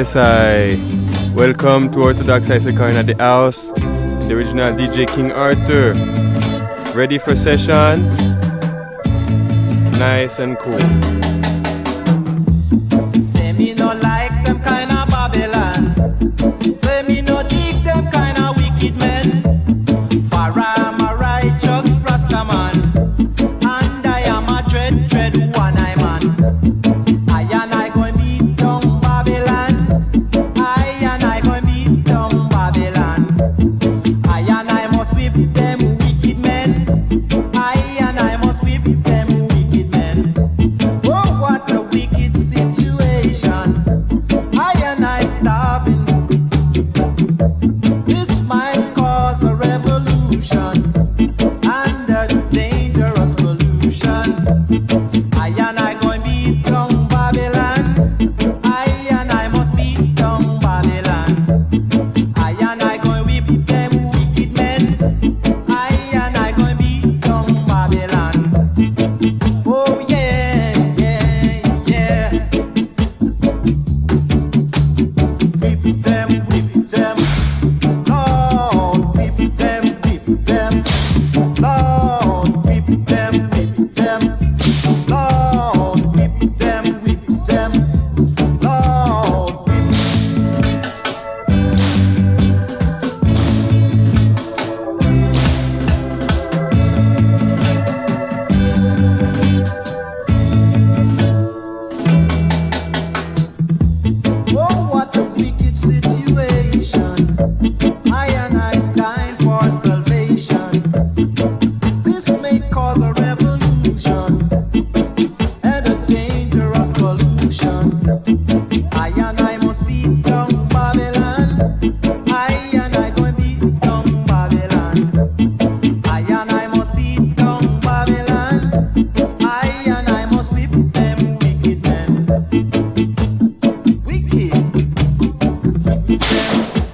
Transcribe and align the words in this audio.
Yes, 0.00 0.16
I 0.16 0.80
welcome 1.34 1.92
to 1.92 2.00
Orthodox 2.00 2.48
Issachar 2.48 2.88
at 2.96 3.06
the 3.06 3.14
house. 3.16 3.66
The 3.72 4.32
original 4.32 4.72
DJ 4.72 5.06
King 5.06 5.30
Arthur. 5.30 5.92
Ready 6.96 7.18
for 7.18 7.36
session? 7.36 8.08
Nice 10.00 10.38
and 10.38 10.58
cool. 10.58 11.19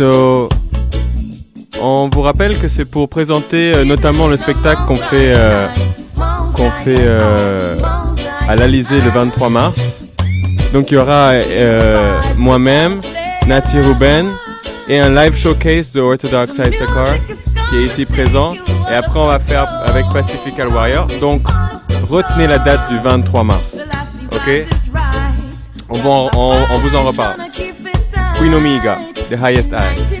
On 0.00 0.48
vous 2.12 2.22
rappelle 2.22 2.58
que 2.58 2.68
c'est 2.68 2.88
pour 2.88 3.08
présenter 3.08 3.74
euh, 3.74 3.84
notamment 3.84 4.28
le 4.28 4.36
spectacle 4.36 4.82
qu'on 4.86 4.94
fait, 4.94 5.34
euh, 5.34 5.66
qu'on 6.54 6.70
fait 6.70 6.98
euh, 6.98 7.76
à 8.48 8.54
l'Alizé 8.56 9.00
le 9.00 9.10
23 9.10 9.48
mars. 9.48 9.74
Donc 10.72 10.90
il 10.90 10.94
y 10.94 10.96
aura 10.98 11.32
moi-même, 12.36 13.00
Nati 13.46 13.80
Ruben 13.80 14.26
et 14.88 15.00
un 15.00 15.14
live 15.14 15.36
showcase 15.36 15.92
de 15.92 16.00
Orthodox 16.00 16.52
Isakar 16.52 17.14
qui 17.70 17.78
est 17.78 17.84
ici 17.84 18.04
présent. 18.04 18.52
Et 18.90 18.94
après 18.94 19.18
on 19.18 19.26
va 19.26 19.38
faire 19.38 19.66
avec 19.86 20.04
Pacifical 20.12 20.68
Warrior. 20.68 21.06
Donc 21.20 21.42
retenez 22.08 22.46
la 22.46 22.58
date 22.58 22.88
du 22.90 22.98
23 22.98 23.44
mars. 23.44 23.76
Ok? 24.32 24.66
On, 25.90 26.28
on 26.34 26.78
vous 26.78 26.94
en 26.94 27.04
reparle. 27.04 27.36
Queen 28.36 28.54
Omega. 28.54 28.98
the 29.28 29.36
highest 29.36 29.72
I. 29.72 30.17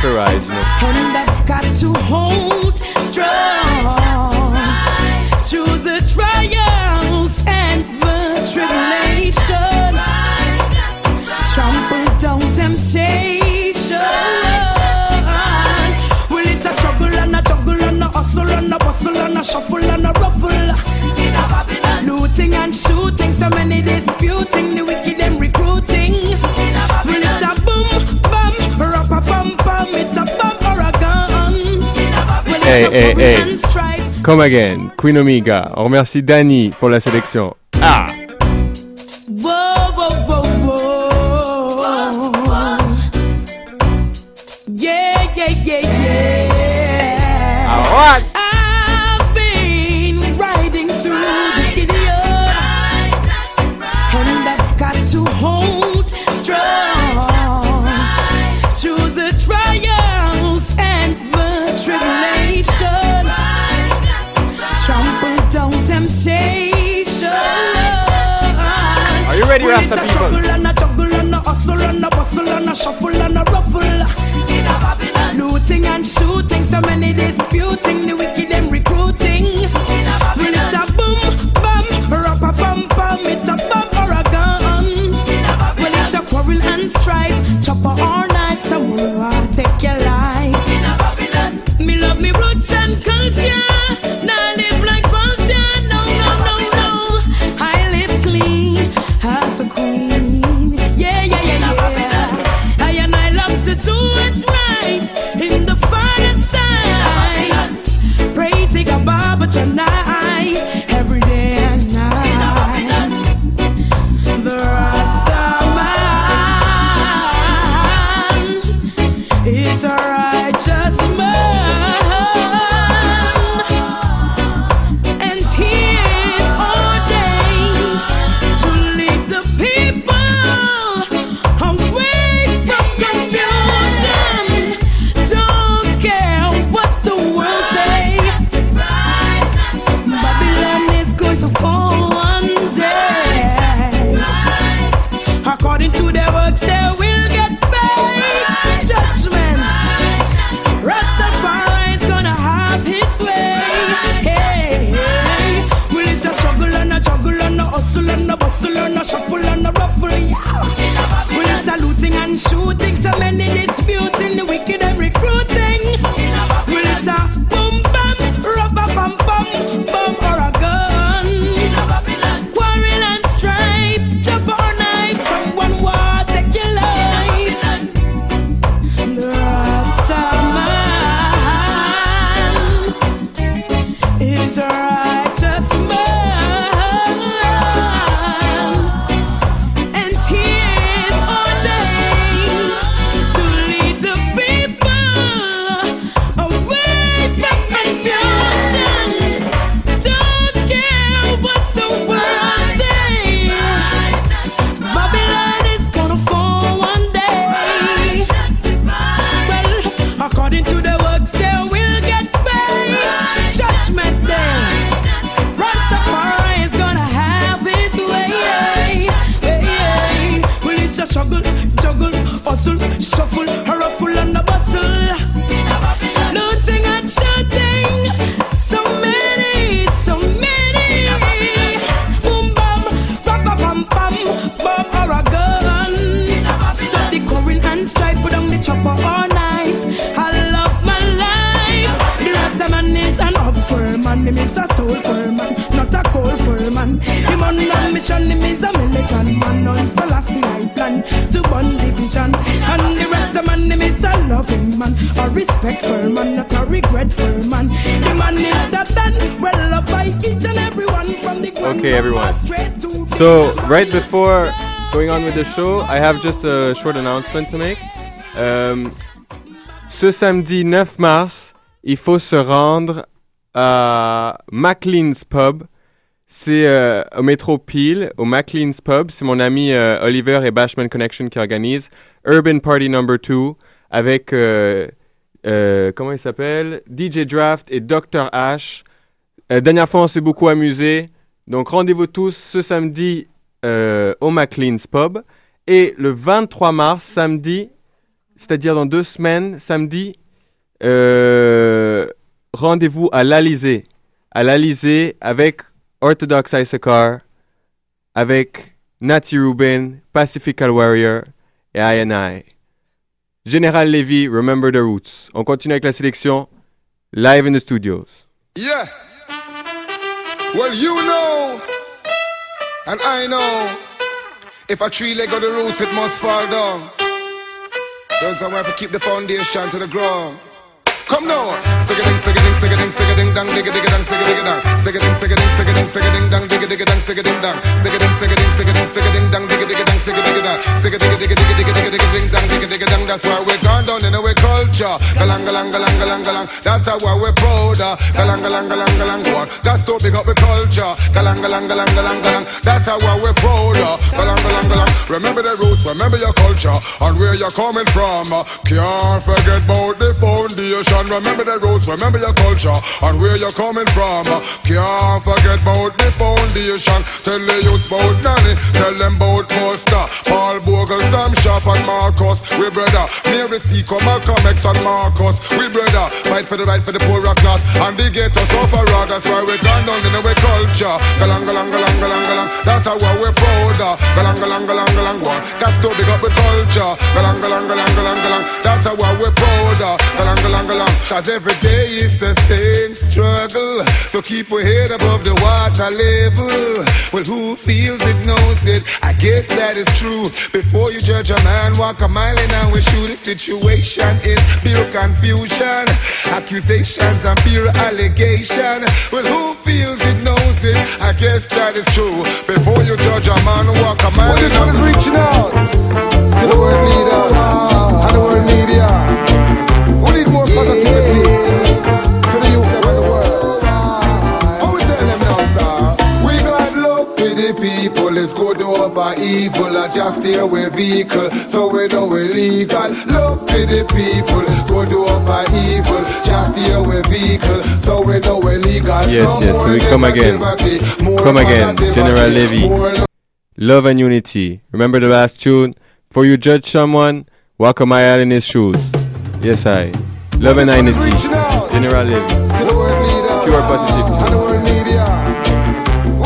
encourage. 0.00 0.46
You. 0.46 0.52
And 0.88 1.16
I've 1.16 1.46
got 1.46 1.62
to 1.62 1.92
hold 2.04 2.78
strong 3.06 3.96
through 5.44 5.78
the 5.78 6.00
trials 6.12 7.42
and 7.46 7.86
the 7.86 8.48
tribulation. 8.52 9.96
Trample 11.54 12.18
down 12.18 12.52
temptation. 12.52 13.98
Well, 16.30 16.46
it's 16.46 16.64
a 16.64 16.74
struggle 16.74 17.14
and 17.14 17.36
a 17.36 17.42
juggle 17.42 17.82
and 17.82 18.02
a 18.02 18.08
hustle 18.08 18.50
and 18.50 18.72
a 18.72 18.78
bustle 18.78 19.16
and 19.16 19.38
a 19.38 19.44
shuffle 19.44 19.84
and 19.84 20.06
a 20.06 20.12
ruffle. 20.12 20.48
Looting 22.04 22.54
and 22.54 22.74
shooting, 22.74 23.32
so 23.32 23.48
many 23.50 23.82
disputing 23.82 24.74
the 24.74 24.84
wicked. 24.84 25.09
hey, 32.70 32.88
hey, 32.92 33.14
hey. 33.14 33.56
Come 34.22 34.40
again, 34.40 34.90
Queen 34.96 35.18
Omega. 35.18 35.72
On 35.76 35.84
remercie 35.84 36.22
Danny 36.22 36.70
pour 36.78 36.88
la 36.88 37.00
sélection. 37.00 37.54
Ah! 37.80 38.06
many 69.60 69.66
we 69.66 69.72
Rasta 69.72 69.94
people. 69.96 70.06
Struggle 70.06 70.50
and 70.50 70.66
a 70.66 70.72
juggle 70.74 71.14
and 71.14 71.34
a 71.34 71.38
hustle 71.38 71.82
and 71.82 72.04
a 72.04 72.10
bustle 72.10 72.48
and 72.48 72.70
a 72.70 72.74
shuffle 72.74 73.22
and 73.22 73.38
a 73.38 73.44
ruffle. 73.44 73.80
Looting 75.36 75.86
and 75.86 76.06
shooting, 76.06 76.64
so 76.64 76.80
many 76.82 77.12
disputing, 77.12 78.06
the 78.06 78.14
wicked 78.16 78.52
and 78.52 78.72
recruiting. 78.72 79.44
Well, 80.36 80.54
it's 80.60 80.74
a 80.74 80.86
boom, 80.96 81.52
bam, 81.54 82.10
rap 82.10 82.42
a 82.42 82.52
bum, 82.52 82.88
bum, 82.88 83.20
it's 83.20 83.48
a 83.48 83.56
bum 83.68 83.88
or 84.00 84.12
a 84.12 84.22
gun. 84.24 84.84
Well, 85.76 86.04
it's 86.04 86.14
a 86.14 86.22
quarrel 86.22 86.62
and 86.64 86.90
strife, 86.90 87.64
chopper 87.64 88.00
or 88.00 88.26
knife, 88.28 88.60
so 88.60 88.82
we'll 88.82 89.52
take 89.52 89.82
your 89.82 89.98
life. 89.98 90.19
and 162.30 162.38
shoot. 162.38 162.69
So, 263.20 263.52
right 263.68 263.90
before 263.92 264.50
going 264.92 265.10
on 265.10 265.24
with 265.24 265.34
the 265.34 265.44
show, 265.44 265.82
I 265.82 265.98
have 265.98 266.22
just 266.22 266.42
a 266.42 266.74
short 266.74 266.96
announcement 266.96 267.50
to 267.50 267.58
make. 267.58 267.76
Euh, 268.34 268.88
ce 269.90 270.10
samedi 270.10 270.64
9 270.64 270.98
mars, 270.98 271.52
il 271.84 271.98
faut 271.98 272.18
se 272.18 272.34
rendre 272.34 273.04
à 273.52 274.38
McLean's 274.50 275.24
Pub. 275.24 275.64
C'est 276.26 276.66
euh, 276.66 277.02
au 277.14 277.22
métro 277.22 277.58
Peel, 277.58 278.10
au 278.16 278.24
McLean's 278.24 278.80
Pub. 278.80 279.10
C'est 279.10 279.26
mon 279.26 279.38
ami 279.38 279.72
euh, 279.74 279.98
Oliver 280.00 280.40
et 280.46 280.50
Bashman 280.50 280.88
Connection 280.88 281.28
qui 281.28 281.38
organisent 281.38 281.90
Urban 282.24 282.58
Party 282.60 282.88
Number 282.88 283.18
2 283.18 283.50
avec, 283.90 284.32
euh, 284.32 284.88
comment 285.94 286.12
il 286.12 286.18
s'appelle? 286.18 286.80
DJ 286.90 287.26
Draft 287.26 287.70
et 287.70 287.80
Dr. 287.80 288.30
Ash. 288.32 288.82
Euh, 289.52 289.60
dernière 289.60 289.90
fois, 289.90 290.00
on 290.04 290.06
s'est 290.06 290.22
beaucoup 290.22 290.48
amusé. 290.48 291.10
Donc 291.50 291.70
rendez-vous 291.70 292.06
tous 292.06 292.30
ce 292.36 292.62
samedi 292.62 293.26
euh, 293.64 294.14
au 294.20 294.30
McLean's 294.30 294.86
Pub. 294.86 295.18
Et 295.66 295.94
le 295.98 296.10
23 296.10 296.70
mars, 296.70 297.04
samedi, 297.04 297.70
c'est-à-dire 298.36 298.76
dans 298.76 298.86
deux 298.86 299.02
semaines, 299.02 299.58
samedi, 299.58 300.16
euh, 300.84 302.06
rendez-vous 302.54 303.10
à 303.12 303.24
l'Alizé. 303.24 303.84
À 304.30 304.44
l'Alizé 304.44 305.16
avec 305.20 305.62
Orthodox 306.00 306.52
Issachar, 306.52 307.18
avec 308.14 308.76
Natty 309.00 309.36
Rubin, 309.36 309.94
Pacifical 310.12 310.70
Warrior 310.70 311.22
et 311.74 311.80
I&I. 311.80 312.44
Général 313.44 313.90
Levy, 313.90 314.28
Remember 314.28 314.70
the 314.70 314.76
Roots. 314.76 315.30
On 315.34 315.42
continue 315.42 315.74
avec 315.74 315.84
la 315.84 315.92
sélection 315.92 316.48
live 317.12 317.46
in 317.46 317.52
the 317.52 317.60
studios. 317.60 318.06
Yeah. 318.56 318.88
Well, 320.52 320.74
you 320.74 320.94
know, 320.94 321.62
and 322.86 323.00
I 323.02 323.26
know, 323.28 323.78
if 324.68 324.80
a 324.80 324.90
tree 324.90 325.14
leg 325.14 325.32
of 325.32 325.42
the 325.42 325.48
roots, 325.48 325.80
it 325.80 325.92
must 325.94 326.20
fall 326.20 326.44
down. 326.48 326.90
Those 328.20 328.42
are 328.42 328.50
why 328.50 328.64
to 328.64 328.72
keep 328.74 328.90
the 328.90 328.98
foundation 328.98 329.70
to 329.70 329.78
the 329.78 329.86
ground. 329.86 330.40
Come 331.10 331.26
now, 331.26 331.58
stick 331.82 331.98
a 331.98 332.02
ding, 332.06 332.18
stick 332.22 332.36
a 332.36 332.40
ding, 332.40 332.54
stick 332.54 332.70
a 332.70 332.76
ding, 332.78 332.90
stick 332.94 333.10
a 333.10 333.14
ding, 333.18 333.34
dang, 333.34 333.48
digga 333.50 333.70
digga 333.74 333.90
dang, 333.90 334.04
stick 334.06 334.22
a 334.22 334.24
digga 334.30 334.44
dang, 334.46 334.78
stick 334.78 334.94
a 334.94 334.98
ding, 335.02 335.14
stick 335.18 335.32
a 335.32 335.34
ding, 335.34 335.50
stick 335.58 335.66
a 335.66 335.72
ding, 335.74 335.88
stick 335.90 336.06
a 336.06 336.10
ding, 336.14 336.30
dang, 336.30 336.44
digga 336.46 336.66
digga 336.70 336.86
dang, 336.86 337.00
stick 337.02 337.18
a 337.18 337.22
ding 337.26 337.40
dang, 337.42 337.58
stick 337.82 337.94
a 337.94 337.98
ding, 337.98 338.14
stick 338.14 338.30
a 338.30 338.36
ding, 338.38 338.50
stick 338.54 338.68
a 338.68 338.72
ding, 338.72 338.86
stick 338.86 339.02
a 339.02 339.10
ding, 339.10 339.26
dang, 339.34 339.44
digga 339.50 339.66
digga 339.66 339.84
dang, 339.90 339.98
stick 339.98 340.14
a 340.14 340.22
digga 340.22 340.42
dang, 340.46 340.60
stick 340.78 340.94
a 340.94 340.98
digga 341.02 341.16
digga 341.18 341.34
digga 341.34 341.54
digga 341.58 341.72
digga 341.74 341.90
digga 341.90 342.08
ding 342.14 342.26
dang, 342.30 342.46
digga 342.46 342.66
digga 342.70 342.86
dang. 342.86 343.06
That's 343.10 343.26
why 343.26 343.42
we're 343.42 343.58
gone 343.58 343.84
down 343.90 344.04
in 344.06 344.14
our 344.14 344.34
culture. 344.38 344.96
Galang 345.18 345.42
galang 345.42 345.68
galang 345.74 345.96
galang 345.98 346.22
galang. 346.22 346.46
That's 346.62 347.02
why 347.02 347.18
we're 347.18 347.34
proud. 347.34 347.80
of. 347.80 347.98
Galang 348.14 348.38
galang 348.38 348.66
galang 348.70 348.94
galang 348.94 349.22
go. 349.26 349.50
That's 349.66 349.82
to 349.90 349.98
big 349.98 350.14
up 350.14 350.26
the 350.30 350.34
culture. 350.38 350.94
Galang 351.10 351.42
galang 351.42 351.66
galang 351.66 351.90
galang 351.90 352.22
galang. 352.22 352.44
That's 352.62 352.86
why 352.86 353.18
we're 353.18 353.34
proud. 353.34 353.76
of. 353.82 353.98
Galang 354.14 354.38
galang 354.46 354.66
galang. 354.70 354.90
Remember 355.10 355.42
the 355.42 355.58
roots, 355.58 355.82
remember 355.90 356.18
your 356.18 356.32
culture 356.34 356.78
and 357.00 357.18
where 357.18 357.34
you're 357.34 357.50
coming 357.50 357.86
from. 357.90 358.30
Can't 358.62 359.22
forget 359.26 359.66
about 359.66 359.98
the 359.98 360.14
foundation. 360.14 360.99
Remember 361.08 361.44
the 361.44 361.58
roots, 361.58 361.88
remember 361.88 362.18
your 362.18 362.34
culture 362.34 362.76
and 363.02 363.20
where 363.20 363.36
you're 363.36 363.54
coming 363.56 363.86
from. 363.96 364.24
Can't 364.66 365.22
forget 365.24 365.62
about 365.62 365.96
the 365.96 366.08
foundation. 366.20 367.00
Tell 367.24 367.40
the 367.40 367.56
youth 367.64 367.88
about 367.88 368.20
Nanny, 368.20 368.54
tell 368.76 368.94
them 368.94 369.16
about 369.16 369.48
Foster, 369.48 370.04
Paul 370.28 370.60
Bogle, 370.60 371.00
Sam 371.08 371.32
Sharpe 371.40 371.66
and 371.72 371.86
Marcus. 371.86 372.44
We 372.58 372.68
brother, 372.68 373.08
Mary 373.32 373.58
Seacole, 373.58 374.04
Malcolm 374.04 374.44
X 374.44 374.64
and 374.64 374.80
Marcus. 374.84 375.40
We 375.56 375.72
brother, 375.72 376.12
fight 376.28 376.46
for 376.46 376.56
the 376.56 376.66
right 376.66 376.84
for 376.84 376.92
the 376.92 377.00
poorer 377.08 377.34
class 377.40 377.64
and 377.80 377.96
the 377.96 378.10
ghetto 378.10 378.44
sufferer. 378.52 379.04
That's 379.08 379.24
why 379.24 379.40
we 379.40 379.56
gone 379.64 379.84
down 379.88 380.00
in 380.04 380.14
our 380.14 380.34
culture. 380.36 380.96
Galang 381.16 381.44
galang 381.48 381.68
galang 381.72 381.96
galang 381.96 382.24
galang. 382.28 382.48
That's 382.64 382.86
how 382.86 382.96
we're 383.20 383.32
proud. 383.32 383.80
of. 383.80 383.96
Galang 384.16 384.36
galang 384.36 384.64
galang 384.68 384.92
galang. 384.92 385.18
That's 385.58 385.78
to 385.80 385.88
big 385.96 386.10
up 386.12 386.20
the 386.20 386.28
culture. 386.28 386.92
Galang 387.16 387.38
galang 387.40 387.66
galang 387.70 387.92
galang 387.96 388.20
galang. 388.20 388.44
That's 388.62 388.86
how 388.86 388.96
we're 389.16 389.32
proud. 389.32 389.76
Galang 390.18 390.40
galang 390.44 390.66
galang. 390.68 390.89
Cause 391.08 391.28
every 391.28 391.54
day 391.60 391.84
is 391.98 392.18
the 392.18 392.34
same 392.46 392.94
struggle 392.94 393.84
to 394.12 394.22
keep 394.22 394.50
our 394.52 394.60
head 394.60 394.90
above 394.90 395.24
the 395.24 395.34
water 395.42 395.90
level. 395.90 396.84
Well, 397.12 397.24
who 397.24 397.56
feels 397.56 398.00
it 398.06 398.18
knows 398.24 398.66
it. 398.66 398.82
I 399.02 399.12
guess 399.12 399.48
that 399.48 399.76
is 399.76 399.90
true. 399.98 400.24
Before 400.52 400.90
you 400.92 401.00
judge 401.00 401.30
a 401.30 401.40
man, 401.42 401.72
walk 401.78 402.00
a 402.00 402.08
mile 402.08 402.38
in 402.38 402.50
and 402.50 402.72
we 402.72 402.80
shoot. 402.80 403.08
The 403.08 403.16
situation 403.16 404.06
is 404.22 404.38
pure 404.62 404.86
confusion, 404.90 405.90
accusations 406.30 407.24
and 407.24 407.38
pure 407.40 407.68
allegation. 407.82 408.86
Well, 409.10 409.26
who 409.26 409.54
feels 409.66 410.00
it 410.06 410.22
knows 410.22 410.62
it. 410.62 410.78
I 411.00 411.12
guess 411.12 411.46
that 411.54 411.74
is 411.76 411.86
true. 411.94 412.22
Before 412.46 412.82
you 412.84 412.96
judge 412.96 413.26
a 413.26 413.36
man, 413.42 413.66
walk 413.82 414.02
a 414.06 414.10
mile 414.14 414.34
Well, 414.34 414.42
this 414.42 414.54
in 414.54 414.60
one 414.60 414.68
is 414.70 414.80
reaching 414.80 415.16
out 415.16 415.50
to 415.52 416.44
the 416.46 416.56
world 416.58 416.82
leaders 416.86 417.32
and 418.06 418.14
the 418.14 418.20
world 418.20 418.46
media. 418.46 419.69
We 420.50 420.56
need 420.56 420.56
more 420.56 420.64
positivity 420.64 421.22
to 422.30 422.36
the 422.40 422.48
youth 422.50 422.84
around 422.84 422.96
the 422.96 423.02
world. 423.02 423.62
How 423.62 424.74
we 424.74 424.80
tell 424.82 425.06
them 425.06 425.20
now, 425.20 425.38
star? 425.54 425.96
We 426.26 426.34
got 426.42 426.76
love 426.76 427.08
for 427.16 427.28
the 427.28 427.54
people. 427.60 428.16
It's 428.18 428.32
good 428.32 428.62
over 428.62 429.14
evil. 429.20 429.76
I 429.76 429.94
just 429.94 430.20
steer 430.20 430.46
with 430.46 430.74
vehicle, 430.74 431.30
so 431.48 431.68
we 431.68 431.86
know 431.88 432.06
we 432.06 432.28
legal. 432.28 432.90
Love 433.06 433.40
for 433.48 433.64
the 433.66 433.84
people. 433.94 434.46
Good 434.66 434.92
over 434.92 435.44
evil. 435.54 436.02
Just 436.24 436.56
steer 436.56 436.82
with 436.82 437.06
vehicle, 437.06 437.62
so 437.80 438.02
we 438.02 438.18
know 438.20 438.38
we 438.40 438.56
legal. 438.58 439.08
Yes, 439.08 439.28
No 439.28 439.46
yes, 439.46 439.62
so 439.62 439.72
we 439.72 439.78
come 439.80 440.04
again. 440.04 440.38
Come 441.18 441.36
again, 441.36 441.76
General 441.76 442.28
Levy. 442.28 443.06
Love 443.56 443.84
and 443.86 444.00
unity. 444.00 444.62
Remember 444.72 444.98
the 445.00 445.08
last 445.08 445.42
tune? 445.42 445.74
For 446.10 446.24
you 446.24 446.36
judge 446.36 446.66
someone, 446.66 447.26
walk 447.58 447.78
a 447.80 447.86
mile 447.86 448.18
in 448.18 448.30
his 448.30 448.44
shoes. 448.44 448.76
Yes, 449.42 449.64
I. 449.64 449.92
Love 450.40 450.56
and 450.56 450.70
This 450.70 450.96
one 450.96 451.08
is 451.12 451.24
unity. 451.24 451.70
General 451.70 452.04
Levy. 452.04 452.28
to 452.58 452.64
the 452.64 452.74
world 452.74 453.02
leaders 453.06 453.44
Pure 453.44 453.60
positivity. 453.60 454.24
and 454.24 454.32
the 454.32 454.38
world 454.38 454.64
media. 454.64 456.20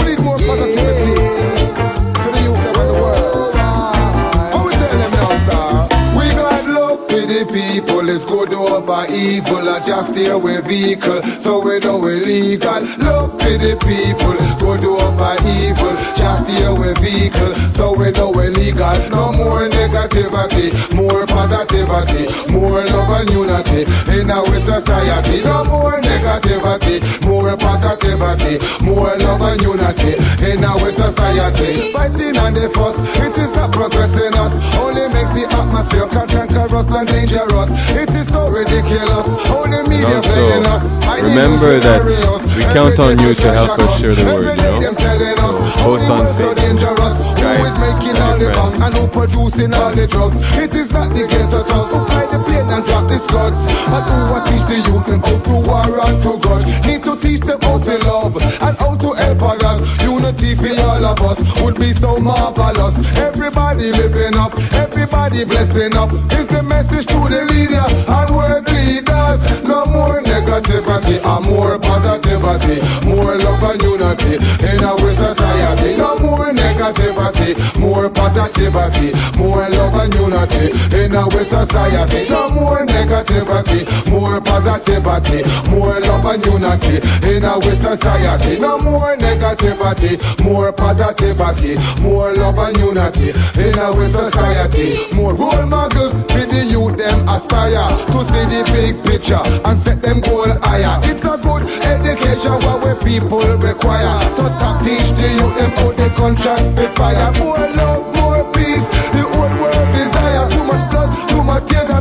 Over 8.74 9.06
evil. 9.08 9.68
I 9.68 9.78
just 9.86 10.12
steer 10.12 10.36
with 10.36 10.66
vehicle, 10.66 11.22
so 11.38 11.60
we 11.60 11.78
know 11.78 11.98
we 11.98 12.18
legal. 12.18 12.82
Love 13.06 13.30
for 13.38 13.54
the 13.54 13.78
people. 13.78 14.34
Good 14.58 14.84
over 14.84 15.36
evil. 15.46 15.94
Just 16.18 16.48
steer 16.48 16.74
with 16.74 16.98
vehicle, 16.98 17.54
so 17.70 17.94
we 17.94 18.10
know 18.10 18.30
we 18.32 18.48
legal. 18.48 18.98
No 19.10 19.30
more 19.30 19.68
negativity, 19.68 20.74
more 20.92 21.24
positivity, 21.24 22.26
more 22.50 22.82
love 22.84 23.14
and 23.20 23.30
unity 23.30 23.86
in 24.10 24.30
our 24.30 24.54
society. 24.58 25.44
No 25.44 25.64
more 25.70 26.00
negativity, 26.00 26.98
more 27.24 27.56
positivity, 27.56 28.58
more 28.84 29.14
love 29.18 29.40
and 29.40 29.62
unity 29.62 30.18
in 30.50 30.64
our 30.64 30.90
society. 30.90 31.92
Fighting 31.92 32.36
and 32.36 32.56
the 32.56 32.68
fuss, 32.70 32.98
it 33.22 33.38
is 33.38 33.54
not 33.54 33.70
progressing 33.70 34.34
us. 34.34 34.52
Only 34.74 35.06
makes 35.14 35.30
the 35.30 35.46
atmosphere 35.46 36.08
cantankerous 36.08 36.88
and 36.90 37.06
dangerous. 37.06 37.70
It 37.94 38.10
is 38.10 38.28
so 38.28 38.48
ridiculous. 38.64 39.26
Media 39.88 40.16
Also, 40.16 40.33
playing 40.33 40.66
us. 40.66 40.85
Remember 41.23 41.80
that 41.80 42.04
we 42.57 42.62
count 42.72 42.98
on 42.98 43.18
you 43.18 43.35
to 43.35 43.53
help 43.53 43.79
us 43.79 44.00
share 44.00 44.14
the 44.14 44.24
word, 44.24 44.57
you 44.57 44.62
know? 44.62 44.81
them 44.81 44.94
telling 44.96 45.38
us, 45.38 45.57
So, 45.57 45.83
post 45.83 46.11
on 46.11 46.27
Facebook, 46.27 47.37
guys, 47.37 47.84
the 48.44 48.52
your 48.52 48.85
and 48.85 48.94
who 48.94 49.07
producing 49.09 49.74
all 49.74 49.94
the 49.94 50.07
drugs? 50.07 50.37
It 50.57 50.74
is 50.74 50.90
not 50.92 51.09
the 51.11 51.26
ghetto 51.26 51.62
thugs 51.64 51.90
who 51.92 51.98
fly 52.04 52.26
the 52.26 52.38
plane 52.44 52.68
and 52.68 52.85
drop 52.85 53.09
the 53.09 53.18
scuds. 53.18 53.59
But 53.88 54.04
who 54.04 54.16
will 54.33 54.44
teach 54.44 54.64
the 54.68 54.78
youth 54.85 55.09
and 55.09 55.22
go 55.22 55.35
to 55.40 55.54
war 55.64 55.88
and 56.04 56.22
to 56.22 56.38
grudge? 56.38 56.66
Need 56.85 57.02
to 57.04 57.16
teach 57.16 57.40
them 57.40 57.61
how 57.61 57.78
to 57.78 57.98
love 58.04 58.37
and 58.37 58.76
how 58.76 58.96
to 58.96 59.09
help 59.12 59.42
others. 59.42 59.80
Unity 60.02 60.54
for 60.54 60.74
all 60.83 61.04
of 61.04 61.20
us 61.22 61.38
would 61.62 61.76
be 61.76 61.92
so 61.92 62.18
marvelous. 62.18 62.96
Everybody 63.16 63.92
living 63.92 64.37
up, 64.37 64.52
everybody 64.72 65.44
blessing 65.44 65.96
up. 65.96 66.12
Is 66.33 66.46
the 66.48 66.62
message 66.62 67.07
to 67.07 67.18
the 67.28 67.44
leader 67.48 67.87
and 67.88 68.30
world 68.35 68.66
leaders? 68.68 69.40
No 69.64 69.87
more 69.87 70.20
negativity 70.22 71.16
and 71.22 71.44
more 71.46 71.78
positivity, 71.78 72.76
more 73.09 73.37
love 73.37 73.62
and 73.62 73.83
unity 73.83 74.35
in 74.68 74.85
our 74.85 75.11
society. 75.12 75.96
No 75.96 76.18
more 76.18 76.52
negativity, 76.52 77.57
more 77.78 78.11
positivity, 78.11 78.34
more 78.35 79.68
love 79.68 79.94
and 79.94 80.14
unity 80.14 80.97
in 80.97 81.14
our 81.14 81.44
society. 81.44 82.29
No 82.29 82.51
more 82.51 82.85
negativity, 82.85 83.87
more 84.11 84.40
positivity, 84.40 85.44
more 85.70 86.01
love 86.01 86.25
and 86.27 86.44
unity 86.44 86.97
in 87.29 87.44
our 87.44 87.62
society. 87.62 88.59
No 88.59 88.81
more 88.81 89.16
negativity, 89.16 90.18
more 90.44 90.73
positivity, 90.73 91.77
more 92.03 92.33
love 92.33 92.59
and 92.59 92.77
unity 92.77 93.31
in 93.61 93.79
our 93.79 94.05
society. 94.09 95.14
More 95.14 95.35
role 95.35 95.66
models 95.66 96.14
the 96.55 96.64
youth 96.64 96.97
them 96.97 97.29
aspire 97.29 97.88
to 98.12 98.25
see 98.25 98.44
the 98.53 98.62
big 98.73 99.03
picture 99.05 99.42
and 99.64 99.79
set 99.79 100.01
them 100.01 100.20
goal 100.20 100.51
higher. 100.62 101.01
It's 101.05 101.25
a 101.25 101.37
good 101.38 101.62
education 101.83 102.53
what 102.64 102.79
we 102.85 102.92
people 103.05 103.44
require. 103.59 104.18
So 104.35 104.49
top 104.61 104.83
teach 104.85 105.11
the 105.18 105.29
youth 105.38 105.57
them 105.59 105.70
put 105.73 105.97
the 105.97 106.09
contract 106.16 106.77
with 106.77 106.94
fire. 106.97 107.33
More 107.38 107.59
love, 107.59 108.23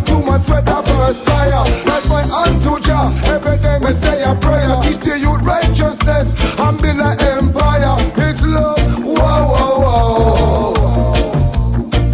too 0.05 0.21
much 0.21 0.43
sweat 0.43 0.69
and 0.69 0.85
perspire. 0.85 1.63
That's 1.85 2.07
my 2.09 2.23
unto 2.43 2.79
Jah. 2.79 3.11
Every 3.25 3.57
day 3.57 3.79
me 3.79 3.93
say 4.01 4.23
a 4.23 4.35
prayer. 4.35 4.79
Teach 4.81 4.99
the 5.03 5.19
youth 5.19 5.41
righteousness 5.43 6.27
and 6.59 6.81
build 6.81 6.99
an 6.99 7.19
empire. 7.21 7.95
It's 8.17 8.41
love. 8.41 8.79
Whoa, 9.03 9.13
whoa, 9.53 9.79
whoa. 9.83 10.73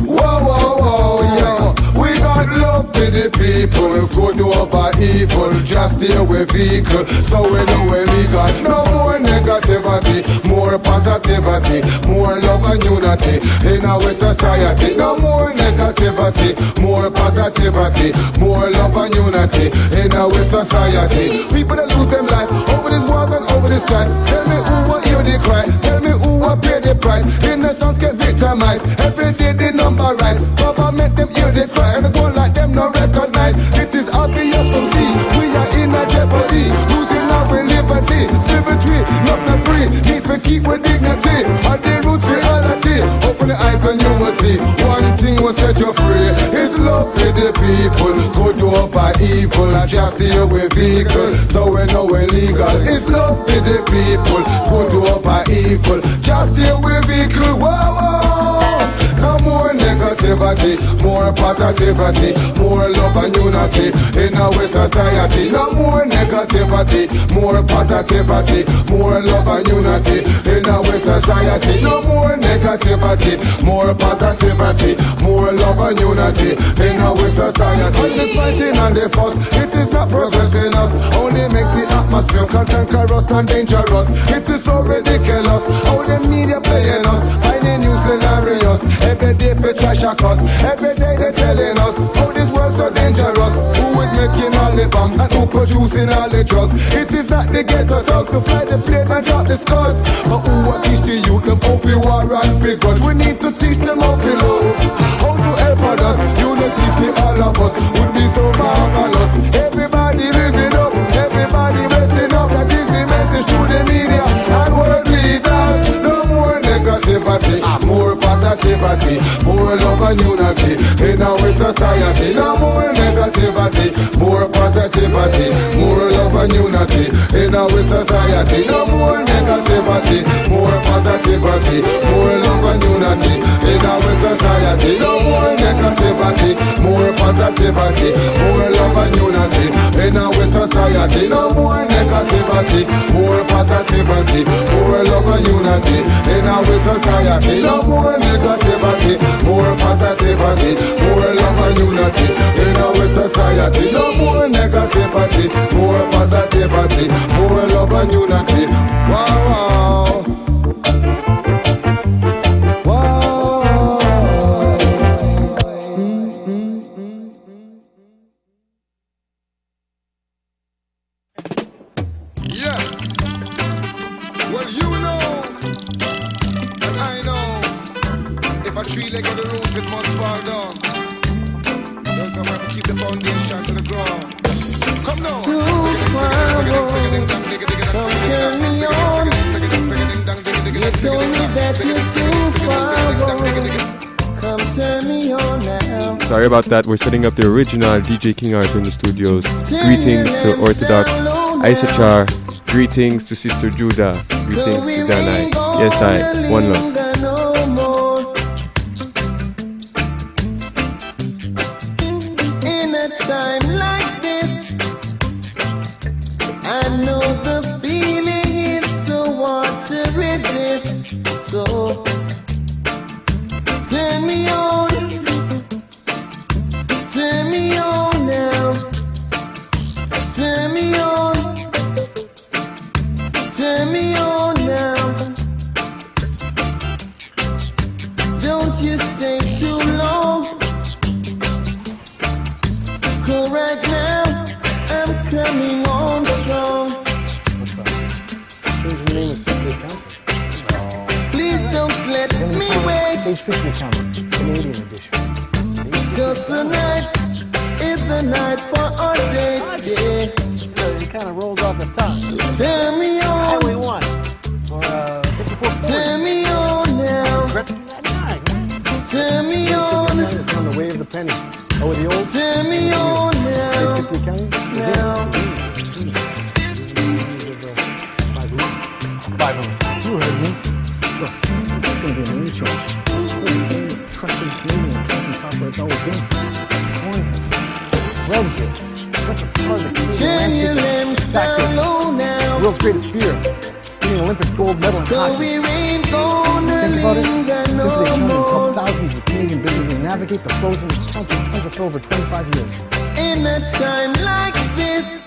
Whoa, 0.05 0.43
whoa, 0.47 0.75
whoa, 0.81 1.21
yeah. 1.39 2.01
We 2.01 2.17
got 2.19 2.47
love 2.57 2.85
for 2.93 3.09
the 3.09 3.29
people, 3.31 3.91
good 4.15 4.41
over 4.41 4.91
evil, 5.01 5.51
just 5.63 5.99
deal 5.99 6.25
with 6.25 6.51
vehicle. 6.51 7.05
So 7.07 7.43
we 7.43 7.63
know 7.65 7.85
where 7.89 8.05
we 8.05 8.23
got 8.31 8.53
no 8.63 8.83
more 8.93 9.17
negativity, 9.19 10.23
more 10.45 10.77
positivity, 10.79 11.81
more 12.07 12.39
love 12.39 12.65
and 12.65 12.83
unity 12.83 13.35
in 13.67 13.85
our 13.85 14.11
society. 14.11 14.95
No 14.95 15.17
more 15.17 15.53
negativity, 15.53 16.55
more 16.81 17.09
positivity, 17.09 18.13
more 18.39 18.69
love 18.69 18.95
and 18.97 19.15
unity 19.15 19.71
in 19.95 20.13
our 20.13 20.43
society. 20.43 21.43
People 21.53 21.75
that 21.77 21.87
lose 21.95 22.09
them 22.09 22.27
life 22.27 22.49
over 22.69 22.89
this 22.89 23.07
wars 23.07 23.31
and 23.31 23.45
over 23.51 23.69
this 23.69 23.83
strife. 23.83 24.09
Tell 24.27 24.45
me 24.47 24.55
who 24.55 24.77
will 24.89 25.01
hear 25.01 25.23
the 25.23 25.39
cry, 25.43 25.65
tell 25.81 25.99
me 25.99 26.11
who 26.11 26.39
will 26.39 26.57
pay 26.57 26.79
the 26.79 26.95
price. 26.95 27.23
Innocents 27.43 27.97
get 27.97 28.15
victimized, 28.15 28.85
every 28.99 29.33
day 29.33 29.53
the 29.53 29.71
number 29.71 30.15
rise. 30.15 30.39
Government 30.59 31.15
them 31.15 31.29
hear 31.29 31.51
the 31.51 31.67
cry 31.73 31.95
and 31.97 32.13
go 32.13 32.23
like 32.29 32.53
them 32.53 32.73
no 32.73 32.89
recognize. 32.91 33.55
It 33.75 33.93
is 33.95 34.09
obvious 34.09 34.69
see 34.93 35.11
we 35.37 35.45
are 35.55 35.69
in 35.81 35.93
a 35.93 36.03
jeopardy, 36.09 36.65
losing 36.91 37.27
our 37.37 37.63
liberty. 37.63 38.21
Spiritually, 38.45 39.01
not 39.25 39.39
not 39.47 39.59
free. 39.65 39.87
Need 40.07 40.23
to 40.25 40.39
keep 40.39 40.67
with 40.67 40.83
dignity. 40.83 41.37
At 41.65 41.81
the 41.83 42.01
roots 42.05 42.25
reality. 42.25 42.97
Open 43.27 43.47
the 43.49 43.57
eyes 43.57 43.83
and 43.85 44.01
you 44.01 44.13
will 44.19 44.33
see. 44.41 44.57
One 44.85 45.17
thing 45.17 45.41
will 45.41 45.53
set 45.53 45.79
you 45.79 45.91
free. 45.93 46.29
It's 46.61 46.77
love 46.77 47.11
for 47.13 47.31
the 47.39 47.49
people. 47.63 48.13
Good 48.37 48.61
over 48.63 49.11
evil. 49.21 49.75
And 49.75 49.89
just 49.89 50.17
deal 50.17 50.47
with 50.47 50.73
vehicle. 50.73 51.33
So 51.49 51.71
we 51.73 51.85
know 51.85 52.05
we're 52.05 52.27
legal. 52.27 52.81
It's 52.85 53.09
love 53.09 53.37
for 53.45 53.61
the 53.61 53.77
people. 53.89 54.43
Good 54.69 54.93
over 55.13 55.43
evil. 55.51 56.01
Just 56.21 56.55
deal 56.55 56.81
with 56.81 57.05
vehicle. 57.05 57.57
Whoa, 57.57 57.69
whoa. 57.97 58.18
Negativity, 60.19 61.01
more 61.01 61.31
positivity, 61.31 62.35
more 62.59 62.89
love 62.89 63.15
and 63.15 63.35
unity 63.35 63.87
in 64.19 64.35
our 64.35 64.67
society. 64.67 65.49
No 65.49 65.71
more 65.71 66.03
negativity, 66.05 67.07
more 67.33 67.63
positivity, 67.63 68.65
more 68.91 69.21
love 69.21 69.47
and 69.47 69.67
unity 69.67 70.19
in 70.49 70.65
our 70.67 70.93
society. 70.99 71.81
No 71.81 72.01
more 72.03 72.35
negativity, 72.35 73.63
more 73.63 73.95
positivity, 73.95 75.23
more 75.23 75.53
love 75.53 75.79
and 75.79 75.99
unity 75.99 76.51
in 76.83 76.99
our 76.99 77.27
society. 77.29 77.97
All 77.97 78.09
this 78.09 78.35
fighting 78.35 78.75
and 78.75 78.95
the 78.95 79.09
fuss, 79.09 79.37
it 79.53 79.73
is 79.73 79.91
not 79.93 80.09
progressing 80.09 80.75
us. 80.75 80.93
Only 81.15 81.47
makes 81.47 81.71
the 81.79 81.87
atmosphere 81.89 82.45
cantankerous 82.45 83.31
and 83.31 83.47
dangerous. 83.47 84.09
It 84.29 84.49
is 84.49 84.63
so 84.65 84.81
ridiculous 84.81 85.65
how 85.85 86.03
the 86.03 86.27
media 86.27 86.59
playing 86.59 87.05
us, 87.05 87.23
finding 87.41 87.79
new 87.81 87.97
scenarios. 87.97 88.83
Every 89.01 89.33
day 89.33 89.53
for 89.55 89.73
trash 89.73 90.03
a. 90.17 90.65
Every 90.65 90.95
day 90.95 91.15
they're 91.17 91.31
telling 91.31 91.77
us 91.77 91.97
how 92.15 92.31
this 92.31 92.51
world's 92.51 92.75
so 92.77 92.89
dangerous. 92.89 93.53
Who 93.77 94.01
is 94.01 94.11
making 94.17 94.55
all 94.55 94.73
the 94.75 94.87
bombs 94.89 95.19
and 95.19 95.31
who 95.31 95.45
producing 95.45 96.09
all 96.09 96.29
the 96.29 96.43
drugs? 96.43 96.73
It 96.93 97.11
is 97.11 97.29
not 97.29 97.49
the 97.49 97.63
ghetto 97.63 98.01
thugs 98.03 98.31
to 98.31 98.41
fly 98.41 98.65
the 98.65 98.77
plane 98.77 99.07
and 99.11 99.25
drop 99.25 99.47
the 99.47 99.57
scuds. 99.57 99.99
But 100.25 100.39
who 100.39 100.53
will 100.65 100.81
teach 100.81 101.01
the 101.05 101.17
youth 101.27 101.45
them 101.45 101.59
how 101.61 101.77
to 101.77 101.99
war 101.99 102.25
and 102.41 102.61
fi 102.61 102.75
grudge? 102.75 103.01
We 103.01 103.13
need 103.13 103.39
to 103.41 103.51
teach 103.51 103.77
them 103.77 103.99
how 103.99 104.15
to 104.17 104.33
love. 104.41 104.75
How 105.21 105.35
to 105.37 105.51
help 105.61 105.79
others. 105.93 106.17
Unity 106.39 106.87
for 106.97 107.11
all 107.21 107.43
of 107.43 107.59
us 107.59 107.75
would 107.97 108.11
be 108.13 108.25
so 108.33 108.43
marvelous. 108.57 109.31
Everybody 109.53 110.31
living 110.31 110.73
up, 110.73 110.93
everybody 111.13 111.83
resting 111.93 112.33
up. 112.33 112.49
That 112.49 112.71
is 112.71 112.87
the 112.87 113.03
message 113.05 113.45
to 113.51 113.59
the 113.71 113.79
media 113.85 114.23
and 114.25 114.73
world 114.73 115.07
leaders. 115.07 115.77
No 116.01 116.25
more 116.25 116.61
negativity, 116.61 117.61
more 117.85 118.08
positivity, 118.39 119.19
more 119.43 119.75
love 119.75 120.01
and 120.01 120.21
unity. 120.21 120.73
In 121.03 121.21
our 121.21 121.51
society. 121.51 122.33
No 122.33 122.57
more 122.57 122.93
negativity, 122.93 123.91
more 124.17 124.47
positivity, 124.47 125.51
more 125.77 126.09
love 126.11 126.35
and 126.35 126.53
unity. 126.53 127.05
In 127.35 127.55
our 127.55 127.69
society. 127.83 128.67
No 128.67 128.85
more 128.87 129.19
negativity, 129.23 130.23
more 130.49 130.79
positivity, 130.87 131.81
more 132.07 132.37
love 132.39 132.63
and 132.63 132.83
unity. 132.83 133.35
In 133.71 133.85
our 133.85 134.11
society. 134.23 134.99
No 134.99 135.19
more 135.27 135.55
negativity, 135.59 136.51
more 136.81 137.11
positivity, 137.19 138.09
more 138.39 138.69
love 138.69 138.97
and 139.03 139.15
unity. 139.15 139.65
In 139.99 140.17
our 140.17 140.45
society. 140.47 141.27
No 141.27 141.53
more 141.53 141.83
negativity, 141.85 142.87
more 143.13 143.43
positivity, 143.51 144.43
more 144.71 145.03
love 145.03 145.27
and 145.27 145.47
unity. 145.47 145.97
In 146.31 146.47
our 146.47 146.63
society. 146.79 147.61
No 147.61 147.83
more 147.83 148.17
negativity, 148.29 149.17
more 149.43 149.75
positivity, 149.77 150.71
more 151.03 151.33
love 151.33 151.59
and 151.65 151.77
unity 151.77 152.27
in 152.63 152.75
our 152.77 153.05
society. 153.07 153.91
No 153.91 154.13
more 154.15 154.47
negativity, 154.47 155.45
more 155.73 156.03
positivity, 156.11 157.07
more 157.37 157.65
love 157.67 157.91
and 157.91 158.11
unity. 158.11 158.65
Wow, 159.09 159.25
wow. 159.49 160.48
About 196.49 196.65
that. 196.65 196.87
We're 196.87 196.97
setting 196.97 197.27
up 197.27 197.35
the 197.35 197.47
original 197.47 198.01
DJ 198.01 198.35
King 198.35 198.55
Art 198.55 198.73
in 198.73 198.81
the 198.81 198.89
studios. 198.89 199.45
Greetings 199.85 200.33
to 200.41 200.59
Orthodox 200.59 201.11
Issachar. 201.63 202.25
Greetings 202.65 203.25
to 203.25 203.35
Sister 203.35 203.69
Judah. 203.69 204.25
Greetings 204.47 204.77
to 204.77 205.05
Danai. 205.05 205.53
Yes, 205.77 206.01
I. 206.01 206.49
One 206.49 206.73
love. 206.73 207.08
Yeah. 259.83 260.27
It 261.01 261.09
kind 261.09 261.27
of 261.27 261.35
rolls 261.37 261.61
off 261.63 261.77
the 261.79 261.85
tongue. 261.97 262.19
Turn 262.57 262.99
me 262.99 263.19
on. 263.21 263.61
Highway 263.61 263.73
on, 263.75 263.81
1 263.81 264.29
or 264.71 264.85
uh, 264.85 265.23
54 265.23 265.69
turn 265.89 266.23
me 266.23 266.45
on 266.45 266.97
now, 266.97 267.47
turn 269.07 269.47
me 269.47 269.73
on, 269.73 270.19
It's 270.19 270.57
on 270.57 270.69
the 270.69 270.75
way 270.77 270.87
of 270.89 270.99
the 270.99 271.05
penny. 271.05 271.33
Oh, 271.81 271.93
the 271.93 272.05
old 272.05 272.29
turn 272.29 272.69
me 272.69 272.91
on 272.93 273.33
now, 273.45 273.95
50 273.95 274.25
county? 274.25 274.49
Now. 274.77 275.15
Five 279.39 279.57
of 279.57 279.63
them. 279.63 279.71
You 280.03 280.17
heard 280.19 280.37
me. 280.41 280.49
Look, 281.19 281.33
it's 281.79 281.97
going 281.99 282.13
to 282.13 282.21
be 282.21 282.21
a 282.21 282.33
name 282.35 282.51
change. 282.53 282.89
It's 283.07 283.33
the 283.33 283.47
same 283.69 283.93
trusted 284.07 284.51
Canadian 284.59 284.93
accounting 285.01 285.33
software 285.33 285.69
it's 285.69 285.79
always 285.79 286.01
been. 286.03 286.19
Cornhead. 286.99 287.49
Redfield. 288.29 288.75
Such 288.75 288.88
a 289.69 289.77
part 289.77 289.85
of 289.85 289.93
the 289.93 290.13
Canadian 290.17 290.75
Turn 290.77 291.07
your 291.07 291.33
Back 291.33 291.59
down 291.59 291.75
low 291.75 292.11
now, 292.11 292.59
World's 292.59 292.79
greatest 292.79 293.13
beer. 293.13 293.33
Winning 294.01 294.23
Olympic 294.23 294.57
gold 294.57 294.79
medal 294.79 294.99
in 294.99 295.05
hockey. 295.05 295.59
we 295.59 295.67
ain't 295.67 296.09
gonna 296.09 296.87
Think 296.87 296.99
about 296.99 297.17
it. 297.17 297.27
Simply 297.27 298.05
has 298.09 298.49
helped 298.49 298.75
thousands 298.75 299.15
of 299.17 299.25
Canadian 299.25 299.61
businesses 299.61 299.99
navigate 299.99 300.43
the 300.43 300.49
frozen 300.55 300.89
counting 301.13 301.51
tundra 301.51 301.71
for 301.71 301.83
over 301.83 301.99
25 301.99 302.55
years. 302.55 302.81
In 303.17 303.45
a 303.45 303.59
time 303.71 304.13
like 304.25 304.57
this, 304.75 305.23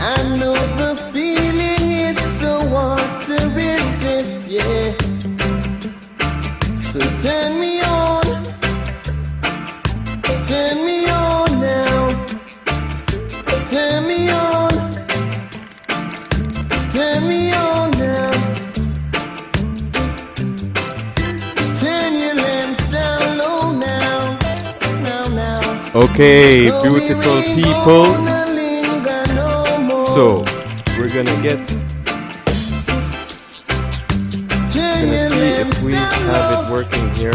I 0.00 0.22
know 0.38 0.54
the 0.80 0.94
feeling 1.12 1.90
is 1.90 2.18
so 2.40 2.60
hard 2.68 3.24
to 3.24 3.36
resist, 3.58 4.48
yeah. 4.48 4.92
So 6.76 7.00
turn 7.24 7.60
me 7.60 7.82
on, 7.82 8.24
turn 10.44 10.86
me 10.86 11.08
on 11.10 11.25
Okay, 25.96 26.68
beautiful 26.82 27.40
people. 27.56 28.04
So, 30.12 30.44
we're 30.98 31.08
gonna 31.08 31.40
get 31.40 31.56
gonna 34.74 35.30
see 35.30 35.52
if 35.56 35.82
we 35.82 35.94
have 35.94 36.52
it 36.52 36.70
working 36.70 37.14
here. 37.14 37.32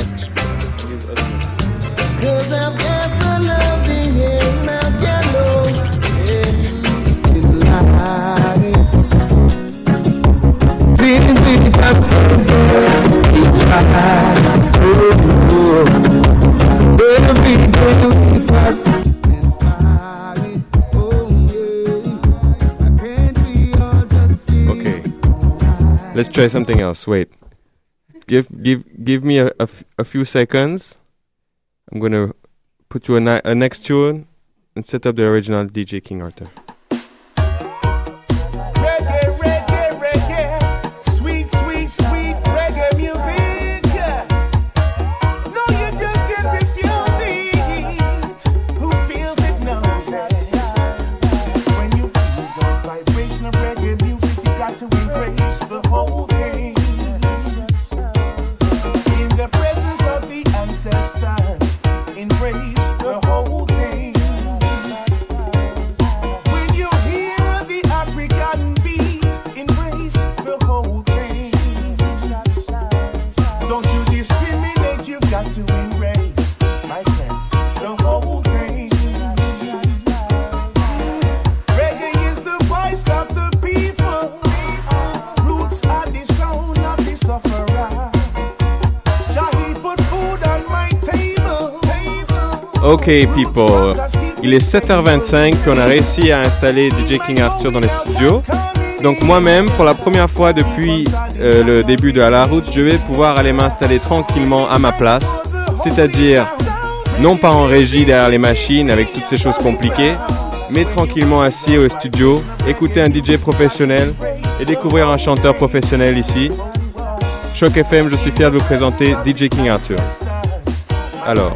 I've 13.74 13.94
got 13.94 14.44
the 14.44 14.51
Let's 26.22 26.32
try 26.32 26.46
something 26.46 26.80
else. 26.80 27.08
Wait. 27.08 27.34
Give 28.28 28.46
give 28.62 28.84
give 29.04 29.24
me 29.24 29.40
a, 29.40 29.48
a, 29.58 29.66
f- 29.66 29.84
a 29.98 30.04
few 30.06 30.24
seconds. 30.24 31.00
I'm 31.92 32.00
gonna 32.00 32.34
put 32.90 33.08
you 33.08 33.16
a, 33.16 33.20
ni- 33.20 33.42
a 33.44 33.56
next 33.56 33.86
tune 33.88 34.28
and 34.76 34.86
set 34.86 35.08
up 35.08 35.16
the 35.16 35.26
original 35.26 35.66
DJ 35.66 35.98
King 36.04 36.22
Arthur. 36.22 36.52
Reggae, 38.54 39.21
Ok 92.92 93.06
people, 93.34 93.96
il 94.44 94.54
est 94.54 94.58
7h25 94.58 95.56
puis 95.56 95.72
on 95.74 95.78
a 95.78 95.86
réussi 95.86 96.30
à 96.30 96.42
installer 96.42 96.90
DJ 96.90 97.20
King 97.26 97.40
Arthur 97.40 97.72
dans 97.72 97.80
les 97.80 97.88
studios. 97.88 98.42
Donc 99.02 99.22
moi-même, 99.22 99.70
pour 99.72 99.86
la 99.86 99.94
première 99.94 100.30
fois 100.30 100.52
depuis 100.52 101.06
euh, 101.40 101.64
le 101.64 101.84
début 101.86 102.12
de 102.12 102.20
la 102.20 102.44
route, 102.44 102.70
je 102.70 102.82
vais 102.82 102.98
pouvoir 102.98 103.38
aller 103.38 103.54
m'installer 103.54 103.98
tranquillement 103.98 104.70
à 104.70 104.78
ma 104.78 104.92
place. 104.92 105.42
C'est-à-dire, 105.82 106.54
non 107.22 107.38
pas 107.38 107.52
en 107.52 107.64
régie 107.64 108.04
derrière 108.04 108.28
les 108.28 108.38
machines 108.38 108.92
avec 108.92 109.14
toutes 109.14 109.24
ces 109.24 109.38
choses 109.38 109.58
compliquées, 109.64 110.16
mais 110.70 110.84
tranquillement 110.84 111.42
assis 111.42 111.78
au 111.78 111.88
studio, 111.88 112.44
écouter 112.68 113.02
un 113.02 113.10
DJ 113.10 113.38
professionnel 113.38 114.14
et 114.60 114.66
découvrir 114.66 115.10
un 115.10 115.18
chanteur 115.18 115.56
professionnel 115.56 116.18
ici. 116.18 116.52
Choc 117.54 117.78
FM, 117.78 118.10
je 118.10 118.18
suis 118.18 118.32
fier 118.32 118.52
de 118.52 118.58
vous 118.58 118.66
présenter 118.66 119.16
DJ 119.26 119.48
King 119.48 119.70
Arthur. 119.70 119.98
Alors, 121.26 121.56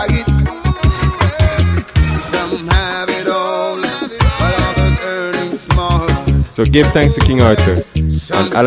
So 6.61 6.69
give 6.69 6.85
thanks 6.93 7.15
to 7.15 7.21
King 7.21 7.41
Arthur. 7.41 7.83
Some 8.11 8.51
à 8.53 8.61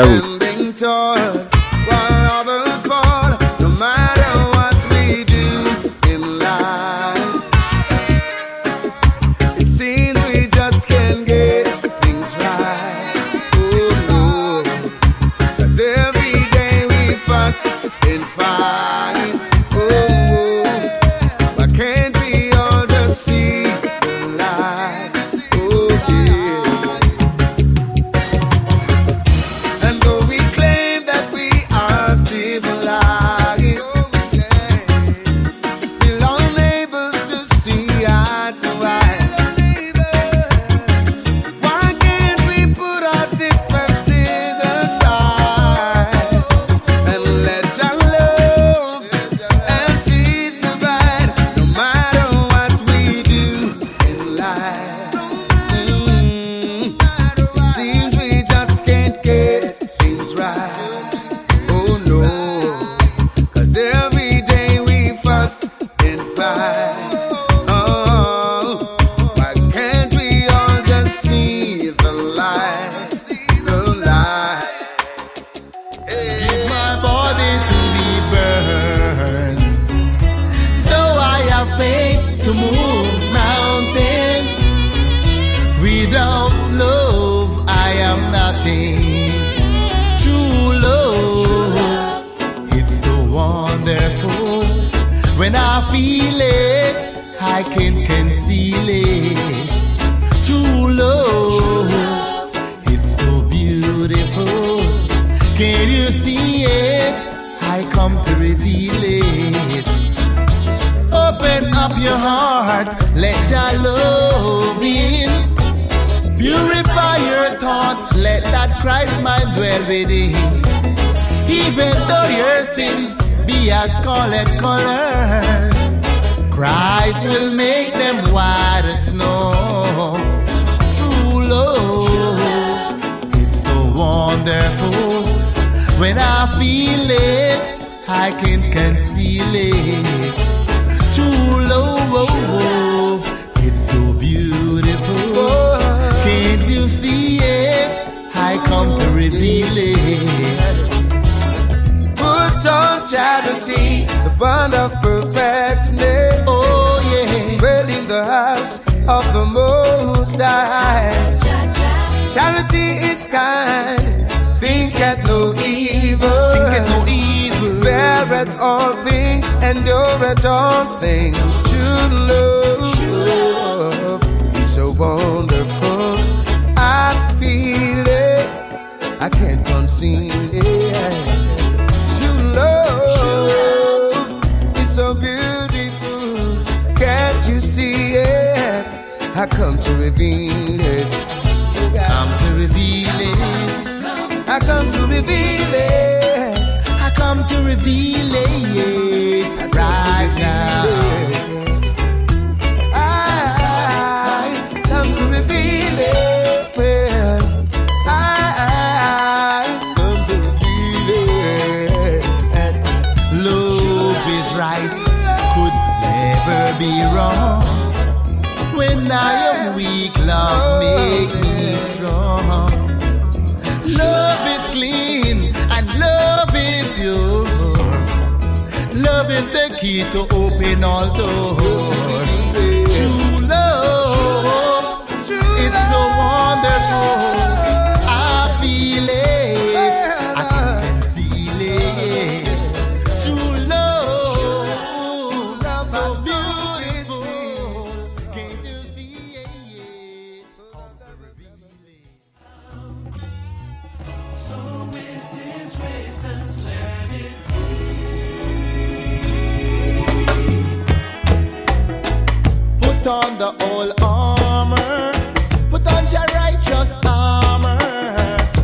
I 97.57 97.63
can't 97.63 98.05
conceal 98.05 98.89
it. 98.89 99.39
True 100.45 100.91
love, 100.91 102.51
it's 102.93 103.11
so 103.17 103.49
beautiful. 103.49 104.83
Can 105.57 105.89
you 105.89 106.07
see 106.23 106.65
it? 106.65 107.15
I 107.63 107.89
come 107.93 108.21
to 108.25 108.35
reveal 108.35 109.01
it. 109.05 109.87
Open 111.15 111.73
up 111.75 111.93
your 112.03 112.19
heart, 112.19 112.89
let 113.15 113.39
your 113.49 113.73
love 113.87 114.83
in. 114.83 115.31
Purify 116.37 117.19
your 117.19 117.51
thoughts, 117.61 118.17
let 118.17 118.43
that 118.51 118.71
Christ 118.83 119.15
mind 119.23 119.55
dwell 119.55 119.83
within. 119.87 120.35
Even 121.49 121.93
though 122.09 122.29
your 122.35 122.65
sins 122.75 123.15
be 123.47 123.71
as 123.71 123.93
scarlet 124.01 124.49
colors, 124.59 125.75
Christ 126.55 127.25
will 127.27 127.53
make 127.53 127.93
them 127.95 128.33
white 128.33 128.83
as 128.85 129.07
snow. 129.07 130.17
True 130.97 131.43
love, 131.49 133.01
it's 133.35 133.61
so 133.65 133.77
wonderful. 133.93 135.25
When 135.99 136.17
I 136.17 136.47
feel 136.59 137.11
it, 137.11 137.61
I 138.09 138.31
can 138.41 138.61
conceal 138.71 139.53
it. 139.53 140.35
True 141.17 141.67
love, 141.67 143.25
it's 143.67 143.83
so 143.91 144.13
beautiful. 144.13 145.79
Can't 146.23 146.63
you 146.69 146.89
see 146.89 147.39
it? 147.39 147.91
I 148.37 148.63
come 148.67 148.97
to 148.97 149.07
reveal 149.11 149.75
it. 149.77 150.79
Put 152.17 152.65
on 152.65 153.05
charity, 153.11 154.07
the 154.23 154.33
bond 154.39 154.75
of 154.75 154.93
perfectness. 155.03 155.34
Of 159.09 159.25
the 159.35 159.45
Most 159.45 160.41
High. 160.41 161.37
Charity 162.33 162.99
is 163.13 163.29
kind, 163.29 164.27
think 164.59 164.99
at 164.99 165.25
no 165.25 165.53
evil. 165.65 166.29
Think 166.29 166.75
at 166.75 166.89
no 166.89 167.05
evil. 167.07 167.81
Bear 167.83 168.33
at 168.33 168.59
all 168.59 168.95
things, 169.05 169.47
endure 169.63 170.25
at 170.25 170.45
all 170.45 170.99
things. 171.01 171.37
True 171.69 172.09
love 172.29 174.23
is 174.57 174.75
so 174.75 174.93
wonderful. 174.93 176.17
I 176.77 177.15
feel 177.39 178.05
it, 178.07 178.49
I 179.21 179.29
can't 179.29 179.65
conceal 179.67 180.51
it. 180.53 180.65
True 182.17 182.43
love 182.53 184.43
is 184.79 184.91
so 184.95 185.15
beautiful. 185.15 186.65
Can't 186.97 187.47
you 187.49 187.61
see? 187.61 188.14
I 189.37 189.47
come 189.47 189.79
to 189.81 189.95
reveal 189.97 190.81
it. 190.81 191.13
Come 192.07 192.39
to 192.39 192.55
reveal 192.55 193.09
it. 193.19 194.49
I 194.49 194.61
come 194.61 194.93
to 194.93 195.01
reveal 195.09 195.75
it. 195.75 196.87
I 196.87 197.11
come 197.17 197.45
to 197.49 197.57
reveal 197.65 198.33
it 198.33 198.74
key 229.85 230.03
to 230.13 230.21
open 230.35 230.83
all 230.83 231.07
doors. 231.15 232.24
On 263.35 263.39
the 263.39 263.65
whole 263.65 263.93
armor. 264.03 265.13
Put 265.71 265.87
on 265.93 266.05
your 266.09 266.27
righteous 266.35 266.91
armor. 267.07 267.79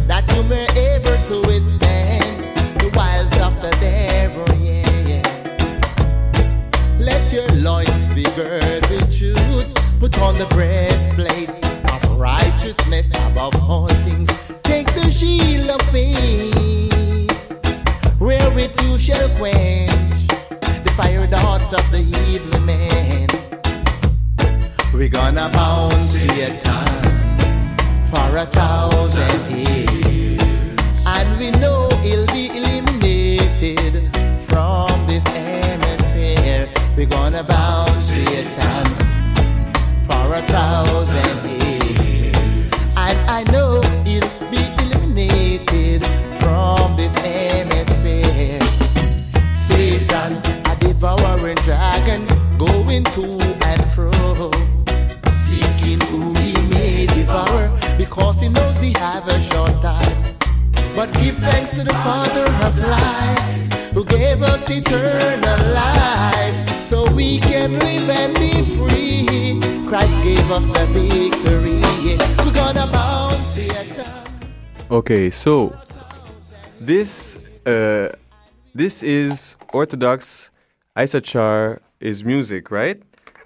That 0.07 0.25
you 0.35 0.43
may 0.45 0.67
able 0.77 1.19
to 1.29 1.37
withstand 1.49 2.45
the 2.79 2.91
wiles 2.95 3.33
of 3.41 3.61
the 3.63 3.71
devil. 3.81 4.45
Let 6.99 7.33
your 7.33 7.49
loins 7.63 8.15
be 8.15 8.25
girded 8.37 8.89
with 8.91 9.17
truth. 9.17 9.69
Put 9.99 10.19
on 10.21 10.37
the 10.39 10.47
breastplate 10.47 11.51
of 11.93 12.19
righteousness 12.19 13.09
above 13.27 13.55
all 13.69 13.89
things. 14.05 14.29
Take 14.63 14.93
the 14.95 15.11
shield 15.11 15.71
of 15.71 15.83
faith, 15.91 17.31
wherewith 18.21 18.81
you 18.83 18.99
shall 18.99 19.29
quench 19.39 20.27
the 20.85 20.93
fire 20.97 21.27
darts 21.27 21.73
of 21.73 21.91
the 21.91 22.03
evil. 22.29 22.50
We're 25.01 25.09
gonna 25.09 25.49
bound 25.49 26.05
Satan 26.05 26.61
for 28.11 28.37
a 28.37 28.45
thousand 28.45 29.51
years, 29.51 30.43
and 31.07 31.41
we 31.41 31.53
know 31.53 31.89
he'll 32.03 32.27
be 32.27 32.51
eliminated 32.55 34.15
from 34.45 34.91
this 35.07 35.27
hemisphere. 35.27 36.69
We're 36.99 37.07
gonna 37.07 37.43
bound 37.43 37.99
Satan 37.99 38.85
for 40.05 40.35
a 40.35 40.43
thousand 40.43 41.10
thanks 61.71 61.79
to 61.79 61.85
the 61.85 61.95
Father 62.03 62.47
of 62.67 62.79
light, 62.79 63.91
who 63.93 64.05
gave 64.05 64.43
us 64.43 64.69
eternal 64.71 65.75
life, 65.75 66.69
so 66.89 67.13
we 67.15 67.39
can 67.39 67.73
live 67.73 68.11
and 68.11 68.35
be 68.35 68.63
free. 68.77 69.61
Christ 69.89 70.23
gave 70.25 70.51
us 70.51 70.67
the 70.67 70.87
victory. 70.93 71.81
We're 72.45 72.55
gonna 72.55 72.91
bound 72.91 73.45
Satan. 73.45 74.07
Okay, 74.91 75.31
so 75.31 75.75
this 76.81 77.39
uh, 77.67 78.13
this 78.75 79.03
is 79.03 79.57
Orthodox 79.73 80.51
Issachar 80.99 81.81
is 82.01 82.25
music, 82.25 82.71
right? 82.71 83.03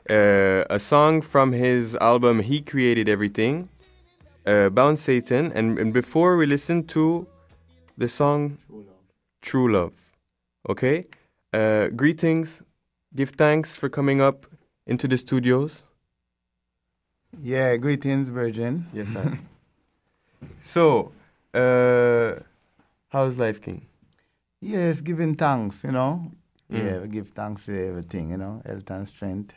Uh, 0.09 0.65
a 0.69 0.79
song 0.79 1.23
from 1.23 1.53
his 1.53 1.95
album 1.97 2.41
He 2.41 2.61
Created 2.61 3.09
Everything, 3.09 3.69
uh, 4.47 4.69
Bound 4.69 4.99
Satan, 4.99 5.51
and, 5.55 5.79
and 5.79 5.95
before 5.95 6.37
we 6.37 6.45
listen 6.45 6.87
to 6.89 7.27
the 7.97 8.09
song 8.09 8.59
True 9.41 9.73
Love. 9.73 9.95
Okay, 10.69 11.05
uh, 11.53 11.89
greetings, 11.89 12.63
give 13.15 13.31
thanks 13.31 13.77
for 13.77 13.89
coming 13.89 14.21
up 14.21 14.47
into 14.87 15.07
the 15.07 15.19
studios. 15.19 15.83
Yeah, 17.43 17.77
greetings, 17.77 18.29
Virgin. 18.29 18.87
Yes, 18.93 19.13
sir. 19.13 19.39
so, 20.61 21.13
uh, 21.53 22.41
how's 23.09 23.39
life, 23.39 23.61
King? 23.61 23.87
Yes, 24.61 25.01
giving 25.01 25.35
thanks, 25.35 25.85
you 25.85 25.93
know. 25.93 26.31
Mm. 26.73 26.85
Yeah, 26.85 26.99
we 27.01 27.09
give 27.09 27.29
thanks 27.31 27.67
to 27.67 27.89
everything, 27.89 28.31
you 28.31 28.39
know, 28.39 28.63
health 28.65 28.91
and 28.91 29.09
strength. 29.09 29.55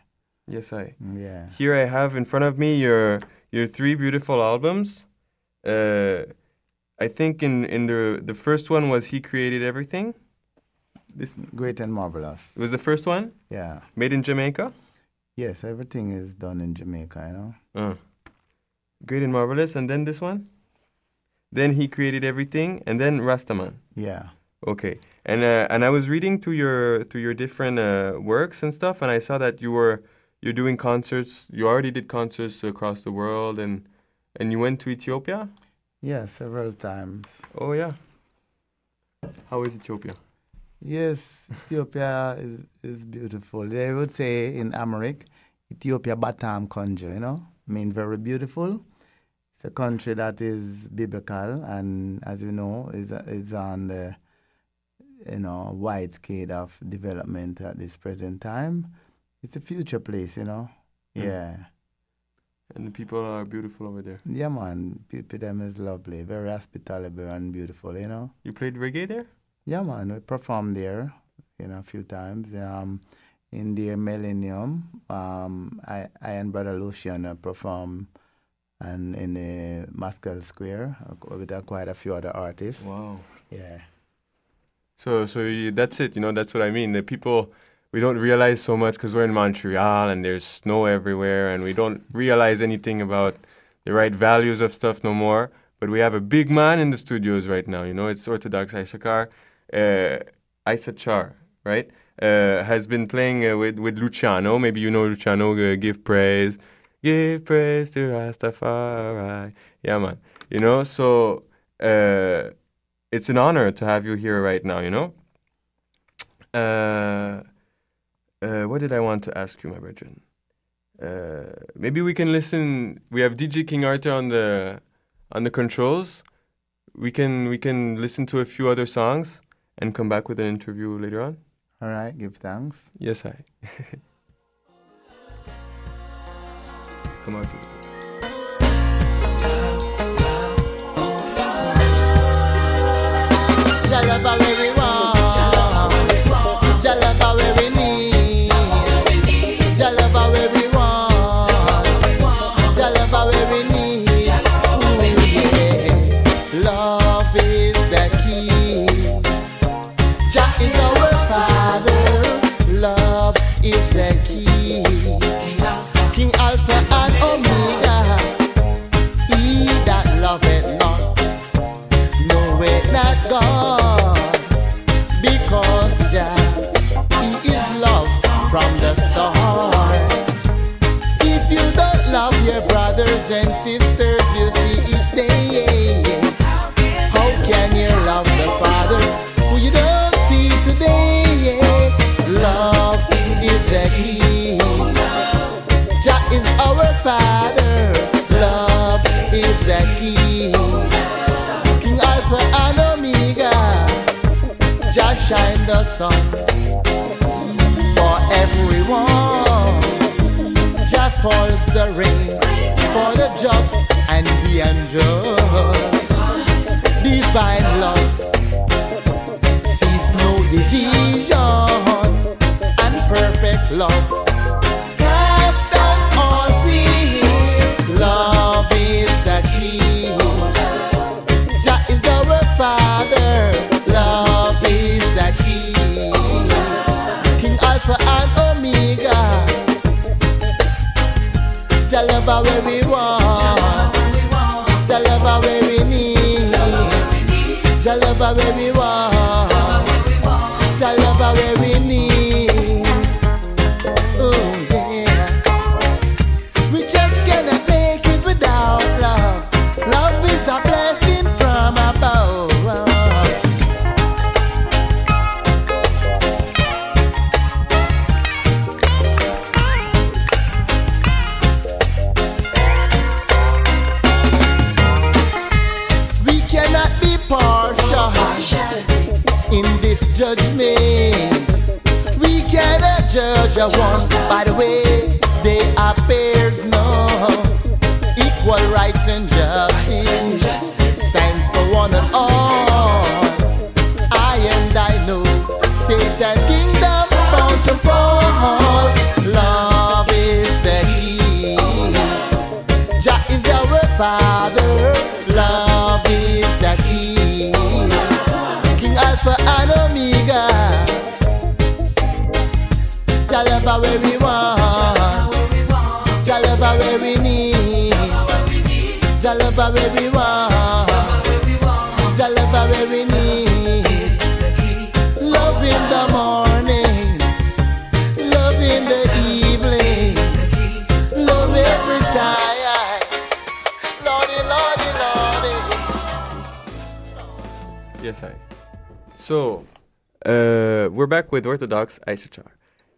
Yes, 0.47 0.73
I. 0.73 0.95
Yeah. 1.13 1.49
Here 1.57 1.73
I 1.75 1.85
have 1.85 2.15
in 2.15 2.25
front 2.25 2.45
of 2.45 2.57
me 2.57 2.75
your 2.75 3.21
your 3.51 3.67
three 3.67 3.95
beautiful 3.95 4.41
albums. 4.41 5.05
Uh, 5.65 6.23
I 6.99 7.07
think 7.07 7.43
in 7.43 7.65
in 7.65 7.85
the 7.87 8.21
the 8.25 8.33
first 8.33 8.69
one 8.69 8.89
was 8.89 9.05
he 9.07 9.19
created 9.21 9.61
everything. 9.63 10.13
This 11.15 11.35
Great 11.55 11.79
and 11.79 11.91
marvelous. 11.93 12.41
it 12.55 12.59
was 12.59 12.71
the 12.71 12.77
first 12.77 13.05
one, 13.07 13.31
Yeah. 13.49 13.79
made 13.95 14.13
in 14.13 14.23
Jamaica. 14.23 14.71
Yes, 15.35 15.63
everything 15.63 16.11
is 16.11 16.33
done 16.35 16.61
in 16.61 16.73
Jamaica, 16.73 17.19
you 17.27 17.33
know. 17.37 17.53
Uh, 17.75 17.95
great 19.05 19.23
and 19.23 19.31
marvelous, 19.33 19.75
and 19.75 19.89
then 19.89 20.05
this 20.05 20.21
one. 20.21 20.47
Then 21.51 21.73
he 21.73 21.87
created 21.87 22.23
everything, 22.23 22.83
and 22.87 22.99
then 22.99 23.19
Rastaman. 23.21 23.73
Yeah. 23.95 24.29
Okay, 24.67 24.99
and 25.25 25.43
uh, 25.43 25.67
and 25.69 25.85
I 25.85 25.89
was 25.89 26.09
reading 26.09 26.39
to 26.41 26.51
your 26.51 27.03
to 27.05 27.19
your 27.19 27.33
different 27.33 27.77
uh, 27.79 28.19
works 28.19 28.63
and 28.63 28.73
stuff, 28.73 29.01
and 29.01 29.11
I 29.11 29.19
saw 29.19 29.37
that 29.37 29.61
you 29.61 29.71
were 29.71 30.01
you're 30.41 30.53
doing 30.63 30.77
concerts. 30.77 31.47
You 31.51 31.67
already 31.67 31.91
did 31.91 32.07
concerts 32.07 32.63
across 32.63 33.01
the 33.01 33.11
world, 33.11 33.59
and 33.59 33.81
and 34.39 34.51
you 34.51 34.59
went 34.59 34.79
to 34.81 34.89
Ethiopia. 34.89 35.49
Yeah, 36.01 36.25
several 36.27 36.73
times. 36.73 37.41
Oh 37.57 37.73
yeah. 37.73 37.93
How 39.49 39.63
is 39.63 39.75
Ethiopia? 39.75 40.13
Yes, 40.79 41.47
Ethiopia 41.51 42.37
is, 42.39 42.59
is 42.83 43.03
beautiful. 43.03 43.67
They 43.67 43.91
would 43.91 44.11
say 44.11 44.55
in 44.55 44.73
Amharic, 44.75 45.25
Ethiopia 45.71 46.15
Batam 46.15 46.67
Conjo, 46.67 47.11
you 47.13 47.19
know, 47.19 47.43
mean 47.67 47.91
very 47.91 48.17
beautiful. 48.17 48.79
It's 49.53 49.65
a 49.65 49.71
country 49.71 50.13
that 50.13 50.39
is 50.39 50.87
biblical 50.89 51.63
and, 51.63 52.23
as 52.23 52.43
you 52.43 52.51
know, 52.51 52.91
is 52.93 53.11
is 53.11 53.53
on 53.53 53.87
the 53.87 54.15
you 55.29 55.39
know 55.39 55.71
wide 55.73 56.13
scale 56.13 56.51
of 56.51 56.77
development 56.87 57.59
at 57.61 57.79
this 57.79 57.97
present 57.97 58.41
time. 58.41 58.87
It's 59.41 59.55
a 59.55 59.59
future 59.61 59.99
place, 59.99 60.37
you 60.37 60.43
know. 60.43 60.69
Mm. 61.15 61.23
Yeah, 61.23 61.57
And 62.75 62.85
the 62.87 62.91
people 62.91 63.23
are 63.23 63.45
beautiful 63.45 63.87
over 63.87 64.01
there. 64.01 64.19
yeah, 64.25 64.49
man. 64.49 64.99
People 65.09 65.39
them 65.39 65.61
is 65.61 65.79
lovely, 65.79 66.21
very 66.23 66.49
hospitable 66.49 67.27
and 67.29 67.53
beautiful, 67.53 67.97
you 67.97 68.07
know. 68.07 68.29
You 68.43 68.53
played 68.53 68.75
reggae 68.75 69.07
there? 69.07 69.25
Yeah, 69.65 69.81
man, 69.83 70.13
we 70.13 70.19
performed 70.19 70.75
there, 70.75 71.13
you 71.59 71.67
know, 71.67 71.79
a 71.79 71.83
few 71.83 72.03
times. 72.03 72.53
Um, 72.53 73.01
in 73.51 73.75
the 73.75 73.95
Millennium, 73.95 75.01
um, 75.09 75.81
I, 75.87 76.07
I 76.21 76.31
and 76.31 76.51
Brother 76.51 76.77
Luciano 76.77 77.31
uh, 77.31 77.35
performed, 77.35 78.07
and 78.81 79.15
in 79.15 79.33
the 79.33 79.87
Meskel 79.91 80.43
Square 80.43 80.97
uh, 81.09 81.35
with 81.37 81.51
uh, 81.51 81.61
quite 81.61 81.87
a 81.87 81.93
few 81.93 82.13
other 82.15 82.35
artists. 82.35 82.83
Wow. 82.85 83.19
Yeah, 83.49 83.79
So 84.97 85.25
so 85.25 85.39
you, 85.41 85.71
that's 85.71 85.99
it. 86.01 86.15
You 86.15 86.21
know 86.21 86.31
that's 86.33 86.53
what 86.53 86.63
I 86.63 86.71
mean. 86.71 86.91
The 86.91 87.03
people 87.03 87.51
we 87.91 87.99
don't 87.99 88.17
realize 88.17 88.61
so 88.61 88.75
much 88.77 88.95
because 88.95 89.13
we're 89.13 89.23
in 89.23 89.33
Montreal 89.33 90.09
and 90.09 90.23
there's 90.23 90.43
snow 90.43 90.85
everywhere, 90.85 91.53
and 91.53 91.63
we 91.63 91.73
don't 91.73 92.03
realize 92.11 92.61
anything 92.61 93.01
about 93.01 93.37
the 93.85 93.93
right 93.93 94.13
values 94.13 94.61
of 94.61 94.73
stuff 94.73 95.03
no 95.03 95.13
more. 95.13 95.51
But 95.79 95.89
we 95.89 95.99
have 95.99 96.13
a 96.13 96.21
big 96.21 96.49
man 96.49 96.79
in 96.79 96.89
the 96.89 96.97
studios 96.97 97.47
right 97.47 97.67
now. 97.67 97.83
You 97.83 97.93
know, 97.93 98.07
it's 98.07 98.27
Orthodox 98.27 98.73
Ishakar, 98.73 99.29
uh, 99.73 100.17
Issachar, 100.67 101.35
right? 101.63 101.89
Uh, 102.19 102.63
has 102.63 102.87
been 102.87 103.07
playing 103.07 103.45
uh, 103.45 103.57
with 103.57 103.77
with 103.79 103.97
Luciano. 103.99 104.57
Maybe 104.57 104.79
you 104.79 104.91
know 104.91 105.05
Luciano. 105.05 105.53
Uh, 105.53 105.75
give 105.75 106.03
praise, 106.03 106.57
give 107.03 107.45
praise 107.45 107.91
to 107.91 107.99
Rastafari. 108.09 109.53
Yeah, 109.83 109.97
man. 109.99 110.17
You 110.49 110.59
know, 110.59 110.83
so. 110.83 111.43
Uh, 111.79 112.51
it's 113.11 113.29
an 113.29 113.37
honor 113.37 113.71
to 113.71 113.85
have 113.85 114.05
you 114.05 114.15
here 114.15 114.41
right 114.41 114.63
now, 114.63 114.79
you 114.79 114.89
know? 114.89 115.13
Uh, 118.41 118.63
what 118.65 118.79
did 118.81 118.91
I 118.91 118.99
want 118.99 119.23
to 119.23 119.37
ask 119.37 119.63
you, 119.63 119.69
my 119.69 119.79
brethren? 119.79 120.21
Uh, 121.01 121.51
maybe 121.75 122.01
we 122.01 122.13
can 122.13 122.31
listen. 122.31 122.99
We 123.09 123.21
have 123.21 123.35
DJ 123.35 123.65
King 123.67 123.83
Arthur 123.85 124.11
on 124.11 124.27
the 124.29 124.81
on 125.31 125.43
the 125.43 125.51
controls. 125.51 126.23
We 126.95 127.11
can 127.11 127.47
we 127.49 127.57
can 127.57 128.01
listen 128.01 128.25
to 128.27 128.39
a 128.39 128.45
few 128.45 128.69
other 128.69 128.85
songs 128.85 129.41
and 129.77 129.93
come 129.93 130.09
back 130.09 130.29
with 130.29 130.39
an 130.39 130.47
interview 130.47 130.97
later 130.99 131.21
on. 131.21 131.37
all 131.81 131.89
right, 131.89 132.17
give 132.17 132.35
thanks. 132.37 132.89
Yes, 132.97 133.25
I. 133.25 133.35
come 137.25 137.35
on. 137.35 137.47
Jalaba 143.89 144.33
where 144.39 144.55
we 144.61 144.69
want, 144.77 145.06
Jalaba 150.17 150.31
where 150.31 150.49
we 150.49 150.66
falls 211.29 211.65
the 211.75 211.85
rain 211.99 212.25
for 212.93 213.09
the 213.19 213.27
just 213.41 213.73
and 214.15 214.25
the 214.43 214.55
unjust. 214.69 216.07
Divine 217.03 217.67
love 217.83 218.11
sees 219.77 220.05
no 220.21 220.29
division 220.51 221.16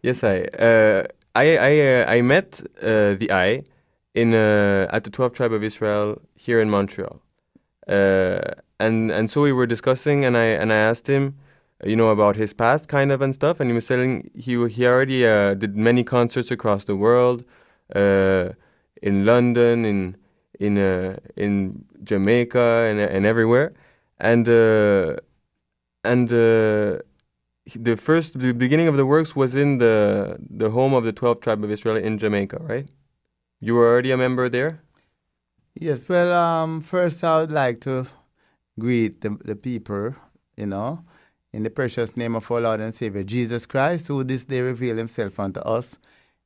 Yes, 0.02 0.24
I. 0.24 0.42
Uh, 0.58 1.04
I 1.34 1.56
I 1.56 1.80
uh, 1.80 2.04
I 2.16 2.22
met 2.22 2.60
uh, 2.82 3.14
the 3.14 3.28
I 3.30 3.62
in 4.14 4.34
uh, 4.34 4.88
at 4.92 5.04
the 5.04 5.10
12th 5.10 5.34
tribe 5.34 5.52
of 5.52 5.62
Israel 5.62 6.20
here 6.34 6.60
in 6.60 6.70
Montreal, 6.70 7.22
uh, 7.86 8.40
and 8.80 9.10
and 9.10 9.30
so 9.30 9.42
we 9.42 9.52
were 9.52 9.66
discussing, 9.66 10.24
and 10.24 10.36
I 10.36 10.46
and 10.46 10.72
I 10.72 10.76
asked 10.76 11.06
him, 11.06 11.36
you 11.84 11.94
know, 11.94 12.08
about 12.08 12.36
his 12.36 12.52
past, 12.52 12.88
kind 12.88 13.12
of 13.12 13.22
and 13.22 13.32
stuff, 13.32 13.60
and 13.60 13.70
he 13.70 13.74
was 13.74 13.86
telling 13.86 14.30
he 14.34 14.68
he 14.68 14.86
already 14.86 15.24
uh, 15.24 15.54
did 15.54 15.76
many 15.76 16.02
concerts 16.02 16.50
across 16.50 16.84
the 16.84 16.96
world, 16.96 17.44
in 17.94 19.24
London, 19.24 19.84
in 19.84 20.16
in 20.58 20.78
in 21.36 21.84
Jamaica, 22.02 22.86
and 22.88 23.00
and 23.00 23.26
everywhere, 23.26 23.72
and. 24.18 24.48
And 26.02 26.30
the 27.74 27.96
first 27.96 28.38
the 28.38 28.52
beginning 28.52 28.88
of 28.88 28.96
the 28.96 29.06
works 29.06 29.34
was 29.36 29.54
in 29.54 29.78
the 29.78 30.38
the 30.48 30.70
home 30.70 30.94
of 30.94 31.04
the 31.04 31.12
12th 31.12 31.42
tribe 31.42 31.64
of 31.64 31.70
Israel 31.70 31.96
in 31.96 32.18
Jamaica, 32.18 32.58
right? 32.60 32.88
You 33.60 33.74
were 33.74 33.88
already 33.90 34.10
a 34.10 34.16
member 34.16 34.48
there. 34.48 34.82
Yes, 35.74 36.08
well, 36.08 36.32
um, 36.32 36.80
first 36.80 37.22
I 37.22 37.40
would 37.40 37.52
like 37.52 37.80
to 37.82 38.06
greet 38.78 39.20
the, 39.20 39.36
the 39.44 39.54
people, 39.54 40.14
you 40.56 40.66
know, 40.66 41.04
in 41.52 41.62
the 41.62 41.70
precious 41.70 42.16
name 42.16 42.34
of 42.34 42.50
our 42.50 42.60
Lord 42.60 42.80
and 42.80 42.92
Savior 42.92 43.22
Jesus 43.22 43.66
Christ, 43.66 44.08
who 44.08 44.24
this 44.24 44.44
day 44.44 44.60
revealed 44.62 44.98
himself 44.98 45.38
unto 45.38 45.60
us 45.60 45.98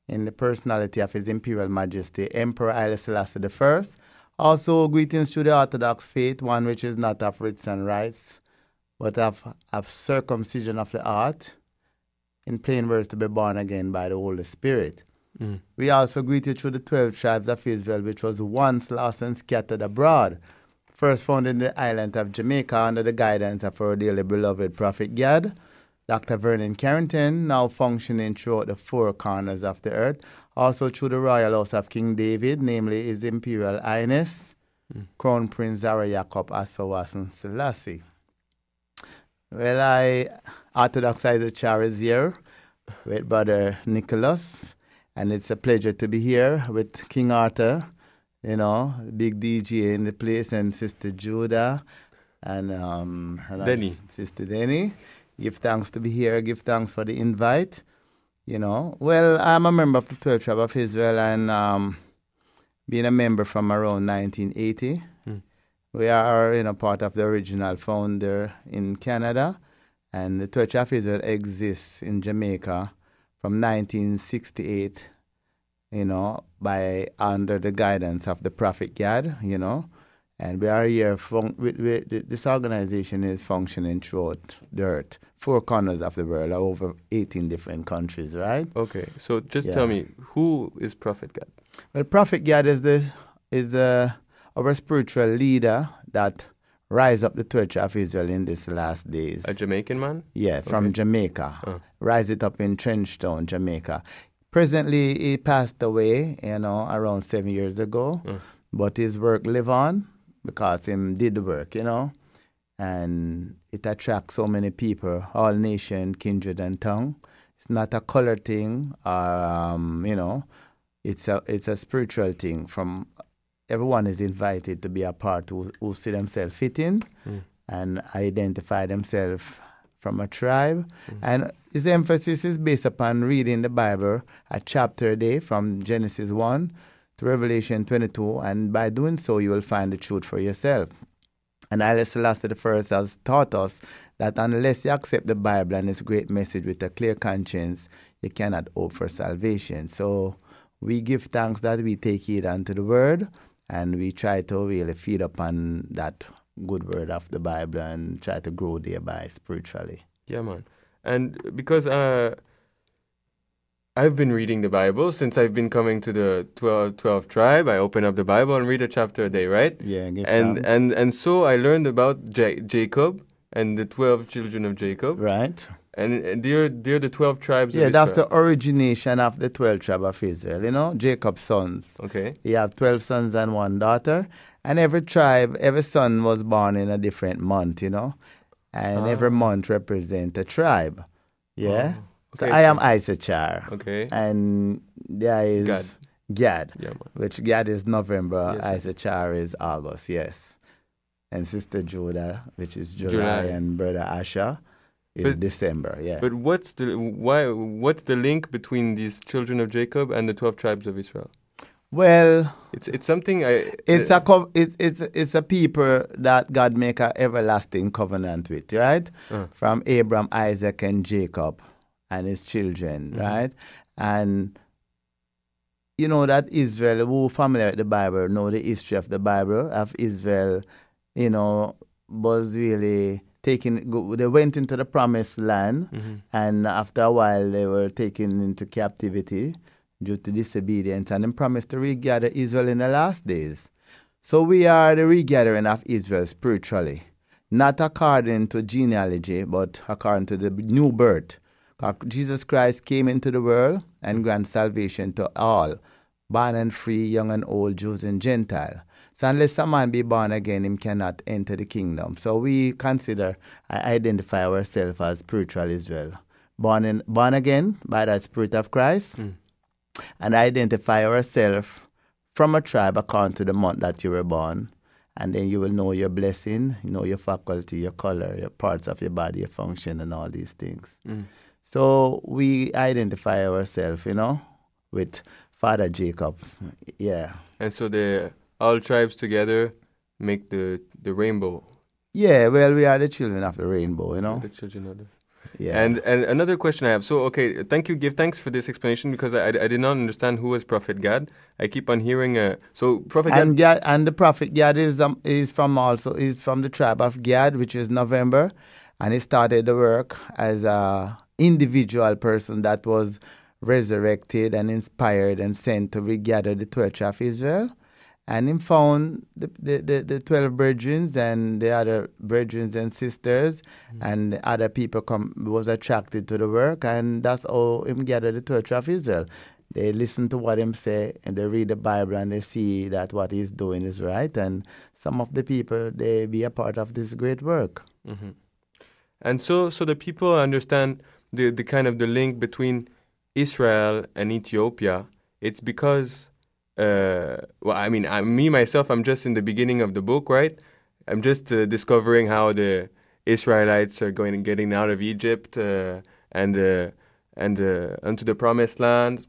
in 0.08 0.24
the 0.24 0.32
personality 0.32 1.00
of 1.00 1.12
His 1.12 1.28
Imperial 1.28 1.68
Majesty, 1.68 2.32
Emperor 2.34 2.72
Haile 2.72 2.96
Selassie 2.96 3.40
I. 3.60 3.84
Also, 4.38 4.88
greetings 4.88 5.30
to 5.30 5.42
the 5.42 5.56
Orthodox 5.56 6.04
faith, 6.04 6.42
one 6.42 6.64
which 6.66 6.84
is 6.84 6.96
not 6.96 7.22
of 7.22 7.40
rites 7.40 7.66
and 7.66 7.86
but 8.98 9.18
of, 9.18 9.54
of 9.72 9.88
circumcision 9.88 10.78
of 10.78 10.92
the 10.92 11.02
heart, 11.02 11.54
in 12.46 12.58
plain 12.58 12.88
words, 12.88 13.08
to 13.08 13.16
be 13.16 13.26
born 13.26 13.56
again 13.56 13.90
by 13.90 14.08
the 14.08 14.16
Holy 14.16 14.44
Spirit. 14.44 15.02
Mm. 15.38 15.60
We 15.76 15.90
also 15.90 16.22
greet 16.22 16.46
you 16.46 16.54
through 16.54 16.72
the 16.72 16.78
12 16.78 17.16
tribes 17.16 17.48
of 17.48 17.66
Israel, 17.66 18.02
which 18.02 18.22
was 18.22 18.40
once 18.40 18.90
lost 18.90 19.22
and 19.22 19.36
scattered 19.36 19.82
abroad. 19.82 20.38
First 20.90 21.24
found 21.24 21.46
in 21.48 21.58
the 21.58 21.78
island 21.78 22.16
of 22.16 22.32
Jamaica 22.32 22.76
under 22.76 23.02
the 23.02 23.12
guidance 23.12 23.64
of 23.64 23.80
our 23.80 23.96
dearly 23.96 24.22
beloved 24.22 24.74
Prophet 24.74 25.14
Gad, 25.14 25.58
Dr. 26.06 26.36
Vernon 26.36 26.74
Carrington, 26.76 27.48
now 27.48 27.66
functioning 27.66 28.34
throughout 28.34 28.68
the 28.68 28.76
four 28.76 29.12
corners 29.12 29.64
of 29.64 29.82
the 29.82 29.90
earth. 29.90 30.20
Also 30.56 30.88
through 30.88 31.08
the 31.08 31.18
royal 31.18 31.52
house 31.52 31.74
of 31.74 31.88
King 31.88 32.14
David, 32.14 32.62
namely 32.62 33.02
His 33.02 33.24
Imperial 33.24 33.80
Highness, 33.80 34.54
Crown 35.18 35.48
Prince 35.48 35.80
Zara 35.80 36.08
Jacob 36.08 36.50
Asfawasan 36.50 37.32
Selassie. 37.32 38.02
Well, 39.56 39.80
I, 39.80 40.26
Orthodox 40.74 41.24
Issachar 41.24 41.80
is 41.82 42.00
here 42.00 42.34
with 43.04 43.28
Brother 43.28 43.78
Nicholas, 43.86 44.74
and 45.14 45.32
it's 45.32 45.48
a 45.48 45.54
pleasure 45.54 45.92
to 45.92 46.08
be 46.08 46.18
here 46.18 46.66
with 46.68 47.08
King 47.08 47.30
Arthur, 47.30 47.86
you 48.42 48.56
know, 48.56 48.92
big 49.16 49.38
DJ 49.38 49.94
in 49.94 50.02
the 50.02 50.12
place, 50.12 50.52
and 50.52 50.74
Sister 50.74 51.12
Judah, 51.12 51.84
and 52.42 52.72
um, 52.72 53.40
Denny. 53.64 53.96
Sister 54.16 54.44
Denny. 54.44 54.90
Give 55.40 55.56
thanks 55.58 55.88
to 55.90 56.00
be 56.00 56.10
here. 56.10 56.40
Give 56.40 56.58
thanks 56.58 56.90
for 56.90 57.04
the 57.04 57.16
invite. 57.16 57.84
You 58.46 58.58
know, 58.58 58.96
well, 58.98 59.40
I'm 59.40 59.66
a 59.66 59.72
member 59.72 59.98
of 59.98 60.08
the 60.08 60.16
12th 60.16 60.42
tribe 60.42 60.58
of 60.58 60.76
Israel, 60.76 61.16
and 61.16 61.48
um, 61.48 61.96
being 62.88 63.06
a 63.06 63.12
member 63.12 63.44
from 63.44 63.70
around 63.70 64.04
1980. 64.04 65.00
We 65.94 66.08
are, 66.08 66.52
you 66.54 66.64
know, 66.64 66.74
part 66.74 67.02
of 67.02 67.14
the 67.14 67.22
original 67.22 67.76
founder 67.76 68.52
in 68.68 68.96
Canada, 68.96 69.60
and 70.12 70.40
the 70.40 70.48
Church 70.48 70.74
of 70.74 70.92
Israel 70.92 71.20
exists 71.22 72.02
in 72.02 72.20
Jamaica 72.20 72.92
from 73.40 73.60
1968. 73.60 75.08
You 75.92 76.04
know, 76.04 76.42
by 76.60 77.06
under 77.20 77.60
the 77.60 77.70
guidance 77.70 78.26
of 78.26 78.42
the 78.42 78.50
Prophet 78.50 78.96
Gad. 78.96 79.36
You 79.40 79.56
know, 79.58 79.88
and 80.40 80.60
we 80.60 80.66
are 80.66 80.84
here. 80.84 81.16
Fun- 81.16 81.54
we, 81.56 81.70
we, 81.70 82.00
this 82.26 82.44
organization 82.44 83.22
is 83.22 83.40
functioning 83.42 84.00
throughout 84.00 84.56
the 84.72 84.82
earth, 84.82 85.18
four 85.36 85.60
corners 85.60 86.02
of 86.02 86.16
the 86.16 86.24
world, 86.24 86.50
over 86.50 86.94
18 87.12 87.48
different 87.48 87.86
countries. 87.86 88.34
Right? 88.34 88.66
Okay, 88.74 89.06
so 89.16 89.38
just 89.38 89.68
Yeah. 89.68 89.74
tell 89.74 89.86
me 89.86 90.06
who 90.34 90.72
is 90.80 90.96
Prophet 90.96 91.32
God? 91.32 91.46
Well, 91.94 92.02
Prophet 92.02 92.42
Gad 92.42 92.66
is 92.66 92.82
the 92.82 93.04
is 93.52 93.70
the 93.70 94.14
our 94.56 94.74
spiritual 94.74 95.26
leader 95.26 95.88
that 96.12 96.46
rise 96.90 97.24
up 97.24 97.34
the 97.34 97.44
Church 97.44 97.76
of 97.76 97.96
Israel 97.96 98.28
in 98.30 98.44
these 98.44 98.68
last 98.68 99.10
days. 99.10 99.42
A 99.46 99.54
Jamaican 99.54 99.98
man? 99.98 100.22
Yeah, 100.34 100.60
from 100.60 100.86
Okay. 100.86 100.92
Jamaica. 100.92 101.80
Rise 102.00 102.30
it 102.30 102.42
up 102.44 102.60
in 102.60 102.76
Trenchtown, 102.76 103.46
Jamaica. 103.46 104.02
Presently, 104.50 105.18
he 105.18 105.36
passed 105.36 105.82
away, 105.82 106.38
you 106.42 106.58
know, 106.60 106.86
around 106.90 107.22
seven 107.22 107.50
years 107.50 107.78
ago. 107.78 108.20
But 108.72 108.96
his 108.96 109.18
work 109.18 109.46
live 109.46 109.68
on 109.68 110.06
because 110.44 110.86
him 110.86 111.16
did 111.16 111.34
the 111.36 111.42
work, 111.42 111.74
you 111.74 111.82
know. 111.82 112.12
And 112.78 113.56
it 113.72 113.86
attracts 113.86 114.34
so 114.34 114.46
many 114.46 114.70
people, 114.70 115.24
all 115.32 115.54
nation, 115.54 116.14
kindred, 116.14 116.58
and 116.60 116.80
tongue. 116.80 117.16
It's 117.58 117.70
not 117.70 117.94
a 117.94 118.00
color 118.00 118.36
thing, 118.36 118.92
or 119.06 119.12
um, 119.12 120.04
you 120.04 120.16
know, 120.16 120.44
it's 121.04 121.28
a 121.28 121.40
it's 121.46 121.68
a 121.68 121.76
spiritual 121.76 122.32
thing. 122.32 122.66
From 122.66 123.06
everyone 123.68 124.06
is 124.06 124.20
invited 124.20 124.82
to 124.82 124.88
be 124.88 125.02
a 125.02 125.12
part 125.12 125.50
who, 125.50 125.72
who 125.80 125.94
see 125.94 126.10
themselves 126.10 126.54
fit 126.54 126.78
in 126.78 127.02
Mm. 127.26 127.42
and 127.68 128.02
identify 128.14 128.84
themselves 128.86 129.42
from 129.98 130.20
a 130.20 130.26
tribe. 130.26 130.86
And 131.22 131.50
his 131.72 131.86
emphasis 131.86 132.44
is 132.44 132.58
based 132.58 132.84
upon 132.84 133.24
reading 133.24 133.62
the 133.62 133.70
Bible 133.70 134.20
a 134.50 134.60
chapter 134.60 135.12
a 135.12 135.16
day 135.16 135.40
from 135.40 135.82
Genesis 135.82 136.30
1 136.30 136.70
to 137.16 137.24
Revelation 137.24 137.86
22. 137.86 138.40
And 138.40 138.70
by 138.70 138.90
doing 138.90 139.16
so, 139.16 139.38
you 139.38 139.48
will 139.50 139.62
find 139.62 139.90
the 139.92 139.96
truth 139.96 140.26
for 140.26 140.38
yourself. 140.38 140.90
And 141.70 141.80
Haile 141.80 142.04
Selassie 142.04 142.48
I 142.52 142.94
has 142.94 143.16
taught 143.24 143.54
us 143.54 143.80
that 144.18 144.34
unless 144.36 144.84
you 144.84 144.90
accept 144.90 145.26
the 145.26 145.34
Bible 145.34 145.76
and 145.76 145.88
its 145.88 146.02
great 146.02 146.28
message 146.28 146.66
with 146.66 146.82
a 146.82 146.90
clear 146.90 147.14
conscience, 147.14 147.88
you 148.20 148.28
cannot 148.28 148.68
hope 148.76 148.92
for 148.92 149.08
salvation. 149.08 149.88
So 149.88 150.36
we 150.82 151.00
give 151.00 151.24
thanks 151.24 151.62
that 151.62 151.80
we 151.80 151.96
take 151.96 152.20
heed 152.24 152.44
unto 152.44 152.74
the 152.74 152.84
word 152.84 153.28
and 153.68 153.96
we 153.96 154.12
try 154.12 154.42
to 154.42 154.66
really 154.66 154.94
feed 154.94 155.20
upon 155.20 155.88
that 155.90 156.24
good 156.66 156.84
word 156.84 157.10
of 157.10 157.28
the 157.30 157.40
Bible 157.40 157.80
and 157.80 158.22
try 158.22 158.40
to 158.40 158.50
grow 158.50 158.78
thereby 158.78 159.28
spiritually. 159.30 160.02
Yeah, 160.26 160.42
man. 160.42 160.64
And 161.02 161.56
because 161.56 161.86
uh, 161.86 162.34
I've 163.96 164.16
been 164.16 164.32
reading 164.32 164.62
the 164.62 164.68
Bible 164.68 165.12
since 165.12 165.38
I've 165.38 165.54
been 165.54 165.70
coming 165.70 166.00
to 166.00 166.12
the 166.12 166.48
12, 166.56 166.96
12 166.96 167.28
tribe. 167.28 167.68
I 167.68 167.76
open 167.78 168.04
up 168.04 168.16
the 168.16 168.24
Bible 168.24 168.56
and 168.56 168.66
read 168.66 168.82
a 168.82 168.88
chapter 168.88 169.24
a 169.24 169.28
day, 169.28 169.46
right? 169.46 169.80
Yeah, 169.80 170.10
give 170.10 170.26
And 170.26 170.64
and 170.66 170.92
and 170.92 171.14
so 171.14 171.44
I 171.44 171.56
learned 171.56 171.86
about 171.86 172.36
Ja- 172.36 172.60
Jacob 172.66 173.22
and 173.52 173.78
the 173.78 173.84
12 173.84 174.28
children 174.28 174.64
of 174.64 174.74
Jacob. 174.74 175.20
Right. 175.20 175.68
And, 175.96 176.24
and 176.24 176.42
they're 176.42 176.68
they're 176.68 176.98
the 176.98 177.08
12 177.08 177.40
tribes 177.40 177.74
Yeah, 177.74 177.88
that's 177.88 178.12
the 178.12 178.32
origination 178.34 179.20
of 179.20 179.38
the 179.38 179.48
12 179.48 179.80
tribe 179.80 180.02
of 180.02 180.22
Israel, 180.22 180.64
you 180.64 180.70
know, 180.70 180.94
Jacob's 180.94 181.40
sons. 181.40 181.94
Okay. 182.00 182.34
He 182.42 182.52
have 182.52 182.74
12 182.74 183.02
sons 183.02 183.34
and 183.34 183.54
one 183.54 183.78
daughter. 183.78 184.26
And 184.64 184.78
every 184.78 185.02
tribe, 185.02 185.56
every 185.60 185.82
son 185.82 186.22
was 186.24 186.42
born 186.42 186.76
in 186.76 186.90
a 186.90 186.98
different 186.98 187.40
month, 187.40 187.82
you 187.82 187.90
know. 187.90 188.14
And 188.72 189.00
ah. 189.00 189.06
every 189.06 189.30
month 189.30 189.68
represent 189.68 190.36
a 190.38 190.44
tribe. 190.44 191.04
Yeah. 191.56 191.94
Oh, 191.96 192.04
so 192.40 192.46
I 192.46 192.62
am 192.62 192.78
okay. 192.78 192.96
Issachar. 192.96 193.68
Okay. 193.72 194.08
And 194.10 194.80
there 195.08 195.46
is 195.46 195.66
Gad. 195.66 195.86
Gad, 196.32 196.72
Yeah, 196.78 196.94
which 197.12 197.44
Gad 197.44 197.68
is 197.68 197.86
November, 197.86 198.54
Yes. 198.56 198.86
Issachar 198.86 199.34
is 199.34 199.54
August, 199.60 200.08
yes. 200.08 200.56
And 201.30 201.46
Sister 201.46 201.82
Judah, 201.82 202.44
which 202.56 202.76
is 202.76 202.94
July, 202.94 203.10
July. 203.10 203.44
and 203.44 203.76
Brother 203.76 203.98
Asher 203.98 204.58
is 205.14 205.24
But- 205.24 205.40
December, 205.40 205.98
yeah. 206.02 206.18
But 206.20 206.34
what's 206.34 206.72
the 206.74 206.96
why 206.96 207.46
what's 207.50 208.02
the 208.02 208.16
link 208.16 208.50
between 208.50 208.94
these 208.96 209.20
children 209.20 209.60
of 209.60 209.70
Jacob 209.70 210.10
and 210.10 210.28
the 210.28 210.34
12 210.34 210.56
tribes 210.56 210.86
of 210.86 210.98
Israel? 210.98 211.30
well, 211.92 212.52
It's 212.72 212.88
it's 212.88 213.06
something 213.06 213.44
I 213.44 213.70
It's 213.86 214.10
uh, 214.10 214.20
a 214.26 214.46
it's 214.54 214.74
it's 214.80 215.00
it's 215.00 215.34
a 215.36 215.42
people 215.42 216.04
that 216.18 216.52
God 216.52 216.76
make 216.76 216.98
an 217.00 217.12
everlasting 217.14 217.92
covenant 217.92 218.50
with, 218.50 218.72
right? 218.72 219.08
Uh. 219.30 219.46
From 219.52 219.82
Abraham, 219.86 220.28
Isaac, 220.32 220.82
and 220.82 221.06
Jacob, 221.06 221.62
and 222.10 222.26
his 222.26 222.42
children, 222.42 223.14
right? 223.16 223.52
And 223.96 224.58
you 225.96 226.08
know 226.08 226.26
that 226.26 226.48
Israel, 226.52 227.06
who 227.06 227.28
familiar 227.28 227.66
with 227.70 227.76
the 227.76 227.84
Bible, 227.84 228.28
know 228.28 228.50
the 228.50 228.60
history 228.60 228.96
of 228.96 229.08
the 229.08 229.20
Bible 229.20 229.70
of 229.70 229.94
Israel, 229.96 230.62
you 231.14 231.30
know, 231.30 231.76
was 232.08 232.52
really 232.56 233.22
taken. 233.44 233.90
go- 233.90 234.16
They 234.16 234.26
went 234.26 234.56
into 234.56 234.76
the 234.76 234.84
promised 234.84 235.38
land, 235.38 235.88
Mhm. 235.92 236.22
and 236.32 236.66
after 236.66 237.02
a 237.02 237.12
while, 237.12 237.50
they 237.56 237.66
were 237.66 237.90
taken 237.90 238.30
into 238.48 238.64
captivity 238.66 239.54
due 240.02 240.16
to 240.24 240.30
disobedience, 240.32 241.10
and 241.12 241.22
then 241.24 241.32
promised 241.32 241.68
to 241.70 241.78
regather 241.78 242.28
Israel 242.34 242.68
in 242.68 242.78
the 242.78 242.88
last 242.88 243.26
days. 243.26 243.68
So 244.22 244.42
we 244.42 244.66
are 244.66 244.94
the 244.96 245.06
regathering 245.06 245.66
of 245.66 245.82
Israel 245.86 246.26
spiritually, 246.26 247.02
not 247.50 247.80
according 247.80 248.48
to 248.48 248.62
genealogy, 248.62 249.44
but 249.44 249.80
according 249.88 250.26
to 250.26 250.36
the 250.36 250.50
new 250.50 250.90
birth. 250.92 251.38
Jesus 252.08 252.44
Christ 252.44 252.84
came 252.86 253.08
into 253.08 253.30
the 253.30 253.42
world 253.42 253.84
and 254.02 254.22
grant 254.24 254.46
salvation 254.46 255.12
to 255.14 255.30
all, 255.36 255.74
born 256.30 256.54
and 256.54 256.72
free, 256.72 257.06
young 257.06 257.30
and 257.30 257.44
old, 257.46 257.76
Jews 257.76 258.02
and 258.02 258.22
Gentile. 258.22 258.80
So 259.24 259.30
unless 259.30 259.56
a 259.56 259.66
man 259.66 259.88
be 259.88 260.02
born 260.02 260.32
again, 260.32 260.66
him 260.66 260.76
cannot 260.76 261.22
enter 261.26 261.56
the 261.56 261.64
kingdom. 261.64 262.18
So 262.18 262.36
we 262.36 262.72
consider, 262.72 263.38
I 263.70 263.94
identify 263.94 264.44
ourselves 264.44 265.00
as 265.00 265.20
spiritual 265.20 265.70
Israel. 265.70 266.12
Born, 266.58 266.84
in, 266.84 267.02
born 267.08 267.32
again 267.32 267.78
by 267.86 268.04
the 268.04 268.18
Spirit 268.18 268.54
of 268.54 268.70
Christ, 268.70 269.14
and 269.16 270.34
identify 270.34 271.06
ourselves 271.06 271.68
from 272.34 272.54
a 272.54 272.60
tribe 272.60 272.98
according 272.98 273.32
to 273.36 273.46
the 273.46 273.54
month 273.54 273.80
that 273.80 274.04
you 274.04 274.10
were 274.10 274.24
born. 274.24 274.70
And 275.16 275.34
then 275.34 275.48
you 275.48 275.58
will 275.58 275.72
know 275.72 275.92
your 275.92 276.10
blessing, 276.10 276.76
you 276.84 276.90
know 276.90 277.06
your 277.06 277.16
faculty, 277.16 277.78
your 277.78 277.92
color, 277.92 278.36
your 278.38 278.50
parts 278.50 278.86
of 278.88 279.00
your 279.00 279.08
body, 279.08 279.38
your 279.38 279.48
function, 279.48 280.02
and 280.02 280.12
all 280.12 280.28
these 280.28 280.52
things. 280.52 280.94
Mm. 281.08 281.24
So 281.64 282.20
we 282.26 282.74
identify 282.74 283.48
ourselves, 283.48 284.04
you 284.04 284.12
know, 284.12 284.42
with 284.92 285.22
Father 285.50 285.88
Jacob. 285.88 286.36
Yeah. 286.98 287.32
And 287.58 287.72
so 287.72 287.88
the 287.88 288.30
all 288.64 288.80
tribes 288.90 289.14
together 289.24 289.60
make 290.30 290.42
the 290.54 290.64
the 291.06 291.12
rainbow. 291.22 291.54
Yeah, 292.12 292.42
well, 292.56 292.72
we 292.80 292.84
are 292.90 292.98
the 293.04 293.08
children 293.08 293.42
of 293.42 293.56
the 293.56 293.66
rainbow, 293.66 294.14
you 294.14 294.22
know. 294.26 294.38
The 294.38 294.54
children 294.60 294.86
of 294.86 294.98
the 294.98 295.06
Yeah. 295.58 295.82
And 295.82 295.98
and 296.12 296.24
another 296.34 296.56
question 296.56 296.86
I 296.86 296.90
have. 296.90 297.04
So 297.04 297.20
okay, 297.28 297.46
thank 297.72 297.88
you. 297.88 297.94
Give 298.04 298.14
thanks 298.14 298.38
for 298.44 298.50
this 298.50 298.68
explanation 298.72 299.10
because 299.16 299.34
I, 299.34 299.48
I 299.48 299.68
did 299.72 299.80
not 299.80 299.92
understand 299.92 300.38
who 300.42 300.48
was 300.54 300.64
Prophet 300.64 301.00
Gad. 301.00 301.30
I 301.64 301.66
keep 301.74 301.90
on 301.94 302.00
hearing. 302.00 302.38
Uh, 302.38 302.56
so 302.80 303.00
Prophet 303.14 303.32
and 303.40 303.56
Gad. 303.56 303.80
Gad, 303.82 303.90
and 303.92 304.06
the 304.08 304.12
prophet 304.12 304.54
Gad 304.60 304.76
is 304.86 305.00
um, 305.00 305.20
is 305.24 305.52
from 305.52 305.78
also 305.78 306.12
is 306.28 306.42
from 306.46 306.62
the 306.62 306.72
tribe 306.78 307.00
of 307.08 307.22
Gad, 307.22 307.56
which 307.56 307.74
is 307.82 307.90
November, 307.90 308.50
and 309.00 309.12
he 309.14 309.20
started 309.20 309.66
the 309.66 309.74
work 309.74 310.18
as 310.36 310.64
a 310.64 310.80
individual 311.38 312.16
person 312.16 312.62
that 312.62 312.86
was 312.86 313.20
resurrected 313.60 314.54
and 314.54 314.70
inspired 314.70 315.38
and 315.40 315.56
sent 315.56 315.92
to 315.92 316.00
regather 316.00 316.54
the 316.54 316.66
twelve 316.66 316.94
tribes 316.94 317.20
of 317.20 317.26
Israel, 317.32 317.70
and 318.26 318.48
he 318.48 318.58
found 318.58 319.26
the 319.36 319.50
the, 319.58 319.78
the, 319.78 320.02
the 320.02 320.20
twelve 320.20 320.56
brethren 320.56 321.10
and 321.16 321.60
the 321.60 321.70
other 321.70 322.10
brethren 322.20 322.70
and 322.76 322.92
sisters, 322.92 323.62
and 324.00 324.40
other 324.44 324.68
people 324.68 325.02
come 325.02 325.34
was 325.36 325.68
attracted 325.68 326.28
to 326.28 326.38
the 326.38 326.48
work, 326.48 326.84
and 326.84 327.22
that's 327.22 327.44
how 327.44 327.84
him 327.86 328.04
gathered 328.04 328.34
the 328.34 328.62
tribes 328.62 328.70
of 328.70 328.88
Israel 328.88 329.26
they 329.74 329.92
listen 329.92 330.28
to 330.28 330.38
what 330.38 330.58
him 330.58 330.72
say 330.72 331.12
and 331.24 331.36
they 331.36 331.44
read 331.44 331.68
the 331.68 331.76
Bible 331.76 332.16
and 332.16 332.32
they 332.32 332.40
see 332.40 332.88
that 332.88 333.12
what 333.12 333.30
he's 333.32 333.50
doing 333.50 333.82
is 333.82 334.00
right. 334.00 334.34
And 334.36 334.66
some 334.94 335.20
of 335.20 335.34
the 335.34 335.42
people 335.42 335.90
they 335.90 336.26
be 336.26 336.44
a 336.44 336.50
part 336.50 336.78
of 336.78 336.94
this 336.94 337.14
great 337.14 337.42
work. 337.42 337.82
hmm 338.06 338.30
And 339.20 339.40
so 339.40 339.70
so 339.70 339.84
the 339.84 339.96
people 339.96 340.38
understand 340.38 341.02
the 341.32 341.50
the 341.50 341.64
kind 341.64 341.86
of 341.86 341.98
the 341.98 342.06
link 342.06 342.38
between 342.38 342.88
Israel 343.34 344.04
and 344.14 344.32
Ethiopia. 344.32 345.06
It's 345.40 345.60
because. 345.60 346.30
Uh, 346.76 347.36
well, 347.62 347.76
I 347.76 347.88
mean, 347.88 348.06
I, 348.06 348.20
me 348.22 348.48
myself, 348.48 348.90
I'm 348.90 349.04
just 349.04 349.26
in 349.26 349.34
the 349.34 349.42
beginning 349.42 349.80
of 349.80 349.94
the 349.94 350.02
book, 350.02 350.28
right? 350.28 350.58
I'm 351.06 351.22
just 351.22 351.52
uh, 351.52 351.66
discovering 351.66 352.26
how 352.28 352.52
the 352.52 352.88
Israelites 353.26 354.02
are 354.02 354.10
going 354.10 354.34
and 354.34 354.44
getting 354.44 354.72
out 354.72 354.90
of 354.90 355.00
Egypt 355.00 355.56
uh, 355.56 356.00
and 356.32 356.56
uh, 356.56 356.90
and 357.36 357.60
uh, 357.60 357.96
onto 358.02 358.24
the 358.24 358.34
promised 358.34 358.80
land 358.80 359.26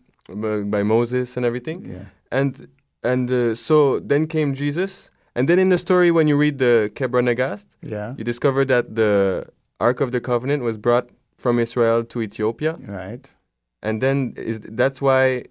by, 0.74 0.84
Moses 0.84 1.38
and 1.38 1.46
everything. 1.46 1.86
Yeah. 1.86 2.06
And 2.32 2.68
and 3.04 3.30
uh, 3.32 3.56
so 3.56 4.00
then 4.00 4.26
came 4.28 4.54
Jesus, 4.56 5.12
and 5.36 5.48
then 5.50 5.60
in 5.60 5.70
the 5.70 5.78
story 5.78 6.10
when 6.12 6.28
you 6.28 6.36
read 6.38 6.58
the 6.58 6.92
Kebra 6.96 7.22
Nagast, 7.24 7.68
Yeah. 7.82 8.16
you 8.18 8.24
discover 8.24 8.66
that 8.66 8.96
the 8.96 9.48
Ark 9.80 10.02
of 10.02 10.12
the 10.12 10.20
Covenant 10.22 10.64
was 10.64 10.78
brought 10.78 11.10
from 11.38 11.60
Israel 11.60 12.04
to 12.06 12.22
Ethiopia, 12.22 12.74
Right. 12.88 13.26
and 13.84 14.02
then 14.02 14.34
is 14.36 14.60
that's 14.82 15.00
why 15.02 15.44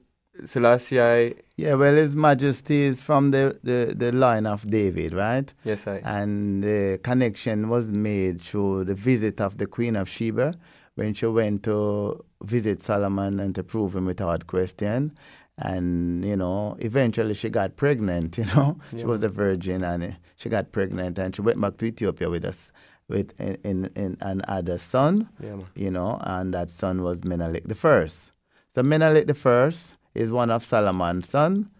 Selassie, 0.44 1.34
Yeah, 1.56 1.74
well, 1.74 1.94
His 1.94 2.16
Majesty 2.16 2.82
is 2.82 3.00
from 3.00 3.30
the, 3.30 3.58
the, 3.62 3.94
the 3.96 4.10
line 4.10 4.44
of 4.44 4.68
David, 4.68 5.12
right? 5.14 5.52
yes, 5.62 5.86
I, 5.86 6.00
And 6.04 6.64
the 6.64 6.98
connection 7.02 7.68
was 7.68 7.90
made 7.90 8.42
through 8.42 8.84
the 8.84 8.94
visit 8.94 9.40
of 9.40 9.58
the 9.58 9.66
Queen 9.66 9.94
of 9.94 10.08
Sheba 10.08 10.54
when 10.96 11.14
she 11.14 11.26
went 11.26 11.62
to 11.64 12.24
visit 12.42 12.82
Solomon 12.82 13.38
and 13.38 13.54
to 13.54 13.62
prove 13.62 13.94
him 13.94 14.04
without 14.04 14.48
question. 14.48 15.16
And, 15.56 16.24
you 16.24 16.36
know, 16.36 16.76
eventually 16.80 17.34
she 17.34 17.50
got 17.50 17.76
pregnant, 17.76 18.36
you 18.38 18.46
know. 18.46 18.78
She 18.96 19.04
was 19.04 19.22
a 19.22 19.28
virgin 19.28 19.84
and 19.84 20.02
uh, 20.02 20.10
she 20.34 20.48
got 20.48 20.72
pregnant 20.72 21.18
and 21.18 21.36
she 21.36 21.42
went 21.42 21.60
back 21.60 21.76
to 21.76 21.86
Ethiopia 21.86 22.28
with 22.30 22.44
us 22.44 22.72
with 23.06 23.38
in, 23.38 23.58
in, 23.62 23.90
in 23.94 24.16
an 24.20 24.42
other 24.48 24.78
son, 24.78 25.28
yeah, 25.38 25.56
you 25.74 25.90
know, 25.90 26.18
and 26.22 26.54
that 26.54 26.70
son 26.70 27.02
was 27.02 27.22
Menelik 27.22 27.68
the 27.68 27.74
first. 27.74 28.32
So 28.74 28.82
Menelik 28.82 29.26
the 29.26 29.34
first 29.34 29.93
is 30.14 30.30
one 30.30 30.50
of 30.50 30.64
Solomon's 30.64 31.28
son. 31.28 31.70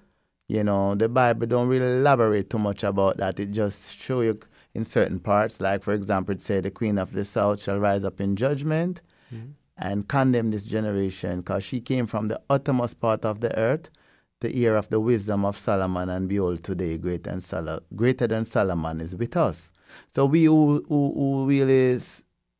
You 0.48 0.64
know, 0.64 0.94
the 0.94 1.08
Bible 1.08 1.46
don't 1.46 1.68
really 1.68 1.98
elaborate 1.98 2.50
too 2.50 2.58
much 2.58 2.84
about 2.84 3.16
that. 3.16 3.40
It 3.40 3.52
just 3.52 3.98
show 3.98 4.20
you 4.20 4.38
in 4.74 4.84
certain 4.84 5.20
parts. 5.20 5.60
Like 5.60 5.82
for 5.82 5.94
example, 5.94 6.34
it 6.34 6.42
say 6.42 6.60
the 6.60 6.70
queen 6.70 6.98
of 6.98 7.12
the 7.12 7.24
south 7.24 7.62
shall 7.62 7.78
rise 7.78 8.04
up 8.04 8.20
in 8.20 8.36
judgment 8.36 9.00
mm-hmm. 9.32 9.50
and 9.78 10.08
condemn 10.08 10.50
this 10.50 10.64
generation, 10.64 11.40
because 11.40 11.64
she 11.64 11.80
came 11.80 12.06
from 12.06 12.28
the 12.28 12.40
uttermost 12.50 13.00
part 13.00 13.24
of 13.24 13.40
the 13.40 13.56
earth 13.58 13.88
the 14.44 14.58
ear 14.58 14.76
of 14.76 14.90
the 14.90 15.00
wisdom 15.00 15.42
of 15.42 15.56
Solomon, 15.56 16.10
and 16.10 16.28
behold, 16.28 16.62
today 16.62 16.98
great 16.98 17.26
and 17.26 17.42
Sol- 17.42 17.80
greater 17.96 18.26
than 18.26 18.44
Solomon 18.44 19.00
is 19.00 19.16
with 19.16 19.36
us. 19.38 19.72
So 20.14 20.26
we 20.26 20.44
who, 20.44 20.84
who, 20.86 21.12
who 21.14 21.46
really 21.46 21.98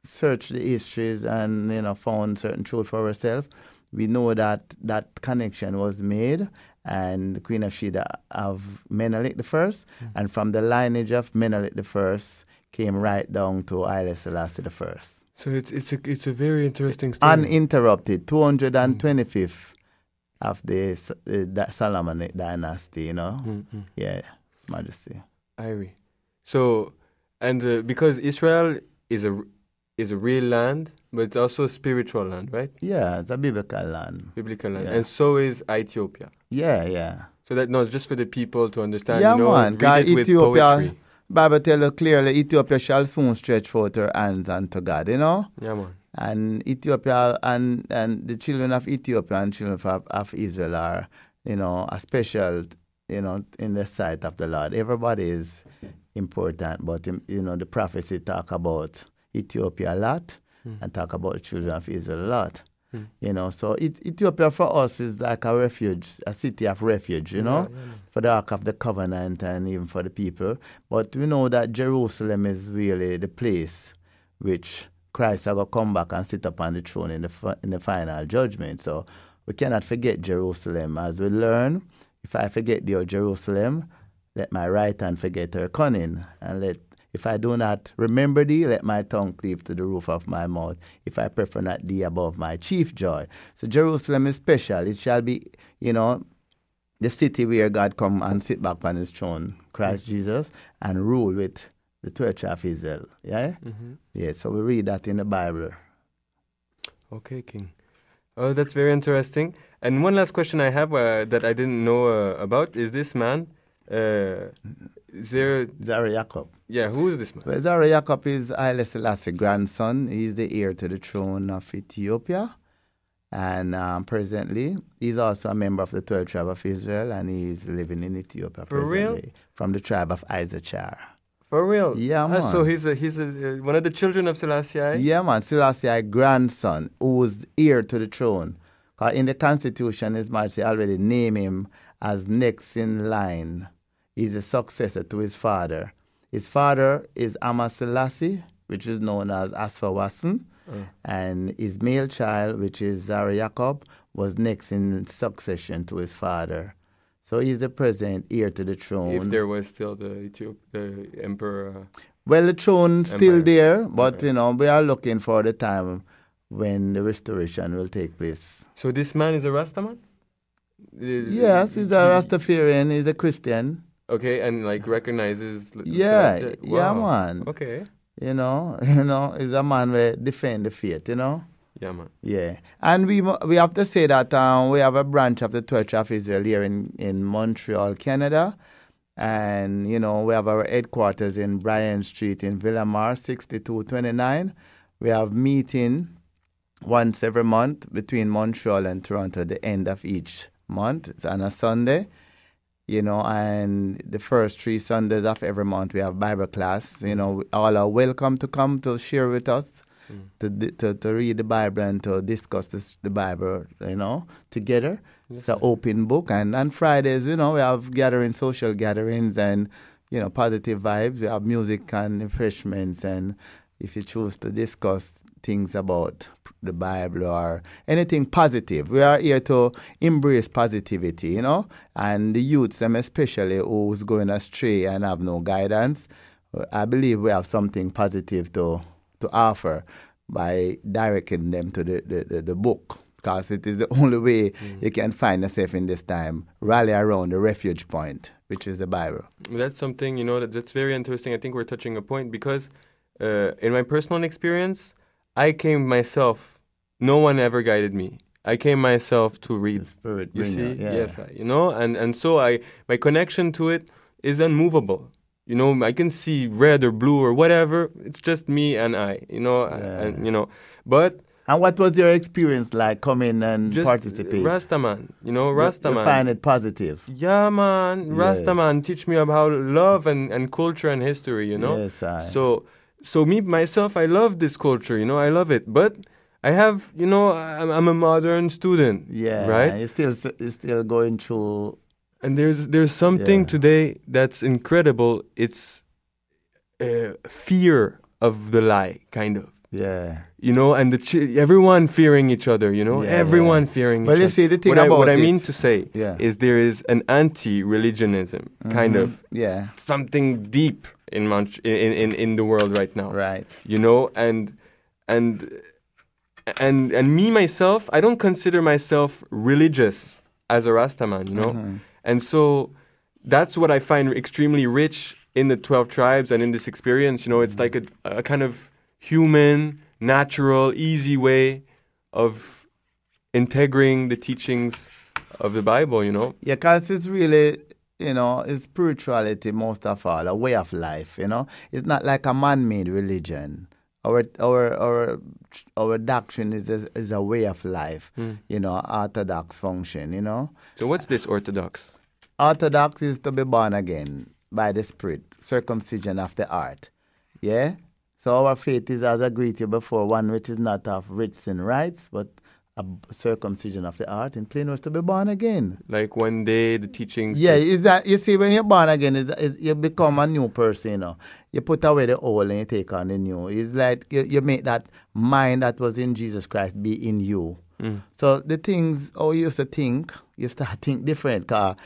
search 0.02 0.48
the 0.48 0.60
histories 0.60 1.24
and 1.24 1.70
you 1.70 1.82
know 1.82 1.94
found 1.94 2.38
certain 2.38 2.64
truth 2.64 2.88
for 2.88 3.06
ourselves, 3.06 3.48
we 3.94 4.06
know 4.06 4.34
that 4.34 4.74
that 4.82 5.20
connection 5.22 5.78
was 5.78 6.00
made, 6.00 6.48
and 6.84 7.36
the 7.36 7.40
Queen 7.40 7.62
of 7.62 7.72
Sheba 7.72 8.18
of 8.30 8.82
Menelik 8.90 9.36
the 9.36 9.42
first, 9.42 9.86
and 10.14 10.30
from 10.30 10.52
the 10.52 10.60
lineage 10.60 11.12
of 11.12 11.34
Menelik 11.34 11.74
the 11.74 11.84
first 11.84 12.44
came 12.72 12.96
right 12.96 13.30
down 13.32 13.62
to 13.64 13.84
Haile 13.84 14.14
Selassie 14.16 14.62
the 14.62 14.70
first 14.70 15.20
So 15.36 15.50
it's 15.50 15.72
it's 15.72 15.92
a 15.92 15.98
it's 16.04 16.26
a 16.26 16.32
very 16.32 16.66
interesting 16.66 17.14
story. 17.14 17.32
uninterrupted, 17.32 18.26
225th 18.26 19.74
of 20.40 20.60
the 20.64 20.92
uh, 21.26 21.70
Solomonic 21.70 22.34
dynasty, 22.34 23.04
you 23.04 23.12
know. 23.14 23.40
Mm, 23.44 23.64
mm. 23.74 23.84
Yeah, 23.96 24.20
Majesty. 24.68 25.22
Irie. 25.58 25.92
So, 26.44 26.92
and 27.40 27.64
uh, 27.64 27.82
because 27.82 28.18
Israel 28.18 28.78
is 29.08 29.24
a 29.24 29.42
is 29.96 30.10
a 30.10 30.16
real 30.16 30.44
land, 30.44 30.90
but 31.12 31.22
it's 31.22 31.36
also 31.36 31.64
a 31.64 31.68
spiritual 31.68 32.24
land, 32.24 32.52
right? 32.52 32.70
Yeah, 32.80 33.20
it's 33.20 33.30
a 33.30 33.36
biblical 33.38 33.84
land. 33.84 34.32
Biblical 34.34 34.70
land, 34.72 34.86
Yeah. 34.86 34.94
and 34.94 35.06
so 35.06 35.36
is 35.36 35.62
Ethiopia. 35.70 36.30
Yeah, 36.50 36.84
yeah. 36.84 37.22
So 37.48 37.54
that 37.54 37.68
no, 37.70 37.80
it's 37.82 37.90
just 37.90 38.08
for 38.08 38.16
the 38.16 38.26
people 38.26 38.70
to 38.70 38.82
understand. 38.82 39.20
yeah, 39.20 39.32
you 39.36 39.42
know, 39.42 39.52
man. 39.52 39.72
read 39.74 39.80
'cause 39.80 40.10
it 40.10 40.14
with 40.14 40.28
Ethiopia. 40.28 40.94
Bible 41.30 41.60
tell 41.60 41.80
you 41.80 41.90
clearly, 41.90 42.32
Ethiopia 42.36 42.78
shall 42.78 43.06
soon 43.06 43.34
stretch 43.34 43.68
forth 43.68 43.94
her 43.96 44.10
hands 44.14 44.48
unto 44.48 44.80
God, 44.80 45.08
you 45.08 45.16
know. 45.16 45.46
Yeah, 45.60 45.74
man. 45.74 45.94
And 46.16 46.66
Ethiopia 46.68 47.38
and, 47.42 47.86
and 47.90 48.28
the 48.28 48.36
children 48.36 48.72
of 48.72 48.86
Ethiopia 48.86 49.38
and 49.38 49.52
children 49.52 49.80
of, 49.82 50.02
of 50.10 50.34
Israel 50.34 50.76
are, 50.76 51.08
you 51.44 51.56
know, 51.56 51.86
a 51.90 51.98
special, 51.98 52.64
you 53.08 53.20
know, 53.20 53.42
in 53.58 53.74
the 53.74 53.86
sight 53.86 54.24
of 54.24 54.36
the 54.36 54.46
Lord. 54.46 54.74
Everybody 54.74 55.28
is 55.30 55.54
important, 56.14 56.84
but, 56.84 57.06
you 57.06 57.42
know, 57.42 57.56
the 57.56 57.66
prophecy 57.66 58.18
talk 58.20 58.52
about 58.52 59.02
Ethiopia 59.34 59.94
a 59.94 59.96
lot 59.96 60.38
hmm. 60.62 60.74
and 60.80 60.92
talk 60.92 61.12
about 61.12 61.34
the 61.34 61.40
children 61.40 61.70
of 61.74 61.88
Israel 61.88 62.24
a 62.26 62.28
lot. 62.28 62.62
Hmm. 62.92 63.04
You 63.20 63.32
know, 63.32 63.50
so 63.50 63.72
it, 63.72 64.04
Ethiopia 64.06 64.50
for 64.50 64.74
us 64.74 65.00
is 65.00 65.20
like 65.20 65.44
a 65.44 65.56
refuge, 65.56 66.08
a 66.26 66.32
city 66.32 66.66
of 66.66 66.82
refuge, 66.82 67.32
you 67.32 67.42
know, 67.42 67.68
for 68.10 68.20
the 68.20 68.30
Ark 68.30 68.52
of 68.52 68.64
the 68.64 68.72
Covenant 68.72 69.42
and 69.42 69.68
even 69.68 69.86
for 69.86 70.02
the 70.02 70.10
people. 70.10 70.56
But 70.88 71.16
we 71.16 71.26
know 71.26 71.48
that 71.48 71.72
Jerusalem 71.72 72.46
is 72.46 72.66
really 72.66 73.16
the 73.16 73.28
place 73.28 73.92
which 74.38 74.86
Christ 75.12 75.46
will 75.46 75.66
come 75.66 75.94
back 75.94 76.12
and 76.12 76.26
sit 76.26 76.44
upon 76.44 76.74
the 76.74 76.82
throne 76.82 77.10
in 77.10 77.22
the 77.22 77.58
in 77.62 77.70
the 77.70 77.80
final 77.80 78.26
judgment. 78.26 78.82
So 78.82 79.06
we 79.46 79.54
cannot 79.54 79.84
forget 79.84 80.20
Jerusalem. 80.20 80.98
As 80.98 81.20
we 81.20 81.28
learn, 81.28 81.82
if 82.22 82.34
I 82.34 82.48
forget 82.48 82.84
the 82.86 83.04
Jerusalem, 83.04 83.88
let 84.34 84.52
my 84.52 84.68
right 84.68 85.00
hand 85.00 85.18
forget 85.18 85.54
her 85.54 85.68
cunning, 85.68 86.24
and 86.40 86.60
let 86.60 86.78
If 87.14 87.26
I 87.26 87.36
do 87.38 87.56
not 87.56 87.92
remember 87.96 88.44
thee, 88.44 88.66
let 88.66 88.82
my 88.84 89.02
tongue 89.02 89.32
cleave 89.34 89.62
to 89.64 89.74
the 89.74 89.84
roof 89.84 90.08
of 90.08 90.26
my 90.26 90.46
mouth. 90.48 90.76
If 91.06 91.18
I 91.18 91.28
prefer 91.28 91.60
not 91.60 91.86
thee 91.86 92.02
above 92.02 92.36
my 92.36 92.56
chief 92.56 92.94
joy. 92.94 93.26
So 93.54 93.66
Jerusalem 93.68 94.26
is 94.26 94.36
special. 94.36 94.86
It 94.86 94.98
shall 94.98 95.22
be, 95.22 95.46
you 95.80 95.92
know, 95.92 96.24
the 97.00 97.10
city 97.10 97.46
where 97.46 97.70
God 97.70 97.96
come 97.96 98.20
and 98.22 98.42
sit 98.42 98.60
back 98.60 98.84
on 98.84 98.96
his 98.96 99.10
throne, 99.12 99.54
Christ 99.72 100.06
Jesus, 100.06 100.50
and 100.82 101.00
rule 101.06 101.32
with 101.34 101.58
the 102.02 102.10
tribe 102.10 102.42
of 102.44 102.64
Israel. 102.64 103.06
Yeah? 103.22 103.54
Mhm. 103.64 103.98
Yeah, 104.12 104.32
so 104.32 104.50
we 104.50 104.60
read 104.60 104.86
that 104.86 105.06
in 105.08 105.18
the 105.18 105.24
Bible. 105.24 105.70
Okay, 107.12 107.42
King. 107.42 107.70
Oh, 108.36 108.52
that's 108.52 108.72
very 108.72 108.92
interesting. 108.92 109.54
And 109.80 110.02
one 110.02 110.16
last 110.16 110.32
question 110.32 110.60
I 110.60 110.70
have 110.70 110.92
uh, 110.92 111.24
that 111.26 111.44
I 111.44 111.52
didn't 111.52 111.84
know 111.84 112.08
uh, 112.08 112.36
about 112.42 112.74
is 112.74 112.90
this 112.90 113.14
man. 113.14 113.46
Uh? 113.90 114.48
Zara 115.22 115.66
Jacob. 116.10 116.48
Yeah, 116.68 116.88
who 116.88 117.08
is 117.08 117.18
this 117.18 117.34
man? 117.34 117.44
Well, 117.46 117.60
Zara 117.60 117.88
Jacob 117.88 118.26
is 118.26 118.48
Haile 118.48 118.84
Selassie's 118.84 119.34
grandson. 119.36 120.08
He's 120.08 120.34
the 120.34 120.60
heir 120.62 120.74
to 120.74 120.88
the 120.88 120.96
throne 120.98 121.50
of 121.50 121.72
Ethiopia. 121.74 122.56
And 123.30 123.74
um, 123.74 124.04
presently, 124.04 124.76
he's 125.00 125.18
also 125.18 125.50
a 125.50 125.54
member 125.54 125.82
of 125.82 125.90
the 125.90 126.02
12th 126.02 126.28
tribe 126.28 126.48
of 126.48 126.64
Israel, 126.64 127.12
and 127.12 127.28
he's 127.28 127.66
living 127.66 128.02
in 128.04 128.16
Ethiopia 128.16 128.64
For 128.66 128.80
real? 128.84 129.12
presently. 129.14 129.32
From 129.54 129.72
the 129.72 129.80
tribe 129.80 130.12
of 130.12 130.24
Issachar. 130.30 130.96
For 131.50 131.66
real? 131.66 131.98
Yeah, 131.98 132.24
Ah, 132.24 132.40
so 132.40 132.62
he's 132.64 132.84
a, 132.86 132.94
he's 132.94 133.18
a, 133.18 133.24
uh, 133.24 133.56
one 133.62 133.74
of 133.76 133.82
the 133.84 133.90
children 133.90 134.28
of 134.28 134.36
Selassie. 134.36 135.00
Yeah, 135.00 135.22
man. 135.22 135.42
Selassie 135.42 136.02
grandson, 136.02 136.90
who's 137.00 137.44
heir 137.58 137.82
to 137.82 137.98
the 137.98 138.06
throne. 138.06 138.56
in 139.12 139.26
the 139.26 139.34
Constitution, 139.34 140.14
His 140.14 140.30
Majesty 140.30 140.62
already 140.62 140.96
named 140.96 141.36
him 141.38 141.68
as 142.00 142.26
next 142.28 142.76
in 142.76 143.08
line. 143.10 143.68
He's 144.16 144.34
a 144.36 144.42
successor 144.42 145.02
to 145.04 145.18
his 145.18 145.34
father. 145.34 145.92
His 146.30 146.48
father 146.48 147.06
is 147.14 147.36
Amha 147.42 147.70
Selassie, 147.70 148.42
which 148.66 148.86
is 148.86 149.00
known 149.00 149.30
as 149.30 149.50
Asfawassen. 149.52 150.44
Uh. 150.68 150.76
And 151.04 151.54
his 151.58 151.82
male 151.82 152.06
child, 152.06 152.58
which 152.60 152.80
is 152.80 153.04
Zara 153.04 153.34
Jacob, 153.36 153.84
was 154.14 154.38
next 154.38 154.72
in 154.72 155.06
succession 155.06 155.84
to 155.86 155.96
his 155.96 156.12
father. 156.12 156.74
So 157.24 157.38
he's 157.40 157.58
the 157.58 157.68
present 157.68 158.26
heir 158.30 158.50
to 158.50 158.64
the 158.64 158.74
throne. 158.74 159.12
If 159.14 159.24
there 159.24 159.46
was 159.46 159.66
still 159.68 159.94
the 159.96 160.10
Ethiop, 160.28 160.56
the 160.72 161.08
emperor. 161.22 161.68
Uh, 161.78 162.00
Well, 162.26 162.46
the 162.46 162.54
throne's 162.54 163.10
still 163.10 163.42
there, 163.42 163.84
but 163.84 164.22
you 164.22 164.32
know 164.32 164.50
we 164.52 164.66
are 164.66 164.82
looking 164.82 165.18
for 165.18 165.42
the 165.42 165.52
time 165.52 166.02
when 166.48 166.94
the 166.94 167.02
restoration 167.02 167.74
will 167.76 167.88
take 167.88 168.16
place. 168.16 168.64
so 168.74 168.90
this 168.92 169.14
man 169.14 169.34
is 169.34 169.44
a 169.44 169.48
Rastaman. 169.50 169.98
Yes, 170.98 171.74
he's 171.74 171.92
a 171.92 171.96
Rastafarian. 172.14 172.90
He's 172.90 173.06
a 173.06 173.14
Christian. 173.14 173.83
Okay, 174.10 174.40
and 174.40 174.66
like 174.66 174.86
recognizes. 174.86 175.72
Yeah, 175.84 176.38
Selassie. 176.38 176.58
yeah, 176.62 176.92
man. 176.92 177.44
Okay. 177.46 177.84
You 178.20 178.34
know, 178.34 178.78
you 178.86 179.04
know, 179.04 179.34
he's 179.38 179.52
a 179.52 179.62
man 179.62 179.92
who 179.92 180.16
defend 180.16 180.66
the 180.66 180.70
faith. 180.70 181.08
You 181.08 181.16
know. 181.16 181.44
Yeah, 181.80 181.92
man. 181.92 182.08
Yeah, 182.22 182.58
and 182.80 183.06
we 183.06 183.20
we 183.20 183.56
have 183.56 183.74
to 183.74 183.84
say 183.84 184.06
that 184.06 184.32
um, 184.34 184.70
we 184.70 184.78
have 184.80 184.94
a 184.94 185.04
branch 185.04 185.42
of 185.42 185.52
the 185.52 185.62
Church 185.62 185.94
of 185.94 186.10
Israel 186.10 186.44
here 186.44 186.62
in, 186.62 186.94
in 186.98 187.24
Montreal, 187.24 187.94
Canada, 187.96 188.56
and 189.16 189.88
you 189.90 189.98
know 189.98 190.22
we 190.22 190.34
have 190.34 190.46
our 190.48 190.64
headquarters 190.64 191.36
in 191.36 191.58
Bryan 191.58 192.02
Street 192.02 192.44
in 192.44 192.60
Villamar, 192.60 193.18
sixty 193.18 193.58
two 193.58 193.82
twenty 193.84 194.12
nine. 194.12 194.54
We 195.00 195.08
have 195.08 195.32
meeting 195.32 196.08
once 196.82 197.22
every 197.22 197.44
month 197.44 197.92
between 197.92 198.28
Montreal 198.28 198.86
and 198.86 199.04
Toronto, 199.04 199.40
at 199.40 199.48
the 199.48 199.64
end 199.64 199.88
of 199.88 200.04
each 200.04 200.48
month. 200.68 201.08
It's 201.08 201.24
on 201.24 201.40
a 201.40 201.50
Sunday, 201.50 202.06
you 202.86 203.00
know, 203.00 203.22
and 203.22 204.02
the 204.04 204.18
first 204.18 204.60
three 204.60 204.78
Sundays 204.78 205.24
of 205.24 205.42
every 205.42 205.64
month 205.64 205.94
we 205.94 206.00
have 206.00 206.18
Bible 206.18 206.46
class. 206.46 207.00
You 207.00 207.14
know, 207.14 207.42
all 207.52 207.76
are 207.76 207.88
welcome 207.88 208.36
to 208.38 208.48
come 208.48 208.80
to 208.80 208.98
share 208.98 209.28
with 209.28 209.48
us 209.48 209.82
mm. 210.12 210.28
to, 210.40 210.70
to 210.72 210.94
to 210.94 211.14
read 211.14 211.38
the 211.38 211.44
Bible 211.44 211.82
and 211.82 212.02
to 212.04 212.22
discuss 212.22 212.66
this, 212.66 212.96
the 213.02 213.10
Bible, 213.10 213.66
you 213.80 213.96
know, 213.96 214.26
together. 214.50 215.00
it's 215.30 215.48
an 215.48 215.58
open 215.62 216.06
book, 216.06 216.30
and 216.30 216.54
on 216.54 216.70
Fridays, 216.70 217.24
you 217.24 217.36
know, 217.36 217.54
we 217.54 217.60
have 217.60 217.90
gathering, 217.92 218.32
social 218.32 218.74
gatherings, 218.74 219.38
and 219.38 219.68
you 220.10 220.20
know, 220.20 220.30
positive 220.30 220.80
vibes. 220.82 221.20
We 221.20 221.26
have 221.26 221.44
music 221.44 221.92
and 221.92 222.22
refreshments, 222.22 223.04
and 223.04 223.36
if 223.80 223.96
you 223.96 224.02
choose 224.02 224.36
to 224.38 224.50
discuss 224.50 225.12
things 225.42 225.74
about 225.74 226.28
the 226.64 226.72
Bible 226.72 227.26
or 227.26 227.62
anything 227.86 228.26
positive, 228.26 228.90
we 228.90 229.02
are 229.02 229.18
here 229.18 229.40
to 229.40 229.72
embrace 230.00 230.48
positivity, 230.48 231.28
you 231.28 231.42
know, 231.42 231.66
and 231.94 232.34
the 232.34 232.40
youths, 232.42 232.78
them 232.78 232.96
especially, 232.96 233.58
who's 233.58 234.02
going 234.02 234.30
astray 234.30 234.84
and 234.84 235.04
have 235.04 235.20
no 235.20 235.40
guidance. 235.40 236.08
I 236.72 236.84
believe 236.84 237.20
we 237.20 237.30
have 237.30 237.46
something 237.46 237.90
positive 237.90 238.52
to 238.52 238.80
to 239.20 239.30
offer 239.32 239.84
by 240.28 240.78
directing 240.90 241.50
them 241.50 241.70
to 241.70 241.84
the, 241.84 242.02
the, 242.06 242.24
the, 242.24 242.42
the 242.42 242.56
book 242.56 242.98
because 243.16 243.50
it 243.50 243.66
is 243.66 243.78
the 243.78 243.88
only 243.94 244.18
way 244.18 244.52
you 244.80 244.90
can 244.90 245.10
find 245.10 245.42
yourself 245.42 245.74
in 245.74 245.86
this 245.86 246.02
time. 246.02 246.46
Rally 246.60 246.92
around 246.92 247.32
the 247.32 247.38
refuge 247.38 247.88
point, 247.88 248.32
which 248.48 248.66
is 248.66 248.78
the 248.78 248.86
Bible. 248.86 249.24
That's 249.50 249.78
something 249.78 250.18
you 250.18 250.24
know 250.24 250.40
that 250.40 250.52
that's 250.52 250.72
very 250.72 250.94
interesting. 250.94 251.32
I 251.32 251.38
think 251.38 251.54
we're 251.54 251.64
touching 251.64 251.96
a 251.96 252.02
point 252.02 252.30
because, 252.30 252.68
uh, 253.20 253.52
in 253.62 253.72
my 253.72 253.82
personal 253.82 254.22
experience, 254.24 254.94
I 255.36 255.52
came 255.52 255.88
myself. 255.88 256.53
No 257.10 257.16
one 257.28 257.36
ever 257.48 257.60
guided 257.70 257.92
me. 258.02 258.08
I 258.52 258.56
came 258.64 258.78
myself 258.92 259.30
to 259.46 259.52
read. 259.66 259.82
Spirit, 259.96 260.28
You 260.38 260.44
see, 260.44 260.72
yeah. 260.84 260.92
yes, 261.00 261.18
I, 261.18 261.28
you 261.40 261.46
know, 261.52 261.64
and 261.82 261.96
and 262.02 262.10
so 262.22 262.28
I 262.48 262.50
my 262.90 262.96
connection 263.06 263.52
to 263.58 263.64
it 263.76 263.82
is 264.30 264.36
unmovable. 264.46 265.00
You 265.50 265.56
know, 265.60 265.70
I 265.90 265.92
can 266.00 266.10
see 266.22 266.38
red 266.64 266.80
or 266.86 266.92
blue 267.02 267.18
or 267.26 267.32
whatever. 267.42 267.78
It's 268.08 268.20
just 268.30 268.42
me 268.58 268.66
and 268.84 268.92
I. 269.10 269.12
You 269.36 269.40
know, 269.46 269.58
and 270.02 270.10
you 270.26 270.32
know, 270.36 270.46
but 270.96 271.12
And 271.46 271.60
what 271.64 271.76
was 271.78 271.92
your 272.02 272.12
experience 272.20 272.68
like 272.84 272.98
coming 273.08 273.42
and 273.52 273.62
just 273.78 273.86
participate? 273.94 274.44
Rastaman. 274.50 275.00
You 275.26 275.32
know, 275.36 275.46
Rastaman. 275.62 276.00
You 276.00 276.10
find 276.12 276.26
it 276.34 276.40
positive. 276.52 276.96
Yeah, 277.24 277.50
man. 277.60 277.96
Yes. 278.06 278.16
Rastaman 278.20 278.74
teach 278.88 279.02
me 279.10 279.16
about 279.26 279.52
love 279.52 280.02
and, 280.12 280.22
and 280.34 280.42
culture 280.60 280.88
and 280.94 281.02
history, 281.02 281.46
you 281.52 281.58
know? 281.64 281.74
Yes, 281.82 282.02
I- 282.02 282.20
So, 282.34 282.64
so 283.12 283.18
me, 283.30 283.36
myself, 283.58 283.90
I 284.04 284.06
love 284.18 284.30
this 284.44 284.54
culture, 284.56 284.96
you 285.00 285.04
know, 285.10 285.18
I 285.26 285.28
love 285.38 285.50
it. 285.58 285.64
But 285.80 285.90
I 286.48 286.50
have, 286.62 286.92
you 287.02 287.06
know, 287.06 287.24
I'm, 287.32 287.70
I'm 287.70 287.88
a 287.88 287.94
modern 287.94 288.50
student. 288.50 288.98
Yeah, 289.10 289.46
Right? 289.56 289.72
You're 289.78 289.88
still, 289.96 290.14
you're 290.38 290.50
still 290.62 290.84
going 290.84 291.16
through. 291.24 291.78
And 292.22 292.36
there's, 292.38 292.68
there's 292.74 292.92
something 293.06 293.40
Yeah. 293.40 293.46
today 293.54 293.84
that's 294.16 294.42
incredible. 294.42 295.22
It's 295.44 295.82
uh, 296.80 297.14
fear 297.48 298.00
of 298.20 298.34
the 298.54 298.60
lie, 298.60 298.94
kind 299.10 299.36
of. 299.38 299.46
Yeah. 299.70 300.18
You 300.38 300.52
know, 300.52 300.74
and 300.74 300.92
the 300.92 300.98
ch- 300.98 301.36
everyone 301.46 301.86
fearing 301.88 302.30
each 302.30 302.46
other. 302.54 302.68
You 302.78 302.84
know, 302.84 303.02
Yeah, 303.02 303.10
everyone 303.24 303.62
yeah. 303.64 303.72
fearing 303.76 304.04
Well, 304.04 304.14
each 304.16 304.20
you 304.20 304.24
other. 304.26 304.32
see, 304.38 304.46
the 304.46 304.58
thing 304.58 304.70
what 304.70 304.78
I, 304.78 304.88
what 304.88 305.08
about 305.08 305.14
I 305.18 305.20
mean 305.28 305.40
to 305.40 305.52
say 305.52 305.76
Yeah. 305.94 306.16
is 306.26 306.36
there 306.46 306.58
is 306.58 306.76
an 306.88 307.02
anti-religionism 307.08 308.50
kind 308.70 308.94
Mhm. 308.94 309.02
of 309.02 309.08
Yeah. 309.32 309.68
something 309.76 310.26
deep 310.50 310.86
in, 311.12 311.26
Mont- 311.28 311.58
in 311.64 311.92
in 312.02 312.12
in 312.14 312.36
the 312.36 312.44
world 312.44 312.70
right 312.78 312.94
now. 312.96 313.10
Right. 313.12 313.46
You 313.72 313.78
know, 313.78 314.10
and 314.14 314.52
and 315.08 315.34
and 316.60 316.92
and 316.92 317.14
me 317.16 317.30
myself, 317.30 317.88
I 317.92 318.00
don't 318.00 318.18
consider 318.18 318.60
myself 318.62 319.24
religious 319.30 320.20
as 320.50 320.66
a 320.66 320.70
Rastaman. 320.70 321.28
You 321.28 321.34
know, 321.34 321.52
Mhm. 321.52 321.80
and 322.04 322.22
so 322.22 322.70
that's 323.24 323.56
what 323.56 323.70
I 323.70 323.78
find 323.78 324.12
extremely 324.12 324.66
rich 324.66 325.16
in 325.34 325.48
the 325.48 325.56
twelve 325.56 325.88
tribes 325.88 326.30
and 326.30 326.42
in 326.42 326.52
this 326.52 326.68
experience. 326.68 327.26
You 327.26 327.30
know, 327.30 327.40
it's 327.40 327.58
like 327.58 327.74
a, 327.74 327.82
a 328.04 328.22
kind 328.22 328.42
of 328.42 328.70
human, 328.98 329.80
natural, 330.00 330.72
easy 330.74 331.16
way 331.16 331.62
of 332.12 332.66
integrating 333.32 334.08
the 334.08 334.16
teachings 334.16 334.90
of 335.40 335.52
the 335.54 335.62
Bible. 335.62 336.04
You 336.04 336.12
know. 336.12 336.34
Yeah, 336.42 336.54
because 336.56 336.90
it's 336.90 337.06
really, 337.06 337.58
you 337.98 338.14
know, 338.14 338.40
it's 338.40 338.64
spirituality 338.64 339.50
most 339.52 339.86
of 339.86 340.04
all, 340.06 340.28
a 340.28 340.34
way 340.34 340.54
of 340.54 340.72
life, 340.72 341.18
you 341.18 341.26
know. 341.26 341.46
It's 341.72 341.86
not 341.86 342.04
like 342.04 342.26
a 342.26 342.34
man 342.34 342.68
made 342.68 342.88
religion. 342.88 343.68
Our, 344.04 344.22
our, 344.38 344.74
our, 344.74 345.18
our 345.76 345.98
doctrine 345.98 346.52
is 346.52 346.68
a, 346.68 346.86
is 346.94 347.10
a 347.12 347.22
way 347.22 347.44
of 347.44 347.64
life, 347.64 348.12
Mm. 348.18 348.38
you 348.48 348.60
know, 348.60 348.80
orthodox 348.88 349.56
function, 349.58 350.12
you 350.12 350.20
know. 350.20 350.50
So 350.76 350.86
what's 350.86 351.06
this 351.06 351.24
orthodox? 351.26 351.94
Orthodox 352.38 353.00
is 353.02 353.18
to 353.20 353.32
be 353.32 353.44
born 353.44 353.72
again 353.72 354.30
by 354.52 354.72
the 354.72 354.82
Spirit, 354.82 355.22
circumcision 355.40 356.18
of 356.18 356.34
the 356.36 356.46
heart. 356.46 356.90
Yeah? 357.40 357.76
So 358.18 358.46
our 358.46 358.56
faith 358.56 358.90
is, 358.90 359.02
as 359.02 359.20
I 359.20 359.26
agreed 359.26 359.56
to 359.56 359.60
you 359.64 359.66
before, 359.68 360.06
one 360.06 360.30
which 360.30 360.48
is 360.48 360.58
not 360.58 360.86
of 360.88 361.08
rites 361.08 361.46
and 361.46 361.64
rites, 361.64 362.08
but 362.12 362.28
a 362.76 362.84
circumcision 363.12 363.84
of 363.84 363.96
the 363.98 364.06
heart, 364.06 364.36
in 364.36 364.46
plain 364.46 364.68
words, 364.68 364.80
to 364.82 364.90
be 364.90 365.00
born 365.00 365.28
again. 365.28 365.78
Like 365.88 366.16
one 366.16 366.44
day 366.44 366.76
the 366.76 366.88
teaching. 366.88 367.34
Yeah, 367.36 367.54
is 367.54 367.82
that 367.82 368.04
you 368.06 368.18
see 368.18 368.36
when 368.36 368.52
you're 368.52 368.64
born 368.64 368.88
again, 368.88 369.14
is 369.14 369.30
is 369.30 369.60
you 369.60 369.74
become 369.74 370.18
a 370.18 370.26
new 370.26 370.48
person. 370.48 370.90
You 370.92 370.98
know, 370.98 371.16
you 371.52 371.60
put 371.60 371.84
away 371.84 372.06
the 372.06 372.18
old 372.18 372.50
and 372.50 372.58
you 372.58 372.64
take 372.64 372.92
on 372.92 373.08
the 373.08 373.18
new. 373.18 373.48
It's 373.48 373.72
like 373.72 374.06
you, 374.10 374.22
you 374.22 374.40
make 374.40 374.64
that 374.64 374.86
mind 375.12 375.62
that 375.62 375.78
was 375.78 375.98
in 375.98 376.14
Jesus 376.14 376.46
Christ 376.46 376.82
be 376.82 377.08
in 377.08 377.20
you. 377.20 377.56
Mm. 377.80 378.02
So 378.16 378.40
the 378.40 378.56
things 378.56 379.12
how 379.16 379.30
you 379.30 379.42
used 379.42 379.56
to 379.56 379.64
think, 379.64 380.12
you 380.36 380.48
start 380.48 380.70
to 380.70 380.76
think 380.76 381.04
different. 381.04 381.46
Cause 381.46 381.76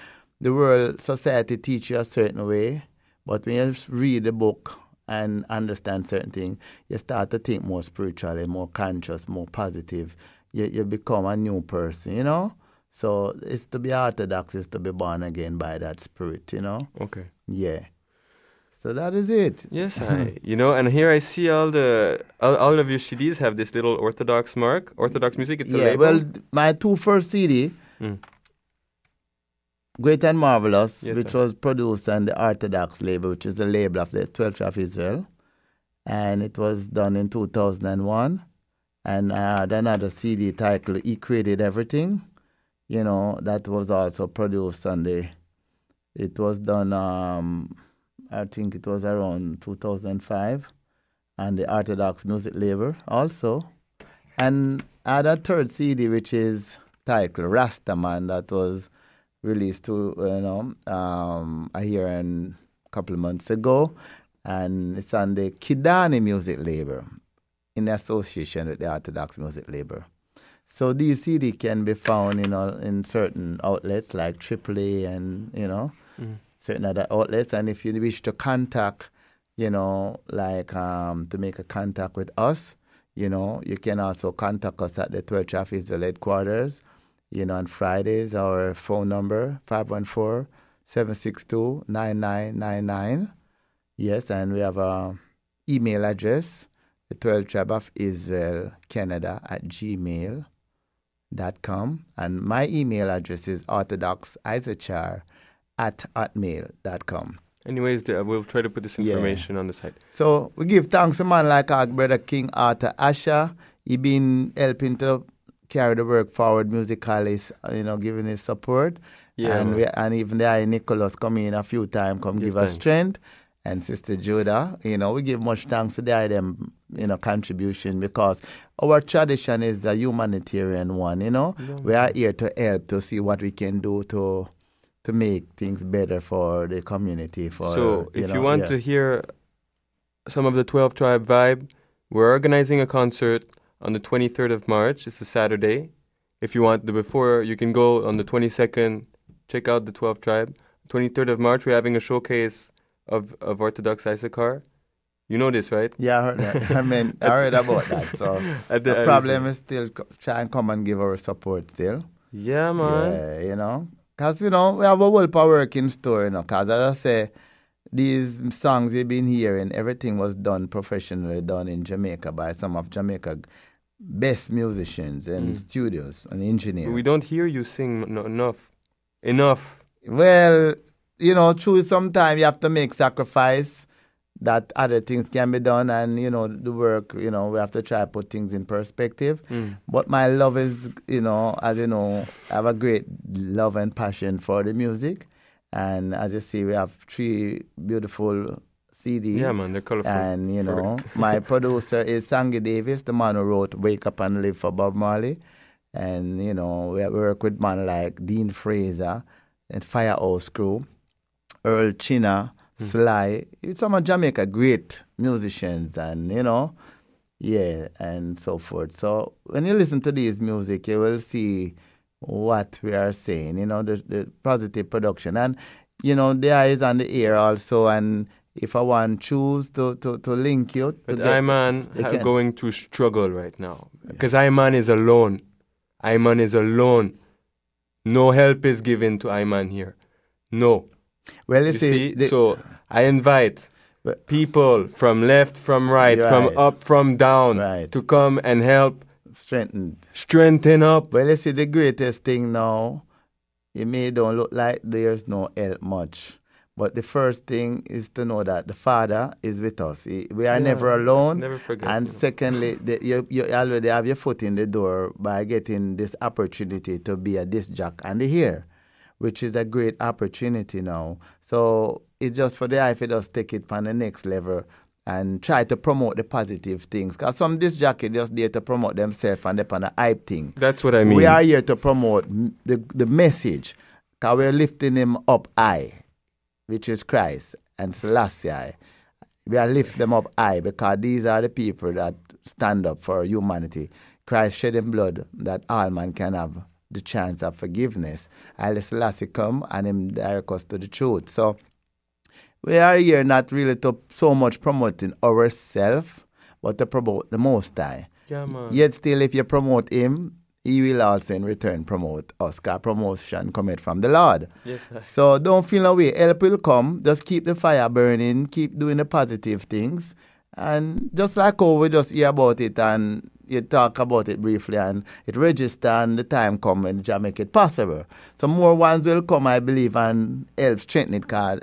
the 0.40 0.54
world 0.54 1.00
society 1.00 1.56
teach 1.58 1.90
you 1.90 1.98
a 1.98 2.04
certain 2.04 2.46
way, 2.46 2.84
but 3.26 3.44
when 3.44 3.56
you 3.56 3.74
read 3.88 4.24
the 4.24 4.32
book 4.32 4.78
and 5.06 5.44
understand 5.50 6.06
certain 6.06 6.30
things, 6.30 6.58
you 6.88 6.96
start 6.98 7.30
to 7.30 7.38
think 7.38 7.64
more 7.64 7.82
spiritually, 7.82 8.46
more 8.46 8.68
conscious, 8.68 9.28
more 9.28 9.46
positive. 9.46 10.16
You, 10.52 10.64
you 10.66 10.84
become 10.84 11.26
a 11.26 11.36
new 11.36 11.60
person, 11.62 12.16
you 12.16 12.24
know? 12.24 12.54
So 12.90 13.36
it's 13.42 13.66
to 13.66 13.78
be 13.78 13.92
orthodox, 13.92 14.54
it's 14.54 14.66
to 14.68 14.78
be 14.78 14.90
born 14.92 15.22
again 15.22 15.56
by 15.58 15.78
that 15.78 16.00
spirit, 16.00 16.52
you 16.52 16.60
know? 16.62 16.88
Okay. 17.00 17.26
Yeah. 17.46 17.80
So 18.82 18.92
that 18.92 19.12
is 19.14 19.28
it. 19.28 19.64
Yes, 19.70 20.00
I. 20.00 20.34
You 20.42 20.56
know, 20.56 20.72
and 20.72 20.88
here 20.88 21.10
I 21.10 21.18
see 21.18 21.50
all 21.50 21.70
the 21.70 22.20
all, 22.40 22.56
all 22.56 22.78
of 22.78 22.88
your 22.88 22.98
CDs 23.00 23.38
have 23.38 23.56
this 23.56 23.74
little 23.74 23.96
Orthodox 23.96 24.56
mark. 24.56 24.92
Orthodox 24.96 25.36
music. 25.36 25.60
It's 25.60 25.72
a 25.72 25.76
label. 25.76 25.90
yeah, 25.90 25.96
well, 26.12 26.24
my 26.52 26.72
two 26.72 26.96
first 26.96 27.30
CD, 27.30 27.72
Mm. 28.00 28.18
Great 30.00 30.22
and 30.24 30.38
Marvelous, 30.38 31.02
Yes, 31.02 31.16
which 31.16 31.32
sir. 31.32 31.38
was 31.38 31.54
produced 31.54 32.08
on 32.08 32.26
the 32.26 32.40
Orthodox 32.48 33.02
label, 33.02 33.30
which 33.30 33.44
is 33.46 33.56
the 33.56 33.64
label 33.66 34.00
of 34.00 34.12
the 34.12 34.26
12 34.28 34.54
Tribe 34.54 34.68
of 34.68 34.78
Israel. 34.78 35.26
And 36.06 36.40
it 36.42 36.56
was 36.56 36.86
done 36.86 37.16
in 37.16 37.28
2001. 37.28 38.30
And 38.30 38.40
I 39.08 39.60
had 39.60 39.72
another 39.72 40.10
CD 40.10 40.52
titled 40.52 41.02
He 41.02 41.16
Created 41.16 41.62
Everything. 41.62 42.20
You 42.88 43.04
know, 43.04 43.38
that 43.40 43.66
was 43.66 43.88
also 43.88 44.26
produced 44.26 44.84
on 44.84 45.02
the, 45.02 45.26
it 46.14 46.38
was 46.38 46.58
done, 46.58 46.92
um, 46.92 47.74
I 48.30 48.44
think 48.44 48.74
it 48.74 48.86
was 48.86 49.06
around 49.06 49.62
2005 49.62 50.68
on 51.38 51.56
the 51.56 51.74
Orthodox 51.74 52.26
music 52.26 52.52
label 52.54 52.96
also. 53.06 53.66
And 54.36 54.84
I 55.06 55.16
had 55.16 55.26
a 55.26 55.36
third 55.36 55.70
CD 55.70 56.08
which 56.08 56.34
is 56.34 56.76
titled 57.06 57.50
Rastaman 57.50 58.28
that 58.28 58.52
was 58.52 58.90
released 59.42 59.84
to 59.84 60.14
you 60.18 60.40
know 60.42 60.74
um, 60.86 61.70
a 61.72 61.82
year 61.82 62.06
and 62.08 62.56
a 62.84 62.88
couple 62.90 63.14
of 63.14 63.20
months 63.20 63.48
ago, 63.48 63.94
and 64.44 64.98
it's 64.98 65.14
on 65.14 65.34
the 65.34 65.50
Kidani 65.50 66.20
music 66.22 66.58
label 66.60 67.04
in 67.78 67.88
association 67.88 68.68
with 68.68 68.78
the 68.78 68.90
Orthodox 68.90 69.38
music 69.38 69.66
label. 69.68 70.04
So 70.68 70.92
these 70.92 71.22
CD 71.22 71.52
can 71.52 71.84
be 71.84 71.94
found 71.94 72.44
you 72.44 72.50
know 72.50 72.68
in 72.88 73.04
certain 73.04 73.58
outlets 73.64 74.12
like 74.12 74.38
AAA 74.38 75.06
and 75.06 75.50
you 75.54 75.66
know 75.66 75.92
certain 76.68 76.84
other 76.84 77.06
outlets. 77.10 77.52
And 77.54 77.68
if 77.68 77.84
you 77.84 77.92
wish 78.00 78.20
to 78.22 78.32
contact, 78.32 79.10
you 79.56 79.70
know, 79.70 80.20
like 80.30 80.74
um, 80.74 81.26
to 81.28 81.38
make 81.38 81.58
a 81.58 81.64
contact 81.64 82.14
with 82.16 82.30
us, 82.36 82.76
you 83.14 83.28
know, 83.28 83.60
you 83.64 83.76
can 83.76 83.98
also 83.98 84.30
contact 84.32 84.80
us 84.80 84.98
at 84.98 85.10
the 85.10 85.22
12 85.22 85.46
Tribe 85.46 85.62
of 85.62 85.72
Israel 85.72 86.02
headquarters. 86.02 86.80
You 87.30 87.44
know, 87.44 87.56
on 87.56 87.66
Fridays, 87.66 88.34
our 88.34 88.74
phone 88.74 89.08
number 89.08 89.60
514 89.66 90.46
762 90.86 91.84
9999. 91.88 93.32
Yes, 93.96 94.30
and 94.30 94.52
we 94.52 94.60
have 94.60 94.78
a 94.78 95.18
email 95.68 96.04
address, 96.04 96.68
the 97.08 97.14
12 97.14 97.46
Tribe 97.48 97.70
of 97.70 97.90
Israel 97.94 98.72
Canada 98.88 99.40
at 99.48 99.64
gmail 99.64 100.46
dot 101.34 101.60
com 101.62 102.04
and 102.16 102.40
my 102.40 102.66
email 102.68 103.10
address 103.10 103.48
is 103.48 103.62
orthodoxisachar 103.66 105.22
at 105.78 106.04
hotmail.com. 106.16 107.38
Anyways, 107.66 108.08
uh, 108.08 108.22
we'll 108.24 108.44
try 108.44 108.62
to 108.62 108.70
put 108.70 108.82
this 108.82 108.98
Yeah. 108.98 109.12
information 109.14 109.56
on 109.56 109.66
the 109.66 109.72
site. 109.74 109.94
So 110.10 110.52
we 110.56 110.64
give 110.64 110.86
thanks 110.86 111.18
to 111.18 111.24
man 111.24 111.48
like 111.48 111.70
our 111.70 111.86
brother 111.86 112.18
King 112.18 112.48
Arthur 112.54 112.94
Asher. 112.98 113.50
He 113.84 113.96
been 113.96 114.52
helping 114.56 114.96
to 114.98 115.24
carry 115.68 115.94
the 115.94 116.04
work 116.04 116.32
forward 116.32 116.72
musically, 116.72 117.40
uh, 117.62 117.74
you 117.74 117.82
know, 117.84 117.96
giving 117.98 118.24
his 118.26 118.40
support. 118.40 118.96
Yeah, 119.36 119.58
and 119.60 119.76
we, 119.76 119.84
and 119.84 120.14
even 120.14 120.38
there 120.38 120.64
Nicholas 120.66 121.14
come 121.14 121.36
in 121.36 121.54
a 121.54 121.62
few 121.62 121.86
times, 121.86 122.20
come 122.22 122.38
Give 122.38 122.54
give, 122.54 122.56
us 122.56 122.74
strength. 122.74 123.18
And 123.68 123.82
Sister 123.82 124.16
Judah, 124.16 124.78
you 124.82 124.96
know, 124.96 125.12
we 125.12 125.20
give 125.20 125.42
much 125.42 125.66
thanks 125.66 125.96
to 125.96 126.02
their 126.02 126.26
them, 126.26 126.72
you 126.90 127.06
know, 127.06 127.18
contribution 127.18 128.00
because 128.00 128.40
our 128.78 129.02
tradition 129.02 129.62
is 129.62 129.84
a 129.84 129.94
humanitarian 129.94 130.96
one, 130.96 131.20
you 131.20 131.30
know. 131.30 131.54
We 131.82 131.94
are 131.94 132.10
here 132.14 132.32
to 132.32 132.50
help 132.56 132.86
to 132.86 133.02
see 133.02 133.20
what 133.20 133.42
we 133.42 133.50
can 133.50 133.80
do 133.80 134.04
to 134.04 134.48
to 135.04 135.12
make 135.12 135.44
things 135.58 135.82
better 135.82 136.20
for 136.22 136.66
the 136.66 136.80
community. 136.80 137.50
For 137.50 137.74
so, 137.74 138.10
if 138.14 138.28
you 138.28 138.34
know, 138.34 138.40
want 138.40 138.62
yeah. 138.62 138.68
to 138.68 138.78
hear 138.78 139.22
some 140.28 140.46
of 140.46 140.54
the 140.54 140.64
12 140.64 140.94
Tribe 140.94 141.26
vibe, 141.26 141.70
we're 142.10 142.30
organizing 142.30 142.80
a 142.80 142.86
concert 142.86 143.44
on 143.82 143.92
the 143.92 144.00
23rd 144.00 144.50
of 144.50 144.66
March. 144.66 145.06
It's 145.06 145.20
a 145.20 145.26
Saturday. 145.26 145.90
If 146.40 146.54
you 146.54 146.62
want 146.62 146.86
the 146.86 146.92
before, 146.92 147.42
you 147.42 147.56
can 147.56 147.72
go 147.72 148.06
on 148.06 148.16
the 148.16 148.24
22nd, 148.24 149.04
check 149.48 149.68
out 149.68 149.84
the 149.84 149.92
12 149.92 150.22
Tribe. 150.22 150.56
23rd 150.88 151.28
of 151.28 151.38
March, 151.38 151.66
we're 151.66 151.74
having 151.74 151.96
a 151.96 152.00
showcase 152.00 152.70
of, 153.08 153.34
of 153.40 153.60
Orthodox 153.60 154.06
Issachar. 154.06 154.62
You 155.28 155.36
know 155.38 155.50
this, 155.50 155.70
right? 155.72 155.94
Yeah, 155.98 156.20
I 156.20 156.22
heard 156.22 156.38
that. 156.38 156.70
I 156.76 156.82
mean, 156.82 157.16
I 157.22 157.28
heard 157.28 157.54
about 157.54 157.84
that. 157.88 158.16
So 158.16 158.40
the- 158.68 158.78
the 158.80 159.04
problem 159.04 159.46
is 159.46 159.58
still 159.58 159.88
try 160.18 160.40
and 160.40 160.50
come 160.50 160.70
and 160.70 160.84
give 160.86 161.00
our 161.00 161.16
support 161.18 161.70
still. 161.70 162.04
Yeah, 162.32 162.72
man. 162.72 163.12
Yeah, 163.12 163.40
you 163.48 163.56
know, 163.56 163.88
because 164.16 164.40
you 164.40 164.50
know 164.50 164.74
we 164.74 164.84
have 164.86 165.00
a 165.00 165.10
whole 165.10 165.26
power 165.28 165.48
work 165.58 165.76
in 165.76 165.90
store, 165.90 166.24
you 166.24 166.30
know. 166.30 166.42
Because 166.42 166.68
as 166.70 166.96
I 166.96 166.98
say, 166.98 167.30
these 167.92 168.38
songs 168.54 168.92
you've 168.94 169.08
been 169.08 169.26
hearing, 169.26 169.72
everything 169.72 170.18
was 170.18 170.34
done 170.34 170.68
professionally, 170.68 171.40
done 171.40 171.68
in 171.68 171.84
Jamaica 171.84 172.32
by 172.32 172.52
some 172.52 172.76
of 172.76 172.88
Jamaica 172.90 173.38
best 174.00 174.50
musicians 174.50 175.26
and 175.28 175.54
Mm. 175.54 175.56
studios 175.56 176.26
and 176.30 176.42
engineers. 176.42 176.90
We 176.90 177.02
don't 177.02 177.24
hear 177.24 177.46
you 177.46 177.64
sing 177.64 178.04
no, 178.14 178.24
enough. 178.26 178.70
Enough. 179.22 179.82
Well, 180.06 180.74
you 181.18 181.34
know, 181.34 181.52
true. 181.52 181.82
Sometimes 181.82 182.38
you 182.38 182.44
have 182.44 182.60
to 182.60 182.68
make 182.68 182.94
sacrifice 182.94 183.86
that 184.40 184.72
other 184.76 185.00
things 185.00 185.28
can 185.28 185.50
be 185.50 185.58
done, 185.58 185.90
and 185.90 186.20
you 186.20 186.30
know, 186.30 186.46
the 186.46 186.72
work. 186.72 187.14
You 187.14 187.30
know, 187.30 187.48
we 187.48 187.58
have 187.58 187.72
to 187.72 187.82
try 187.82 188.00
to 188.00 188.06
put 188.06 188.30
things 188.30 188.52
in 188.52 188.64
perspective. 188.64 189.42
Mm. 189.50 189.78
But 189.88 190.08
my 190.08 190.28
love 190.28 190.56
is, 190.56 190.88
you 191.06 191.20
know, 191.20 191.58
as 191.62 191.76
you 191.76 191.86
know, 191.86 192.26
I 192.50 192.54
have 192.54 192.66
a 192.66 192.74
great 192.74 193.06
love 193.32 193.76
and 193.76 193.94
passion 193.94 194.38
for 194.38 194.62
the 194.62 194.74
music, 194.74 195.26
and 195.72 196.14
as 196.14 196.32
you 196.32 196.40
see, 196.40 196.64
we 196.64 196.72
have 196.72 196.92
three 197.08 197.62
beautiful 197.86 198.62
CDs. 199.04 199.40
Yeah, 199.40 199.52
man, 199.52 199.72
they're 199.72 199.82
colorful. 199.82 200.10
And 200.10 200.54
you 200.54 200.62
know, 200.62 200.98
my 201.14 201.40
producer 201.50 202.00
is 202.00 202.26
Sangie 202.26 202.62
Davis, 202.62 203.02
the 203.02 203.12
man 203.12 203.34
who 203.34 203.42
wrote 203.42 203.74
"Wake 203.74 204.06
Up 204.06 204.20
and 204.20 204.42
Live" 204.42 204.58
for 204.58 204.70
Bob 204.70 204.94
Marley, 204.94 205.38
and 205.94 206.44
you 206.44 206.54
know, 206.54 206.90
we 206.94 207.06
work 207.08 207.42
with 207.42 207.60
man 207.60 207.86
like 207.86 208.24
Dean 208.24 208.50
Fraser 208.50 209.24
and 209.70 209.84
Firehouse 209.84 210.48
Crew, 210.48 210.84
Earl 211.64 211.92
Chinna, 211.92 212.50
Hmm. 212.78 212.86
Sly. 212.86 213.44
Some 213.74 213.94
of 213.94 214.04
Jamaica 214.04 214.46
great 214.46 215.02
musicians, 215.18 215.98
and 215.98 216.30
you 216.30 216.42
know, 216.44 216.74
yeah, 217.40 217.88
and 217.98 218.38
so 218.38 218.58
forth. 218.58 218.96
So 218.96 219.32
when 219.44 219.66
you 219.66 219.74
listen 219.74 220.00
to 220.02 220.12
these 220.12 220.40
music, 220.40 220.86
you 220.86 221.00
will 221.00 221.18
see 221.20 221.74
what 222.20 222.78
we 222.82 222.92
are 222.94 223.12
saying. 223.12 223.58
You 223.58 223.66
know, 223.66 223.82
the, 223.82 223.96
the 224.06 224.30
positive 224.44 224.88
production, 224.90 225.36
and 225.36 225.56
you 226.04 226.14
know, 226.14 226.34
the 226.34 226.52
eyes 226.52 226.80
and 226.80 227.00
the 227.00 227.12
ear 227.16 227.34
also. 227.34 227.88
And 227.88 228.28
if 228.54 228.76
I 228.76 228.80
want 228.80 229.20
choose 229.22 229.70
to 229.70 229.96
to, 229.96 230.18
to 230.18 230.30
link 230.34 230.76
you, 230.76 230.92
to 230.92 231.16
But 231.16 231.20
Iman 231.20 231.88
ha- 232.00 232.16
going 232.22 232.52
to 232.54 232.70
struggle 232.70 233.28
right 233.30 233.58
now 233.58 233.88
because 234.06 234.34
Iman 234.34 234.74
is 234.76 234.88
alone. 234.88 235.42
Iman 236.04 236.38
is 236.38 236.54
alone. 236.54 237.18
No 238.04 238.30
help 238.30 238.64
is 238.64 238.80
given 238.80 239.18
to 239.18 239.30
Iman 239.30 239.70
here. 239.70 239.96
No. 240.52 240.88
Well, 241.46 241.64
you 241.66 241.72
see, 241.72 242.14
the- 242.14 242.28
so 242.28 242.58
I 242.90 243.02
invite 243.02 243.68
people 244.26 244.88
from 244.88 245.22
left, 245.26 245.56
from 245.56 245.90
right, 245.90 246.20
from 246.20 246.56
up, 246.56 246.82
from 246.84 247.16
down 247.16 247.56
to 247.90 248.02
come 248.02 248.40
and 248.44 248.62
help 248.62 249.04
strengthen 249.34 249.96
strengthen 250.12 250.82
up. 250.82 251.12
Well, 251.12 251.28
you 251.28 251.36
see, 251.36 251.52
the 251.52 251.66
greatest 251.66 252.24
thing 252.24 252.52
now, 252.52 253.02
it 253.74 253.86
may 253.86 254.10
don't 254.10 254.36
look 254.36 254.50
like 254.52 254.80
there's 254.82 255.28
no 255.28 255.50
help 255.56 255.82
much. 255.82 256.34
But 256.76 256.94
the 256.94 257.02
first 257.02 257.44
thing 257.44 257.82
is 257.90 258.08
to 258.10 258.24
know 258.24 258.44
that 258.44 258.68
the 258.68 258.74
Father 258.74 259.32
is 259.42 259.60
with 259.60 259.80
us. 259.80 260.04
He- 260.04 260.28
We 260.32 260.46
are 260.46 260.54
Yeah, 260.58 260.62
never 260.70 260.94
alone. 260.94 261.40
never 261.40 261.58
forget, 261.58 261.88
And 261.88 262.06
you 262.06 262.12
secondly, 262.14 262.74
the, 262.76 262.98
you, 263.02 263.26
you 263.28 263.42
already 263.46 263.88
have 263.88 264.06
your 264.06 264.14
foot 264.16 264.42
in 264.44 264.54
the 264.54 264.64
door 264.66 265.12
by 265.18 265.42
getting 265.44 265.96
this 265.96 266.14
opportunity 266.22 267.00
to 267.00 267.16
be 267.16 267.36
a 267.36 267.44
disc 267.44 267.72
jock 267.72 268.00
and 268.04 268.20
here, 268.20 268.64
which 269.18 269.42
is 269.42 269.54
a 269.56 269.64
great 269.64 269.96
opportunity 270.00 270.80
now. 270.80 271.18
So 271.42 272.02
it's 272.20 272.36
just 272.36 272.56
for 272.56 272.68
the 272.68 272.80
eye 272.80 272.94
for 272.94 273.12
us 273.12 273.28
take 273.28 273.52
it 273.52 273.70
on 273.70 273.84
the 273.84 273.94
next 273.94 274.24
level 274.26 274.64
and 275.06 275.42
try 275.42 275.64
to 275.64 275.76
promote 275.76 276.16
the 276.16 276.24
positive 276.24 276.84
things. 276.84 277.16
Because 277.16 277.36
some 277.36 277.58
disc 277.58 277.78
jockey 277.78 278.08
just 278.10 278.34
there 278.36 278.48
to 278.50 278.60
promote 278.60 278.96
themselves 278.96 279.40
and 279.44 279.58
they're 279.58 279.66
on 279.74 279.80
the 279.82 279.92
hype 279.96 280.26
thing. 280.26 280.52
That's 280.56 280.84
what 280.84 280.94
I 280.94 281.04
mean. 281.04 281.16
We 281.16 281.26
are 281.26 281.42
here 281.42 281.62
to 281.62 281.76
promote 281.76 282.26
the, 282.66 282.82
the 282.94 283.06
message 283.06 283.74
because 284.20 284.36
we're 284.36 284.52
lifting 284.52 284.96
him 284.96 285.16
up 285.26 285.48
high, 285.56 285.92
which 286.66 286.88
is 286.88 287.02
Christ 287.02 287.56
and 287.78 287.94
Selassie. 287.94 288.74
We 289.46 289.56
are 289.56 289.66
lifting 289.66 290.00
them 290.00 290.12
up 290.12 290.30
high 290.36 290.60
because 290.60 290.98
these 291.00 291.24
are 291.24 291.40
the 291.40 291.48
people 291.48 291.92
that 291.94 292.14
stand 292.44 292.86
up 292.86 293.00
for 293.00 293.24
humanity. 293.24 293.90
Christ 294.26 294.58
shedding 294.58 294.90
blood 294.90 295.24
that 295.32 295.64
all 295.70 295.88
man 295.88 296.12
can 296.12 296.34
have 296.34 296.52
the 296.90 297.00
chance 297.00 297.42
of 297.42 297.56
forgiveness. 297.56 298.28
Haile 298.58 298.80
Selassie 298.80 299.26
come 299.26 299.64
and 299.70 299.86
him 299.86 300.08
direct 300.08 300.50
us 300.50 300.64
to 300.64 300.78
the 300.78 300.88
truth. 300.88 301.28
So 301.28 301.56
we 302.62 302.78
are 302.78 302.96
here 302.96 303.22
not 303.24 303.52
really 303.52 303.76
to 303.76 303.98
so 304.10 304.34
much 304.34 304.60
promoting 304.60 305.12
ourselves, 305.22 306.08
but 306.62 306.78
to 306.78 306.86
promote 306.86 307.30
the 307.30 307.38
Most 307.38 307.76
High. 307.76 308.08
Yeah. 308.28 308.46
Yet 308.70 308.94
still, 308.94 309.22
if 309.22 309.34
you 309.34 309.44
promote 309.44 309.90
Him, 309.92 310.34
He 310.64 310.82
will 310.82 311.00
also 311.00 311.34
in 311.34 311.44
return 311.44 311.84
promote 311.84 312.32
us. 312.40 312.60
'cause 312.60 312.80
promotion 312.82 313.52
cometh 313.52 313.80
from 313.80 314.00
the 314.02 314.08
Lord. 314.08 314.48
Yes, 314.64 314.88
sir. 314.88 315.02
So 315.08 315.38
don't 315.38 315.66
feel 315.66 315.86
away. 315.86 316.12
Help 316.14 316.42
will 316.42 316.58
come. 316.58 317.00
Just 317.02 317.24
keep 317.24 317.44
the 317.44 317.54
fire 317.54 317.88
burning. 317.88 318.46
Keep 318.48 318.78
doing 318.78 318.98
the 318.98 319.04
positive 319.06 319.62
things. 319.62 320.14
And 320.58 321.10
just 321.14 321.36
like 321.36 321.54
how 321.60 321.74
we 321.74 321.88
just 321.88 322.10
hear 322.10 322.28
about 322.28 322.60
it 322.60 322.78
and 322.78 323.30
you 323.46 323.60
talk 323.62 323.98
about 323.98 324.28
it 324.28 324.42
briefly 324.42 324.76
and 324.76 325.04
it 325.26 325.36
register 325.36 325.88
and 325.88 326.18
the 326.18 326.24
time 326.24 326.58
come 326.58 326.82
when 326.82 327.02
Jah 327.02 327.18
make 327.18 327.38
it 327.40 327.52
possible. 327.52 328.04
So 328.36 328.48
more 328.48 328.74
ones 328.74 329.06
will 329.06 329.22
come, 329.22 329.46
I 329.46 329.60
believe, 329.60 329.96
and 329.96 330.46
help 330.58 330.80
strengthen 330.80 331.14
it 331.14 331.20
because 331.22 331.60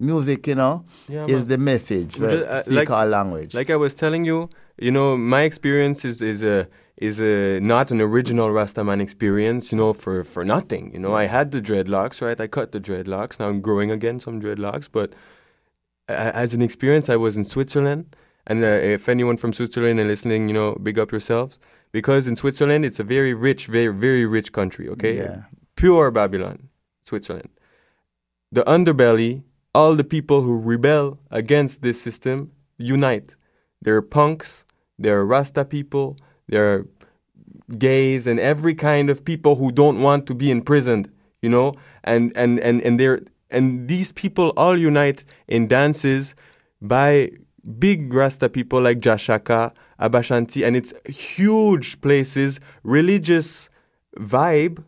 music, 0.00 0.46
you 0.46 0.54
know, 0.54 0.84
Yeah, 1.08 1.24
is 1.26 1.40
man. 1.40 1.48
the 1.48 1.58
message. 1.58 2.18
We 2.18 2.28
just, 2.28 2.46
uh, 2.48 2.62
speak 2.62 2.74
like- 2.76 2.90
our 2.90 3.06
language. 3.06 3.54
Like 3.54 3.70
I 3.70 3.76
was 3.76 3.94
telling 3.94 4.24
you, 4.24 4.48
you 4.78 4.90
know, 4.90 5.16
my 5.16 5.42
experience 5.42 6.04
is 6.04 6.22
is 6.22 6.42
a 6.42 6.66
is 6.96 7.20
a 7.20 7.60
not 7.60 7.90
an 7.92 8.00
original 8.00 8.48
Rastaman 8.50 9.00
experience. 9.00 9.70
You 9.72 9.78
know, 9.78 9.92
for 9.92 10.24
for 10.24 10.44
nothing. 10.44 10.92
You 10.94 11.00
know, 11.00 11.14
I 11.14 11.26
had 11.26 11.52
the 11.52 11.60
dreadlocks, 11.60 12.22
right? 12.26 12.40
I 12.40 12.46
cut 12.48 12.72
the 12.72 12.80
dreadlocks. 12.80 13.38
Now 13.38 13.48
I'm 13.48 13.60
growing 13.60 13.90
again 13.90 14.18
some 14.20 14.40
dreadlocks, 14.40 14.88
but 14.90 15.12
a- 16.08 16.34
as 16.44 16.54
an 16.54 16.62
experience, 16.62 17.08
I 17.08 17.16
was 17.16 17.36
in 17.36 17.44
Switzerland. 17.44 18.16
And 18.48 18.64
uh, 18.64 18.66
if 18.96 19.08
anyone 19.08 19.36
from 19.36 19.52
Switzerland 19.52 20.00
is 20.00 20.06
listening, 20.06 20.48
you 20.48 20.54
know, 20.54 20.74
big 20.82 20.98
up 20.98 21.10
yourselves 21.12 21.58
because 21.92 22.26
in 22.26 22.34
Switzerland 22.34 22.84
it's 22.84 22.98
a 22.98 23.04
very 23.04 23.34
rich, 23.34 23.66
very 23.66 23.92
very 24.06 24.24
rich 24.26 24.50
country. 24.52 24.88
Okay, 24.94 25.14
Yeah. 25.18 25.42
pure 25.76 26.10
Babylon, 26.10 26.56
Switzerland. 27.04 27.50
The 28.50 28.64
underbelly, 28.76 29.42
all 29.74 29.94
the 29.94 30.04
people 30.16 30.40
who 30.42 30.58
rebel 30.58 31.18
against 31.30 31.82
this 31.82 32.00
system 32.00 32.50
unite. 32.78 33.36
There 33.82 33.94
are 33.96 34.02
punks, 34.02 34.64
there 34.98 35.14
are 35.18 35.26
Rasta 35.26 35.64
people, 35.64 36.16
there 36.48 36.64
are 36.72 36.86
gays, 37.76 38.26
and 38.26 38.40
every 38.40 38.74
kind 38.74 39.10
of 39.10 39.24
people 39.24 39.56
who 39.56 39.70
don't 39.70 40.00
want 40.00 40.26
to 40.26 40.34
be 40.34 40.50
imprisoned. 40.50 41.10
You 41.42 41.50
know, 41.50 41.74
and 42.02 42.32
and 42.34 42.58
and 42.60 42.80
and 42.82 42.98
they're 42.98 43.20
and 43.50 43.86
these 43.88 44.10
people 44.12 44.52
all 44.56 44.76
unite 44.76 45.24
in 45.46 45.68
dances 45.68 46.34
by 46.80 47.30
big 47.78 48.12
Rasta 48.12 48.48
people 48.48 48.80
like 48.80 49.00
Jah 49.00 49.18
Shaka, 49.18 49.72
Abashanti, 50.00 50.66
and 50.66 50.76
it's 50.76 50.92
huge 51.06 52.00
places, 52.00 52.60
religious 52.82 53.68
vibe, 54.18 54.82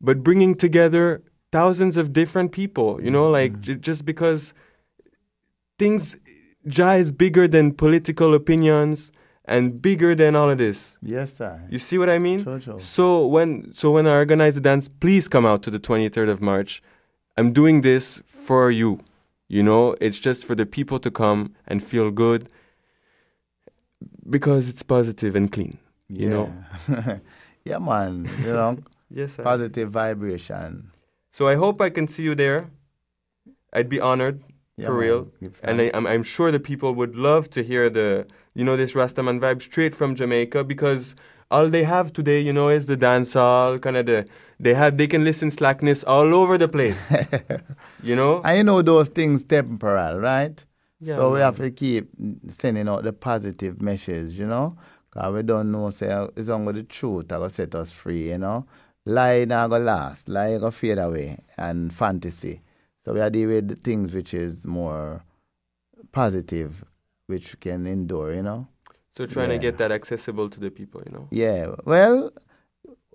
but 0.00 0.22
bringing 0.22 0.54
together 0.54 1.22
thousands 1.50 1.96
of 1.96 2.12
different 2.12 2.52
people. 2.52 3.00
You 3.02 3.10
know, 3.10 3.30
like 3.30 3.52
mm. 3.54 3.60
j- 3.60 3.74
just 3.76 4.04
because 4.04 4.54
things, 5.78 6.16
Jah 6.66 6.94
is 6.94 7.12
bigger 7.12 7.48
than 7.48 7.72
political 7.72 8.34
opinions 8.34 9.10
and 9.44 9.80
bigger 9.80 10.14
than 10.14 10.36
all 10.36 10.50
of 10.50 10.58
this. 10.58 10.98
yes, 11.02 11.34
sir. 11.34 11.60
You 11.70 11.78
see 11.78 11.96
what 11.96 12.10
I 12.10 12.18
mean? 12.18 12.44
Sure. 12.44 12.60
So 12.78 13.26
when 13.26 13.72
so 13.72 13.90
when 13.90 14.06
I 14.06 14.14
organize 14.16 14.56
the 14.56 14.60
dance, 14.60 14.88
please 14.88 15.26
come 15.26 15.46
out 15.46 15.62
to 15.62 15.70
the 15.70 15.80
23rd 15.80 16.28
of 16.28 16.42
March. 16.42 16.82
I'm 17.36 17.52
doing 17.52 17.80
this 17.80 18.22
for 18.26 18.70
you. 18.70 19.00
You 19.48 19.62
know, 19.62 19.96
it's 20.00 20.18
just 20.20 20.44
for 20.46 20.54
the 20.54 20.66
people 20.66 20.98
to 20.98 21.10
come 21.10 21.54
and 21.66 21.82
feel 21.82 22.10
good 22.10 22.48
because 24.28 24.68
it's 24.68 24.82
positive 24.82 25.34
and 25.34 25.50
clean. 25.50 25.78
You 26.08 26.28
know. 26.28 26.52
Yeah. 26.88 27.18
yeah, 27.64 27.78
man. 27.78 28.28
You 28.44 28.52
know, 28.52 28.78
Yes, 29.10 29.34
sir. 29.34 29.42
positive 29.42 29.90
vibration. 29.90 30.90
So 31.32 31.48
I 31.48 31.54
hope 31.54 31.80
I 31.80 31.90
can 31.90 32.06
see 32.08 32.22
you 32.24 32.34
there. 32.34 32.70
I'd 33.72 33.88
be 33.88 34.00
honored 34.00 34.42
Yeah, 34.76 34.86
for 34.86 34.96
real, 34.96 35.30
and 35.62 35.80
I. 35.80 35.90
I'm 35.94 36.06
I'm 36.06 36.22
sure 36.22 36.50
the 36.50 36.60
people 36.60 36.94
would 36.94 37.16
love 37.16 37.48
to 37.50 37.62
hear 37.62 37.90
the 37.90 38.26
you 38.54 38.64
know 38.64 38.76
this 38.76 38.94
Rastaman 38.94 39.40
vibe 39.40 39.60
straight 39.62 39.94
from 39.94 40.14
Jamaica 40.14 40.64
because 40.64 41.14
all 41.50 41.68
they 41.68 41.84
have 41.84 42.12
today, 42.12 42.40
you 42.40 42.52
know, 42.52 42.68
is 42.68 42.86
the 42.86 42.96
dancehall 42.96 43.80
kind 43.80 43.96
of 43.96 44.06
the 44.06 44.26
they 44.60 44.74
have 44.74 44.98
they 44.98 45.06
can 45.06 45.24
listen 45.24 45.50
slackness 45.50 46.04
all 46.04 46.34
over 46.34 46.58
the 46.58 46.68
place. 46.68 47.12
you 48.02 48.16
know, 48.16 48.40
And 48.44 48.58
you 48.58 48.64
know 48.64 48.82
those 48.82 49.08
things 49.08 49.44
temporal, 49.44 50.18
right? 50.18 50.62
Yeah, 51.00 51.16
so 51.16 51.32
we 51.32 51.40
have 51.40 51.56
to 51.58 51.70
keep 51.70 52.10
sending 52.48 52.88
out 52.88 53.04
the 53.04 53.12
positive 53.12 53.80
message, 53.80 54.32
you 54.32 54.46
know? 54.46 54.76
Because 55.10 55.32
we 55.32 55.42
don't 55.42 55.70
know, 55.70 55.90
say, 55.90 56.08
it's 56.36 56.48
only 56.48 56.72
the 56.72 56.82
truth 56.82 57.28
that 57.28 57.38
will 57.38 57.50
set 57.50 57.74
us 57.76 57.92
free, 57.92 58.30
you 58.30 58.38
know? 58.38 58.66
Lie 59.06 59.44
not 59.44 59.70
going 59.70 59.82
to 59.82 59.86
last. 59.86 60.28
Lie 60.28 60.58
to 60.58 60.72
fade 60.72 60.98
away. 60.98 61.38
And 61.56 61.94
fantasy. 61.94 62.62
So 63.04 63.14
we 63.14 63.20
are 63.20 63.30
dealing 63.30 63.68
with 63.68 63.84
things 63.84 64.12
which 64.12 64.34
is 64.34 64.66
more 64.66 65.22
positive, 66.10 66.84
which 67.26 67.58
can 67.60 67.86
endure, 67.86 68.34
you 68.34 68.42
know? 68.42 68.66
So 69.18 69.26
trying 69.26 69.48
to 69.48 69.58
get 69.58 69.78
that 69.78 69.90
accessible 69.90 70.48
to 70.48 70.60
the 70.60 70.70
people. 70.70 71.02
You 71.04 71.12
know, 71.12 71.28
Yeah, 71.32 71.74
well, 71.84 72.32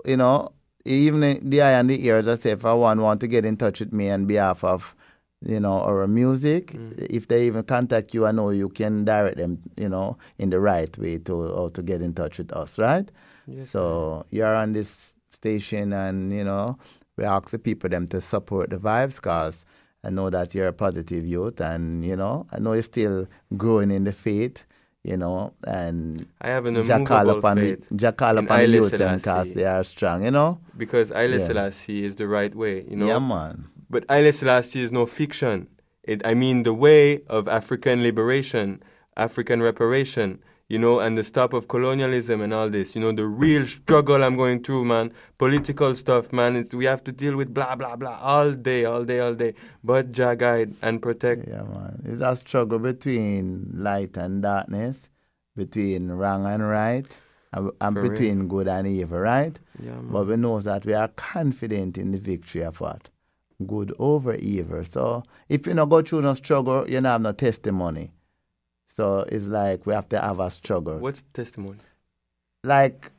you 0.04 0.18
know, 0.18 0.51
even 0.84 1.39
the 1.49 1.62
eye 1.62 1.80
and 1.80 1.89
the 1.89 2.06
ears, 2.06 2.28
I 2.28 2.36
say, 2.36 2.51
if 2.51 2.66
I 2.66 2.74
want, 2.74 2.99
want 2.99 3.22
to 3.22 3.28
get 3.28 3.45
in 3.45 3.56
touch 3.56 3.80
with 3.80 3.93
me 3.93 4.10
on 4.10 4.26
behalf 4.26 4.66
of, 4.66 4.95
you 5.41 5.62
know, 5.62 5.80
our 5.80 6.06
music, 6.08 6.74
mm. 6.74 7.08
if 7.10 7.30
they 7.30 7.47
even 7.47 7.64
contact 7.64 8.14
you, 8.14 8.26
I 8.26 8.34
know 8.34 8.49
you 8.49 8.68
can 8.68 9.06
direct 9.06 9.38
them, 9.38 9.62
you 9.78 9.88
know, 9.88 10.18
in 10.38 10.49
the 10.49 10.60
right 10.60 10.95
way 10.97 11.20
to 11.20 11.56
how 11.56 11.70
to 11.70 11.82
get 11.82 12.01
in 12.01 12.14
touch 12.14 12.38
with 12.38 12.51
us, 12.51 12.78
right? 12.78 13.10
Yes, 13.47 13.70
so 13.70 14.26
you're 14.30 14.54
on 14.54 14.74
this 14.74 15.14
station, 15.32 15.93
and 15.93 16.34
you 16.34 16.43
know, 16.43 16.78
we 17.16 17.24
ask 17.24 17.49
the 17.49 17.60
people 17.60 17.89
them 17.89 18.08
to 18.10 18.20
support 18.20 18.72
the 18.72 18.78
vibes, 18.78 19.22
cause 19.22 19.64
I 20.04 20.10
know 20.10 20.30
that 20.30 20.54
you're 20.54 20.68
a 20.68 20.74
positive 20.74 21.26
youth, 21.26 21.62
and 21.62 22.04
you 22.04 22.18
know, 22.18 22.45
I 22.51 22.60
know 22.60 22.74
you're 22.74 22.84
still 22.84 23.28
growing 23.56 23.89
in 23.89 24.04
the 24.04 24.12
faith. 24.12 24.66
You 25.04 25.18
know, 25.18 25.54
and 25.68 26.26
I 26.39 26.47
have 26.47 26.66
an 26.66 26.76
call 26.76 26.89
immovable 26.95 27.39
upon 27.39 27.58
faith 27.58 27.88
the, 27.91 28.12
call 28.14 28.38
upon 28.38 28.60
the 28.60 28.68
youth 28.70 28.91
them 28.91 29.20
Selassie. 29.20 29.24
cause 29.49 29.54
they 29.54 29.66
are 29.66 29.84
strong, 29.84 30.24
you 30.24 30.32
know? 30.32 30.60
because 30.78 31.10
Haile 31.10 31.32
Yeah. 31.39 31.45
Selassie 31.47 32.06
is 32.06 32.16
the 32.16 32.28
right 32.28 32.56
way. 32.56 32.86
You 32.89 32.95
know, 32.95 33.08
Yeah, 33.08 33.20
man. 33.20 33.66
But 33.89 34.06
Haile 34.10 34.32
Selassie 34.32 34.82
is 34.82 34.91
no 34.93 35.06
fiction. 35.06 35.68
It, 36.04 36.26
I 36.26 36.34
mean, 36.34 36.64
the 36.64 36.74
way 36.74 37.22
of 37.28 37.47
African 37.49 38.01
liberation, 38.01 38.82
African 39.18 39.62
reparation, 39.62 40.39
you 40.74 40.80
know, 40.80 41.00
and 41.00 41.16
the 41.16 41.24
stop 41.24 41.54
of 41.54 41.68
colonialism 41.68 42.42
and 42.42 42.52
all 42.52 42.68
this. 42.68 42.96
You 42.96 43.02
know, 43.02 43.12
the 43.12 43.28
real 43.28 43.64
struggle 43.68 44.24
I'm 44.24 44.36
going 44.36 44.64
through, 44.64 44.86
man. 44.86 45.14
Political 45.38 45.96
stuff, 45.96 46.34
man. 46.34 46.56
It's, 46.56 46.74
we 46.74 46.86
have 46.86 47.04
to 47.04 47.12
deal 47.12 47.36
with 47.36 47.54
blah, 47.54 47.76
blah, 47.76 47.96
blah 47.96 48.18
all 48.20 48.54
day, 48.54 48.84
all 48.84 49.04
day, 49.06 49.20
all 49.20 49.36
day. 49.36 49.54
But 49.84 50.12
Jah 50.12 50.36
guide 50.36 50.74
and 50.82 51.00
protect. 51.00 51.48
Yeah, 51.48 51.62
man. 51.62 52.02
It's 52.06 52.24
a 52.24 52.36
struggle 52.36 52.80
between 52.80 53.70
light 53.76 54.18
and 54.18 54.42
darkness, 54.42 54.98
between 55.56 56.10
wrong 56.10 56.48
and 56.48 56.68
right, 56.68 57.06
and, 57.52 57.70
and 57.80 57.96
For 57.96 58.02
real. 58.02 58.12
between 58.12 58.48
good 58.48 58.68
and 58.68 58.88
evil, 58.88 59.20
right? 59.20 59.56
Yeah, 59.80 59.92
man. 59.92 60.08
But 60.10 60.26
we 60.26 60.38
know 60.38 60.60
that 60.60 60.88
we 60.88 60.94
are 60.96 61.10
confident 61.10 62.00
in 62.00 62.14
the 62.14 62.18
victory 62.18 62.64
of 62.64 62.82
what? 62.82 63.10
Good 63.68 63.94
over 64.00 64.34
evil. 64.34 64.84
So 64.86 65.22
if 65.50 65.68
you 65.68 65.76
not 65.76 65.90
go 65.90 66.02
through 66.02 66.24
no 66.24 66.34
struggle, 66.34 66.88
you 66.88 66.96
don't 66.96 67.06
have 67.06 67.22
no 67.22 67.34
testimony. 67.34 68.12
So 68.96 69.26
it's 69.28 69.46
like 69.46 69.86
we 69.86 69.94
have 69.94 70.10
to 70.10 70.20
have 70.20 70.39
a 70.39 70.50
struggle. 70.52 71.00
What's 71.00 71.24
testimony? 71.34 71.80
like 72.66 73.12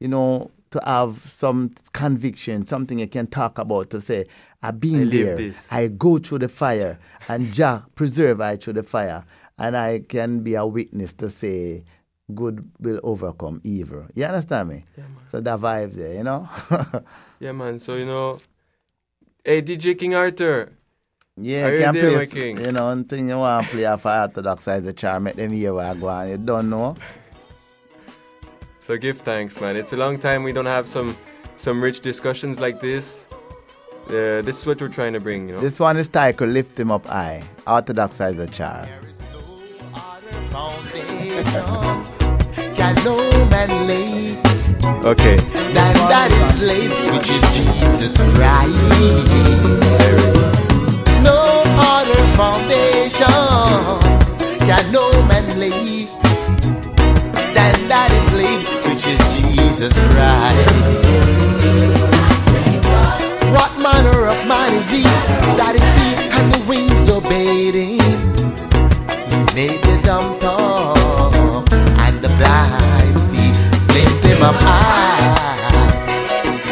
you 0.00 0.08
know 0.08 0.50
to 0.72 0.80
have 0.84 1.22
some 1.30 1.70
conviction 1.92 2.66
something 2.66 2.98
you 2.98 3.06
can 3.06 3.28
talk 3.28 3.56
about 3.58 3.88
to 3.90 4.00
say 4.00 4.26
i've 4.64 4.80
been 4.80 5.02
I 5.02 5.04
there 5.04 5.36
this. 5.36 5.68
i 5.70 5.86
go 5.86 6.18
through 6.18 6.40
the 6.40 6.48
fire 6.48 6.98
and 7.28 7.52
jah 7.52 7.84
preserve 7.94 8.40
i 8.40 8.56
through 8.56 8.72
the 8.72 8.82
fire 8.82 9.24
and 9.60 9.76
i 9.76 10.00
can 10.00 10.40
be 10.40 10.56
a 10.56 10.66
witness 10.66 11.12
to 11.12 11.30
say 11.30 11.84
good 12.34 12.68
will 12.80 12.98
overcome 13.04 13.60
evil 13.62 14.06
you 14.16 14.24
understand 14.24 14.70
me 14.70 14.82
Yeah, 14.98 15.04
man. 15.04 15.22
so 15.30 15.40
that 15.40 15.60
vibe 15.60 15.92
there 15.94 16.14
you 16.14 16.24
know 16.24 16.48
Yeah, 17.38 17.52
man. 17.52 17.78
So, 17.78 17.94
you 17.94 18.06
know, 18.06 18.40
hey, 19.44 19.60
DJ 19.62 19.98
King 19.98 20.14
Arthur. 20.14 20.72
Yeah 21.36 21.66
Are 21.66 21.72
you 21.72 21.78
you 21.78 21.84
can 21.84 21.94
there, 21.94 22.12
play 22.16 22.26
king? 22.28 22.64
you 22.64 22.70
know 22.70 22.90
anything 22.90 23.28
you 23.28 23.36
want 23.38 23.66
to 23.66 23.70
play 23.72 23.96
for 23.96 24.08
orthodox 24.12 24.68
Issachar 24.68 25.18
make 25.18 25.34
them 25.34 25.50
hear 25.50 25.74
what 25.74 25.86
I 25.86 25.94
go 25.94 26.06
on 26.08 26.28
you 26.28 26.36
don't 26.36 26.70
know 26.70 26.94
So 28.78 28.96
give 28.96 29.18
thanks, 29.20 29.60
man. 29.60 29.76
It's 29.76 29.92
a 29.92 29.96
long 29.96 30.16
time 30.18 30.44
we 30.44 30.52
don't 30.52 30.66
have 30.66 30.86
some 30.86 31.16
some 31.56 31.82
rich 31.82 32.00
discussions 32.00 32.60
like 32.60 32.80
this. 32.80 33.26
Uh, 34.08 34.42
this 34.42 34.60
is 34.60 34.66
what 34.66 34.80
we're 34.80 34.88
trying 34.88 35.12
to 35.14 35.20
bring, 35.20 35.48
you 35.48 35.54
know. 35.54 35.60
this 35.60 35.80
one 35.80 35.96
is 35.96 36.06
titled 36.08 36.50
lift 36.50 36.78
him 36.78 36.90
up 36.92 37.06
high 37.06 37.42
orthodox 37.66 38.20
Issachar 38.20 38.86
Can 42.78 42.94
no 43.04 43.16
man 43.50 43.70
lay 43.88 44.38
Okay. 45.04 45.36
than 45.76 45.94
that 46.12 46.30
is 46.40 46.62
late, 46.70 46.92
which 47.12 47.28
is 47.30 47.42
Jesus 47.56 48.14
Christ 48.36 50.43
no 51.24 51.62
other 51.92 52.22
foundation 52.36 53.26
can 54.66 54.84
no 54.92 55.10
man 55.24 55.46
lay 55.58 56.04
than 57.56 57.74
that 57.88 58.10
is 58.18 58.28
laid, 58.40 58.62
which 58.86 59.04
is 59.06 59.20
Jesus 59.36 59.94
Christ. 60.10 60.94
What 63.56 63.72
manner 63.80 64.26
of 64.32 64.38
man 64.48 64.72
is 64.74 64.88
he 64.90 65.02
that 65.60 65.74
is 65.80 65.90
he 65.98 66.08
and 66.36 66.46
the 66.52 66.60
winds 66.68 67.08
him? 67.74 68.20
He 69.30 69.36
made 69.54 69.80
the 69.82 69.96
dumb 70.04 70.38
talk 70.40 71.72
and 72.04 72.16
the 72.22 72.28
blind 72.38 73.18
see, 73.20 73.52
high, 74.60 75.34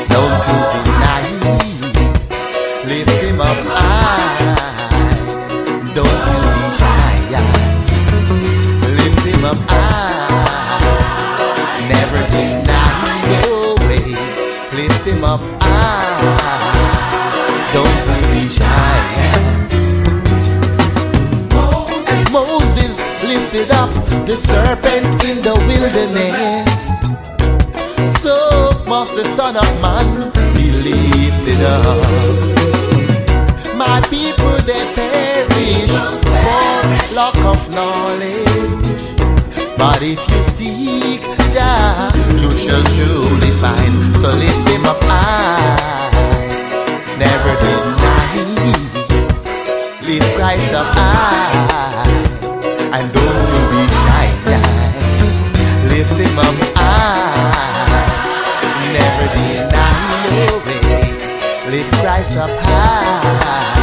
so 0.08 0.20
to 0.46 0.71
the 24.32 24.38
serpent 24.38 25.24
in 25.28 25.36
the 25.44 25.52
wilderness, 25.68 26.64
so 28.22 28.34
must 28.88 29.14
the 29.14 29.24
Son 29.36 29.56
of 29.58 29.70
Man 29.82 30.32
be 30.54 30.72
lifted 30.72 31.60
up. 31.60 32.00
My 33.76 34.00
people 34.08 34.56
they 34.64 34.84
perish 34.96 35.92
for 35.92 36.72
lack 37.14 37.36
of 37.44 37.60
knowledge. 37.76 39.04
But 39.76 40.00
if 40.00 40.20
you 40.30 40.42
seek 40.56 41.20
Jah, 41.52 42.10
you 42.40 42.50
shall 42.56 42.84
surely 42.96 43.52
find. 43.60 43.94
So 44.22 44.28
lift 44.32 44.68
him 44.70 44.86
up 44.86 45.02
high, 45.02 46.08
never 47.20 47.54
deny. 47.60 48.32
Lift 50.08 50.28
Christ 50.36 50.72
up 50.72 50.86
high, 50.96 51.81
High, 56.34 57.92
never. 58.92 59.26
No 60.32 60.46
way. 60.64 61.70
Lift 61.70 61.92
Christ 62.00 62.38
up 62.38 62.50
high, 62.50 63.81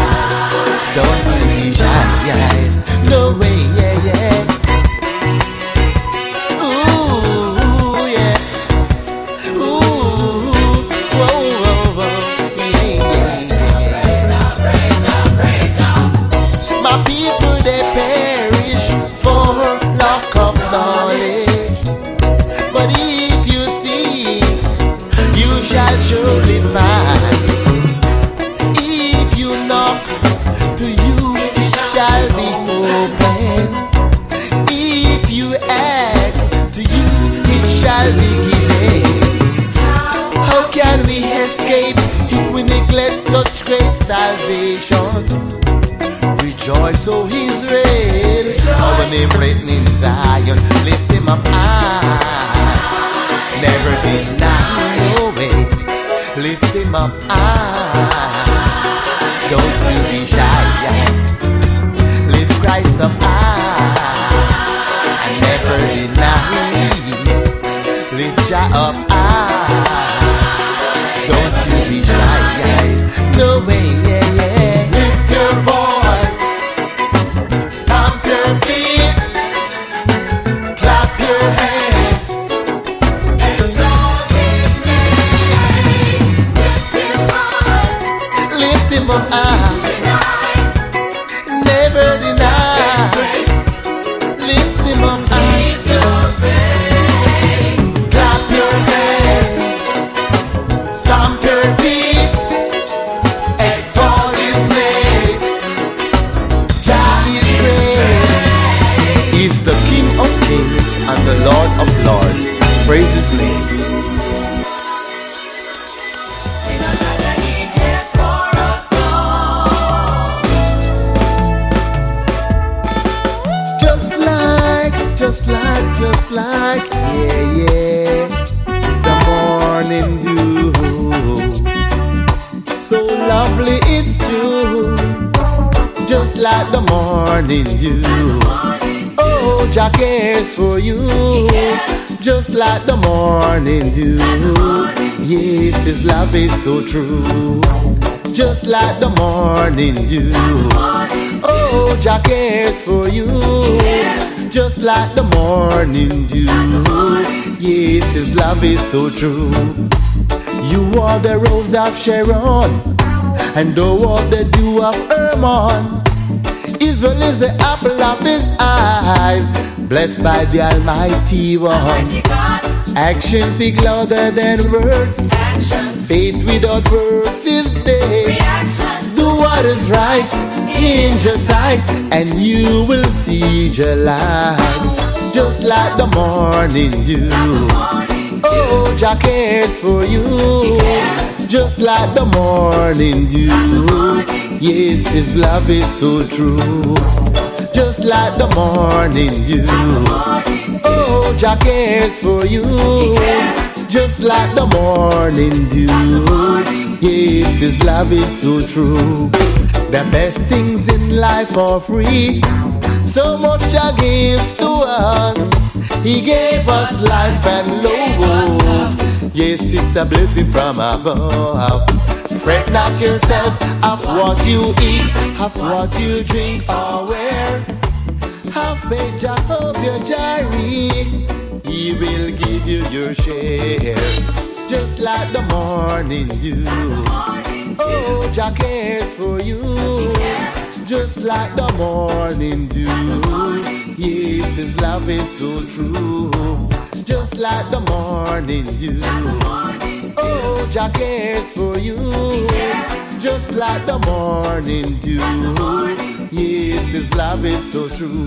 salvation? 44.50 45.26
Rejoice, 46.43 47.08
O 47.08 47.28
Israel, 47.28 48.56
our 48.82 49.10
name 49.10 49.30
written 49.39 49.70
in 49.70 49.86
Zion. 49.88 50.58
Lift 50.86 51.12
him 51.12 51.30
up 51.30 51.45
high, 51.47 52.82
never 53.62 53.93
deny, 54.06 54.97
no 55.14 55.32
way. 55.38 55.54
Lift 56.41 56.74
him 56.76 56.95
up 56.95 57.14
high, 57.28 58.39
true. 146.90 147.62
Just 148.34 148.66
like 148.66 149.00
the 149.00 149.10
morning 149.22 149.94
dew. 150.08 150.32
Oh, 151.44 151.96
Jah 152.02 152.20
cares 152.26 152.82
for 152.82 153.08
you. 153.08 153.28
Just 154.50 154.80
like 154.80 155.14
the 155.14 155.22
morning 155.36 156.26
dew. 156.26 156.50
Yes, 157.60 158.04
His 158.14 158.36
love 158.36 158.64
is 158.64 158.80
so 158.90 159.12
true. 159.12 159.52
You 160.72 161.00
are 161.00 161.20
the 161.20 161.38
rose 161.38 161.76
of 161.76 161.96
Sharon, 161.96 162.72
and 163.56 163.76
thou 163.76 164.10
art 164.10 164.32
the 164.32 164.46
dew 164.54 164.82
of 164.82 164.96
Hermon. 165.12 166.02
Israel 166.82 167.22
is 167.22 167.40
the 167.40 167.52
apple 167.62 168.02
of 168.02 168.20
His 168.22 168.44
eyes, 168.60 169.46
blessed 169.88 170.24
by 170.24 170.46
the 170.46 170.62
Almighty 170.62 171.58
One. 171.58 171.78
Actions 172.98 173.54
speak 173.56 173.80
louder 173.84 174.32
than 174.32 174.72
words. 174.72 175.49
Faith 176.10 176.43
without 176.43 176.89
works 176.91 177.45
is 177.45 177.72
dead. 177.86 178.36
Do 179.16 179.28
what 179.36 179.64
is 179.64 179.91
right 179.91 180.28
in 180.76 181.12
your 181.24 181.38
sight, 181.38 181.84
and 182.12 182.28
you 182.34 182.84
will 182.89 183.05
see 183.22 183.68
your 183.68 183.95
light. 183.95 184.57
Just 185.32 185.64
like 185.64 185.97
the 185.97 186.07
morning 186.16 187.03
dew. 187.05 187.30
Oh, 188.43 188.95
Jah 188.97 189.20
cares 189.22 189.78
for 189.78 190.03
you. 190.03 190.80
Just 191.47 191.78
like 191.78 192.16
the 192.16 192.26
morning 192.26 193.28
dew. 193.28 194.26
Yes, 194.60 195.07
His 195.10 195.38
love 195.38 195.70
is 195.70 195.86
so 195.99 196.26
true. 196.28 196.95
Just 197.72 198.03
like 198.03 198.36
the 198.39 198.49
morning 198.55 199.45
dew. 199.45 199.64
Oh, 200.84 201.36
Jah 201.38 201.55
cares 201.62 202.18
for 202.18 202.47
you. 202.47 203.68
Just 203.90 204.20
like 204.20 204.54
the 204.54 204.68
morning 204.68 205.68
dew. 205.70 205.88
Yes, 207.02 207.60
His 207.60 207.84
love 207.84 208.12
is 208.12 208.42
so 208.42 208.60
true. 208.68 209.30
The 209.90 210.08
best 210.12 210.38
things 210.42 210.88
in 210.94 211.18
life 211.18 211.58
are 211.58 211.82
free. 211.82 212.42
So 213.04 213.38
much 213.40 213.62
Jah 213.72 213.92
gives 213.98 214.54
to 214.60 214.70
us. 214.86 215.38
He 216.04 216.22
gave 216.22 216.70
us 216.70 217.02
life 217.02 217.46
and 217.48 217.84
love. 217.84 219.36
Yes, 219.36 219.62
it's 219.74 219.96
a 219.96 220.06
blessing 220.06 220.52
from 220.52 220.76
above. 220.76 221.90
Fret 222.44 222.72
not 222.72 223.01
yourself 223.01 223.54
of 223.84 224.05
what 224.05 224.38
you 224.46 224.74
eat, 224.82 225.39
of 225.39 225.55
what 225.59 226.00
you 226.00 226.24
drink 226.24 226.63
or 226.70 227.08
wear. 227.08 227.79
Have 228.54 228.80
faith, 228.89 229.20
Jehovah 229.20 230.04
Jireh. 230.05 230.50
He 231.63 231.93
will 231.93 232.32
give 232.38 232.67
you 232.67 232.82
your 232.89 233.13
share. 233.13 233.96
Just 234.67 235.00
like 235.00 235.32
the 235.34 235.42
morning 235.43 236.28
dew. 236.39 236.63
Oh, 237.80 238.30
Jah 238.34 238.54
cares 238.55 239.13
for 239.13 239.39
you. 239.42 239.62
Just 240.86 241.17
like 241.17 241.55
the 241.55 241.71
morning 241.78 242.67
dew. 242.67 242.86
Yes, 243.97 244.55
His 244.55 244.80
love 244.82 245.08
is 245.09 245.28
so 245.38 245.66
true. 245.66 246.32
Just 247.10 247.38
like 247.38 247.72
the 247.72 247.82
morning 247.90 248.66
dew. 248.78 249.02
Oh, 250.16 250.68
Jah 250.70 250.92
cares 250.94 251.52
for 251.54 251.76
you, 251.80 251.98
just 253.20 253.56
like 253.56 253.84
the 253.88 253.98
morning 254.06 254.94
dew. 255.00 255.18
Yes, 256.32 256.86
His 256.92 257.12
love 257.16 257.44
is 257.46 257.74
so 257.74 257.90
true. 257.90 258.26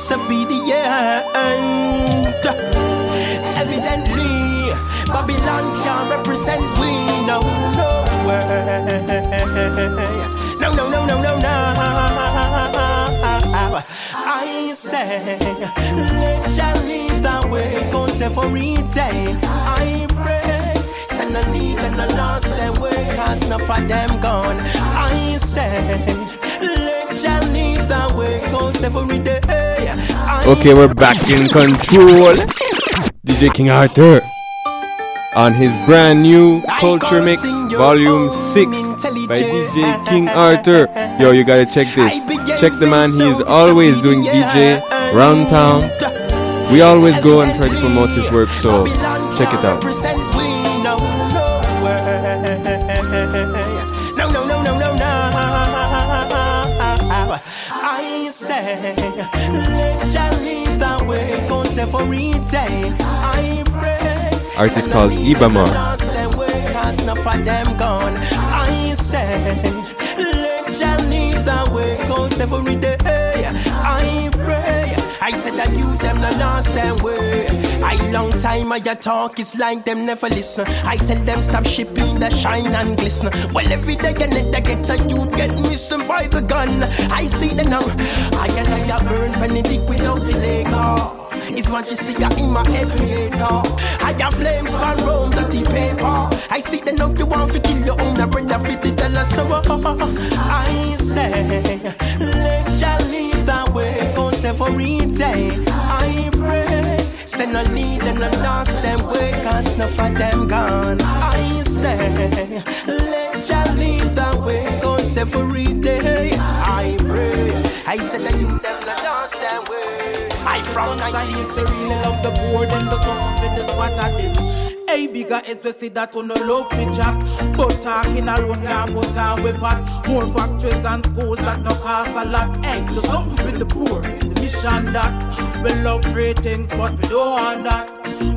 Disobedient. 0.00 1.26
Evidently, 3.60 4.72
Babylon 5.12 5.64
can't 5.84 6.08
represent 6.08 6.62
we 6.80 6.92
no 7.28 7.38
no 7.76 7.90
way. 8.26 8.48
No 10.58 10.72
no 10.72 10.88
no 10.88 11.04
no 11.04 11.20
no 11.20 11.38
no. 11.38 11.54
I 14.16 14.72
say, 14.74 15.38
let 16.16 16.50
Jah 16.50 16.74
lead 16.86 17.22
the 17.22 17.48
way, 17.52 17.86
cause 17.92 18.22
every 18.22 18.76
day 18.94 19.36
I 19.44 20.06
pray. 20.16 20.74
Send 21.08 21.36
a 21.36 21.42
lead 21.52 21.78
and 21.78 22.00
a 22.00 22.06
lost 22.16 22.48
them 22.48 22.74
way, 22.80 23.06
cause 23.14 23.42
enough 23.44 23.68
of 23.68 23.86
them 23.86 24.18
gone. 24.20 24.60
I 24.96 25.36
say, 25.36 25.70
let 26.62 26.99
Jah 27.22 27.38
lead 27.52 27.86
the 27.86 28.14
way, 28.16 28.40
cause 28.50 28.82
every 28.82 29.18
day 29.18 29.40
I 29.46 30.44
Okay, 30.46 30.72
we're 30.72 30.94
back 30.94 31.28
in 31.28 31.48
control. 31.48 32.32
DJ 33.26 33.52
King 33.52 33.68
Arthur 33.68 34.22
on 35.36 35.52
his 35.52 35.76
brand 35.84 36.22
new 36.22 36.62
Culture 36.80 37.22
Mix 37.22 37.44
Volume 37.72 38.30
6 38.30 38.70
by 39.28 39.42
DJ 39.42 40.06
King 40.08 40.28
Arthur. 40.30 40.88
Yo, 41.20 41.32
you 41.32 41.44
gotta 41.44 41.66
check 41.66 41.94
this. 41.94 42.24
Check 42.58 42.72
the 42.78 42.86
man, 42.88 43.10
he 43.10 43.28
is 43.28 43.42
always 43.42 44.00
doing 44.00 44.22
DJ 44.22 44.80
round 45.12 45.50
town. 45.50 45.90
We 46.72 46.80
always 46.80 47.20
go 47.20 47.42
and 47.42 47.54
try 47.54 47.68
to 47.68 47.80
promote 47.80 48.10
his 48.10 48.32
work, 48.32 48.48
so 48.48 48.86
check 49.36 49.52
it 49.52 49.62
out. 49.62 50.59
Artist 64.60 64.90
called 64.90 65.12
Ibama. 65.12 65.66
Lost 65.72 66.04
them 66.04 66.36
way, 66.36 66.66
cause 66.72 67.02
enough 67.02 67.26
of 67.26 67.44
them 67.46 67.76
gone. 67.78 68.14
I 68.18 68.92
say, 68.92 69.56
let 70.18 70.66
Jah 70.74 70.98
lead 71.08 71.44
the 71.46 71.72
way, 71.74 71.96
cause 72.06 72.38
every 72.40 72.76
day 72.76 72.96
I 73.46 74.28
pray. 74.32 74.94
I 75.22 75.30
said 75.32 75.54
that 75.54 75.70
you 75.70 75.96
them 75.96 76.20
no 76.20 76.30
lost 76.38 76.74
them 76.74 76.96
way. 76.98 77.46
I 77.82 77.96
long 78.10 78.30
time 78.32 78.70
I 78.70 78.76
ya 78.76 78.94
talk, 78.94 79.38
it's 79.38 79.56
like 79.56 79.86
them 79.86 80.04
never 80.04 80.28
listen. 80.28 80.66
I 80.84 80.96
tell 80.96 81.24
them 81.24 81.42
stop 81.42 81.64
shipping 81.64 82.18
the 82.18 82.28
shine 82.30 82.66
and 82.66 82.98
glisten. 82.98 83.30
Well 83.54 83.72
every 83.72 83.96
day 83.96 84.14
and 84.20 84.32
then 84.32 84.50
they 84.50 84.60
get 84.60 84.90
a 84.90 84.96
you 85.08 85.24
get 85.36 85.52
missing 85.52 86.06
by 86.06 86.26
the 86.26 86.42
gun. 86.42 86.82
I 87.10 87.24
see 87.24 87.54
them 87.54 87.70
now. 87.70 87.82
I 88.44 88.48
and 88.58 88.92
I 88.92 89.02
burn 89.08 89.32
Benedict 89.32 89.88
without 89.88 90.20
the 90.20 90.36
leg. 90.36 90.66
Oh. 90.68 91.19
His 91.56 91.68
majesty 91.68 92.14
got 92.14 92.38
in 92.38 92.50
my 92.50 92.66
head 92.68 92.88
creator. 92.96 93.62
I 94.08 94.14
got 94.18 94.34
flames 94.34 94.70
span 94.70 94.96
round 94.98 95.34
dirty 95.34 95.64
paper. 95.64 96.28
I 96.50 96.60
see 96.60 96.80
the 96.80 96.92
know 96.92 97.14
you 97.14 97.26
want 97.26 97.52
to 97.52 97.60
kill 97.60 97.84
your 97.84 98.00
own 98.00 98.14
brother 98.30 98.58
fit 98.64 98.82
the 98.82 98.90
dollar 98.92 99.24
so 99.24 99.44
uh, 99.46 99.62
uh, 99.68 100.04
uh, 100.04 100.08
I 100.36 100.92
say 100.94 101.78
let 102.18 102.66
Jah 102.74 102.98
lead 103.10 103.46
that 103.46 103.68
way 103.74 104.12
cause 104.14 104.44
every 104.44 104.98
day 105.22 105.50
I 105.68 106.30
pray 106.32 106.98
Send 107.26 107.52
no 107.52 107.62
lead 107.74 108.02
and 108.02 108.18
no 108.18 108.30
lost 108.42 108.82
them 108.82 109.06
way 109.06 109.32
cause 109.44 109.74
enough 109.74 109.98
of 109.98 110.14
them 110.14 110.48
gone 110.48 110.79
I 120.46 120.62
from 120.62 120.96
19 120.98 121.44
They 121.54 121.64
really 121.64 121.94
love 122.02 122.22
the 122.22 122.30
board 122.30 122.68
and 122.68 122.88
the 122.88 122.98
song 123.02 123.40
for 123.40 123.50
the 123.56 123.66
squat 123.66 124.04
at 124.04 124.16
them. 124.16 124.69
Hey, 124.90 125.06
bigger 125.06 125.40
is 125.46 125.62
we 125.62 125.70
see 125.70 125.88
that 125.90 126.16
on 126.16 126.26
the 126.26 126.34
love 126.46 126.68
for 126.68 126.90
chat. 126.90 127.14
But 127.56 127.80
talking 127.80 128.28
around 128.28 128.64
can't 128.64 128.92
put 128.92 129.16
on 129.16 129.44
we 129.44 129.52
pot. 129.52 130.08
More 130.08 130.26
factories 130.34 130.84
and 130.84 131.06
schools 131.06 131.38
that 131.38 131.60
no 131.60 131.70
cost 131.70 132.10
a 132.10 132.24
lot. 132.28 132.66
Hey, 132.66 132.84
do 132.92 133.00
something 133.02 133.36
for 133.36 133.56
the 133.56 133.66
poor. 133.66 134.02
The 134.02 134.34
mission 134.40 134.92
that 134.92 135.62
we 135.62 135.72
love 135.84 136.02
free 136.06 136.32
things, 136.32 136.70
but 136.70 136.90
we 136.98 137.08
don't 137.08 137.30
want 137.30 137.64
that. 137.70 137.86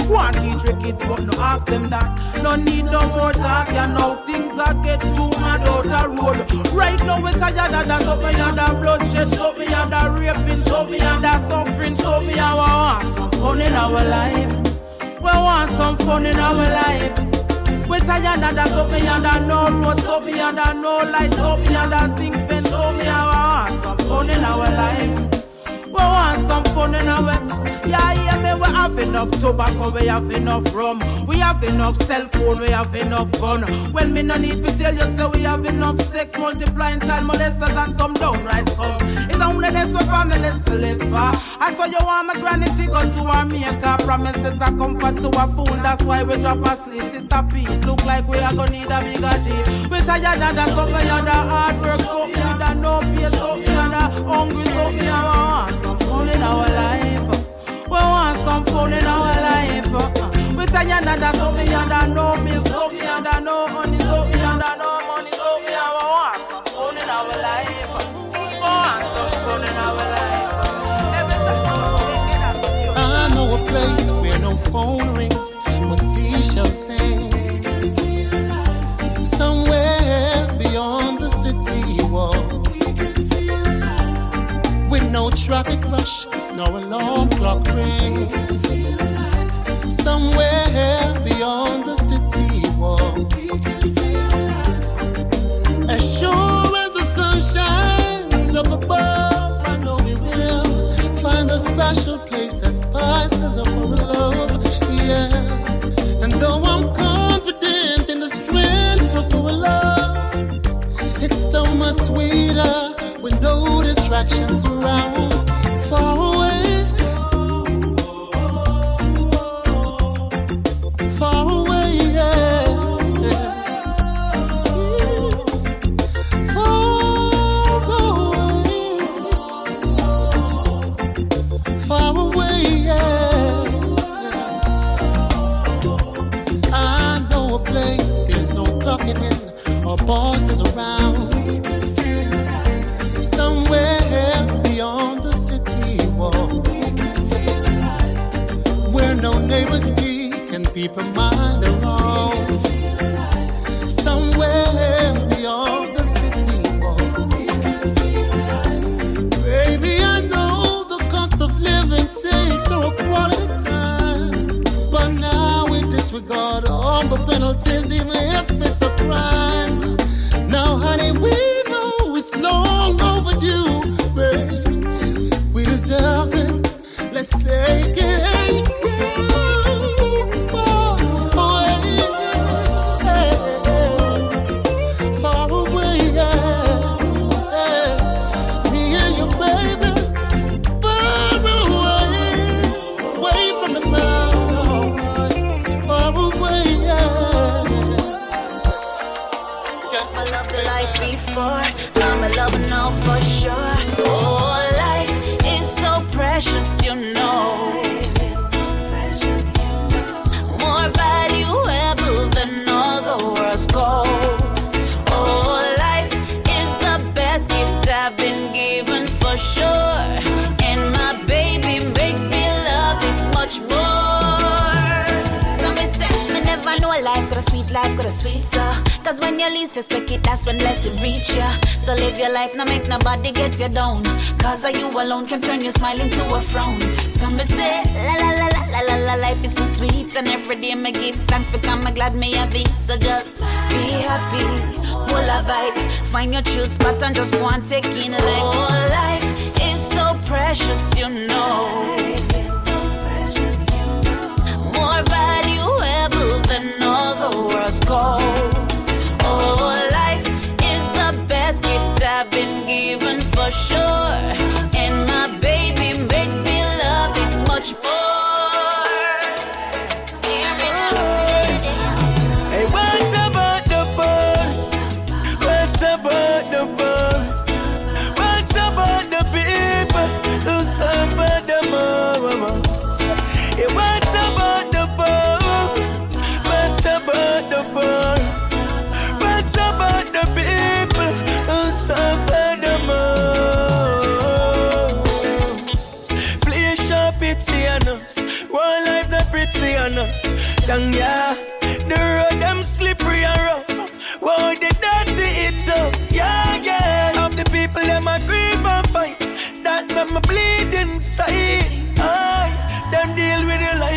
Want 0.07 0.35
to 0.35 0.41
teach 0.41 0.63
we 0.63 0.83
kids, 0.83 1.01
but 1.01 1.23
no 1.23 1.33
ask 1.41 1.65
them 1.65 1.89
that. 1.89 2.43
No 2.43 2.55
need 2.55 2.85
no 2.85 3.01
more 3.09 3.33
talk, 3.33 3.69
you 3.69 3.87
know 3.97 4.21
things 4.27 4.55
are 4.59 4.75
get 4.83 5.01
too 5.01 5.31
mad 5.41 5.67
out 5.67 5.85
the 5.85 6.07
road. 6.07 6.37
Right 6.71 6.99
now 6.99 7.19
we 7.19 7.31
tired 7.31 7.73
of 7.73 7.87
that, 7.87 8.01
so 8.03 8.15
we 8.19 8.29
under 8.35 8.79
bloodshed, 8.79 9.27
so 9.29 9.57
we 9.57 9.65
under 9.73 10.11
raping, 10.11 10.59
so 10.59 10.87
we 10.87 10.99
under 10.99 11.33
suffering, 11.49 11.95
so 11.95 12.19
we 12.19 12.37
are 12.37 12.55
want 12.57 13.15
some 13.15 13.31
fun 13.41 13.59
in 13.59 13.73
our 13.73 13.89
life. 13.89 14.72
We 15.23 15.31
want 15.31 15.71
some 15.71 15.97
fun 15.97 16.25
in 16.25 16.37
our 16.37 16.53
life. 16.53 17.17
We 17.89 17.99
tired 17.99 18.43
of 18.43 18.55
that, 18.55 18.69
so 18.69 18.87
we 18.89 19.07
under 19.07 19.39
no 19.47 19.69
road, 19.81 19.99
so 20.01 20.19
we 20.23 20.39
under 20.39 20.73
no 20.73 20.97
light, 21.13 21.31
so 21.33 21.55
we 21.57 21.75
under 21.75 22.17
zinc 22.17 22.35
fence, 22.49 22.69
so 22.69 22.93
we 22.97 23.07
are 23.07 23.27
want 23.31 23.83
some 23.83 23.97
fun 24.09 24.29
in 24.29 24.43
our 24.43 24.69
life. 24.81 25.15
We 25.85 25.93
want 25.93 26.47
some 26.49 26.63
fun 26.75 26.95
in 26.95 27.07
our 27.07 27.42
Yeah, 27.85 28.13
yeah, 28.13 28.37
me, 28.55 28.61
we 28.61 28.67
have 28.73 28.97
enough 28.97 29.31
tobacco, 29.39 29.89
we 29.91 30.07
have 30.07 30.29
enough 30.31 30.73
rum, 30.73 30.99
we 31.27 31.37
have 31.37 31.63
enough 31.63 32.01
cell 32.03 32.25
phone, 32.27 32.59
we 32.59 32.69
have 32.69 32.93
enough 32.95 33.31
gun. 33.33 33.61
Well, 33.91 34.07
me 34.07 34.21
no 34.23 34.37
need 34.37 34.63
to 34.65 34.77
tell 34.77 34.93
you, 34.93 35.17
say 35.17 35.27
we 35.27 35.43
have 35.43 35.65
enough 35.65 35.99
sex, 36.01 36.37
multiplying 36.37 36.99
child 37.01 37.29
molesters 37.29 37.75
and 37.83 37.93
some 37.93 38.13
downright 38.15 38.67
scum. 38.69 38.97
It's 39.29 39.39
only 39.39 39.69
this 39.69 39.91
way 39.93 40.05
families 40.05 40.63
to 40.65 40.75
live 40.75 40.99
for. 40.99 41.31
I 41.65 41.73
saw 41.75 41.85
you 41.85 42.05
want 42.05 42.27
my 42.27 42.39
granny 42.39 42.67
figure 42.77 43.11
to 43.13 43.21
our 43.29 43.45
maker, 43.45 43.95
promises 44.03 44.59
are 44.61 44.75
comfort 44.77 45.17
to 45.17 45.27
a 45.29 45.47
fool, 45.53 45.77
that's 45.83 46.01
why 46.03 46.23
we 46.23 46.35
drop 46.37 46.65
our 46.65 46.73
asleep. 46.73 47.13
Sister 47.13 47.43
Pete, 47.51 47.85
look 47.85 48.03
like 48.05 48.27
we 48.27 48.39
are 48.39 48.53
gonna 48.53 48.71
need 48.71 48.91
a 48.91 49.01
bigger 49.01 49.37
G. 49.43 49.49
We 49.89 49.99
tired 50.01 50.41
of 50.41 50.55
that, 50.55 50.69
so 50.69 50.85
we 50.85 51.09
under 51.09 51.31
hard 51.31 51.81
work, 51.81 51.99
so 52.01 52.25
we 52.27 52.35
under 52.35 52.75
no 52.75 52.99
pay, 52.99 53.29
so 53.37 53.57
we 53.57 53.67
under 53.67 54.23
hungry, 54.27 54.63
so 54.65 54.89
we 54.89 55.07
are 55.07 55.73
some 55.73 55.99
fun 55.99 56.29
in 56.29 56.41
our 56.41 56.67
life. 56.67 57.12
We 57.93 57.99
want 57.99 58.37
some 58.45 58.65
fun 58.65 58.93
in 58.93 59.05
our 59.05 59.33
life. 59.47 59.85
We 60.57 60.65
tired 60.65 61.07
of 61.07 61.19
that, 61.21 61.35
so 61.35 61.45
we 61.55 61.63
under 61.81 62.07
no 62.13 62.35
milk, 62.43 62.67
so 62.67 62.89
we 62.89 63.01
under 63.01 63.39
no 63.41 63.67
honey, 63.67 63.97
so 63.97 64.25
we 64.29 64.39
under 64.51 64.73
no 64.81 64.89
money, 65.07 65.29
so 65.37 65.47
we 65.65 65.73
are- 65.73 65.93
we 65.93 66.13
want 66.17 66.41
some 66.49 66.65
fun 66.73 66.97
in 67.01 67.09
our 67.17 67.35
life. 67.47 67.93
We 68.33 68.59
want 68.63 69.03
some 69.13 69.33
fun 69.43 69.63
in 69.69 69.77
our 69.85 69.95
life. 70.13 70.53
I 72.97 73.29
know 73.35 73.55
a 73.55 73.59
place 73.69 74.07
where 74.11 74.39
no 74.39 74.57
phone 74.71 75.13
rings, 75.13 75.55
but 75.89 76.01
seashells 76.01 76.85
sing. 76.87 77.22
Traffic 85.45 85.83
rush, 85.91 86.25
no 86.55 86.63
alarm 86.63 87.29
clock 87.31 87.67
rings. 87.67 88.61
Somewhere 89.93 91.19
beyond 91.25 91.85
the 91.85 91.95
city 91.97 92.61
walls, 92.79 93.33
as 95.89 96.17
sure 96.17 96.77
as 96.83 96.91
the 96.91 97.03
sun 97.15 97.41
shines 97.41 98.55
up 98.55 98.67
above, 98.67 99.67
I 99.67 99.75
know 99.83 99.97
we 100.05 100.15
will 100.15 100.95
find 101.21 101.51
a 101.51 101.59
special 101.59 102.19
place 102.19 102.55
that 102.57 102.71
spices 102.71 103.57
up 103.57 103.67
our 103.67 103.85
love. 103.85 104.49
Yeah, 104.91 106.23
and 106.23 106.31
though 106.33 106.63
I'm 106.63 106.95
confident 106.95 108.09
in 108.09 108.21
the 108.21 108.29
strength 108.29 109.13
of 109.13 109.35
our 109.35 109.51
love, 109.51 110.61
it's 111.21 111.51
so 111.51 111.73
much 111.75 111.95
sweeter 111.95 112.95
with 113.21 113.41
no 113.41 113.81
distractions 113.83 114.63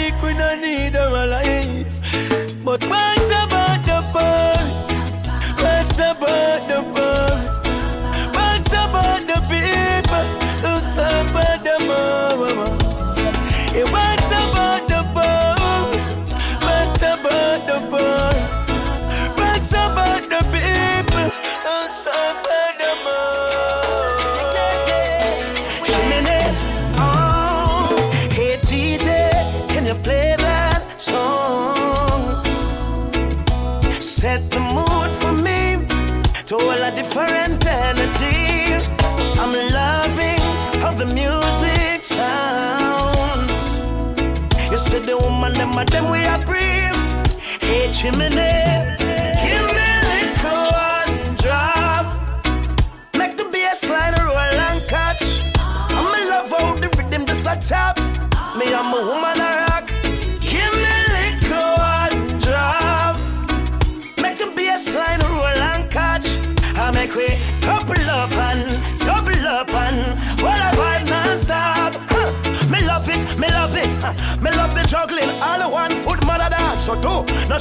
weak, 0.06 0.22
we 0.22 0.34
don't 0.34 0.60
need 0.60 0.92
them 0.92 1.12
alive. 1.12 1.86
But 2.64 2.84
why 2.88 3.15
chimney. 47.96 48.65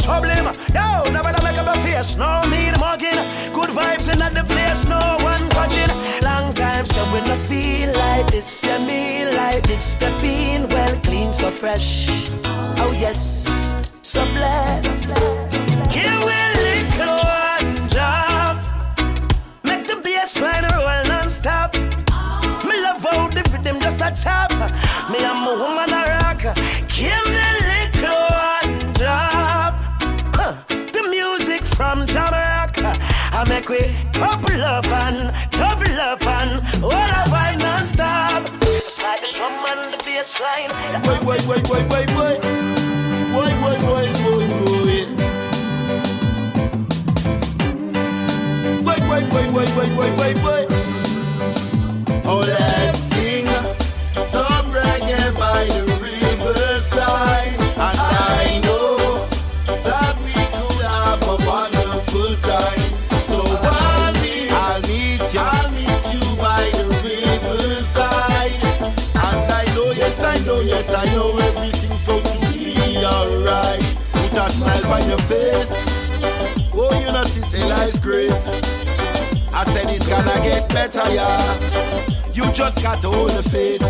trouble 0.06 0.30
him. 0.30 0.46
Yo, 0.78 0.88
nobody 1.12 1.44
make 1.44 1.58
up 1.58 1.68
a 1.76 1.78
face, 1.80 2.16
no 2.16 2.42
need 2.54 2.78
mugging. 2.80 3.22
Good 3.58 3.72
vibes 3.78 4.08
in 4.14 4.20
the 4.20 4.44
place, 4.48 4.86
no 4.86 5.02
one 5.32 5.44
watching. 5.58 5.92
Long 6.22 6.54
time, 6.54 6.86
so 6.86 7.02
when 7.12 7.24
I 7.24 7.38
feel 7.50 7.92
like 7.94 8.28
this, 8.32 8.64
yeah, 8.64 8.78
me 8.86 9.26
like 9.36 9.64
this, 9.68 9.96
the 9.96 10.10
bean 10.22 10.70
well 10.70 10.96
clean, 11.02 11.34
so 11.34 11.50
fresh. 11.50 12.08
Oh 12.84 12.94
yes. 13.06 13.35
wait, 41.26 41.46
wait. 41.48 41.65
I 79.66 79.74
said 79.74 79.90
it's 79.90 80.08
gonna 80.08 80.40
get 80.44 80.70
better, 80.70 81.10
yeah. 81.12 81.60
You 82.34 82.52
just 82.52 82.82
got 82.84 83.02
to 83.02 83.10
hold 83.10 83.32
the 83.32 83.44
faith. 83.50 83.82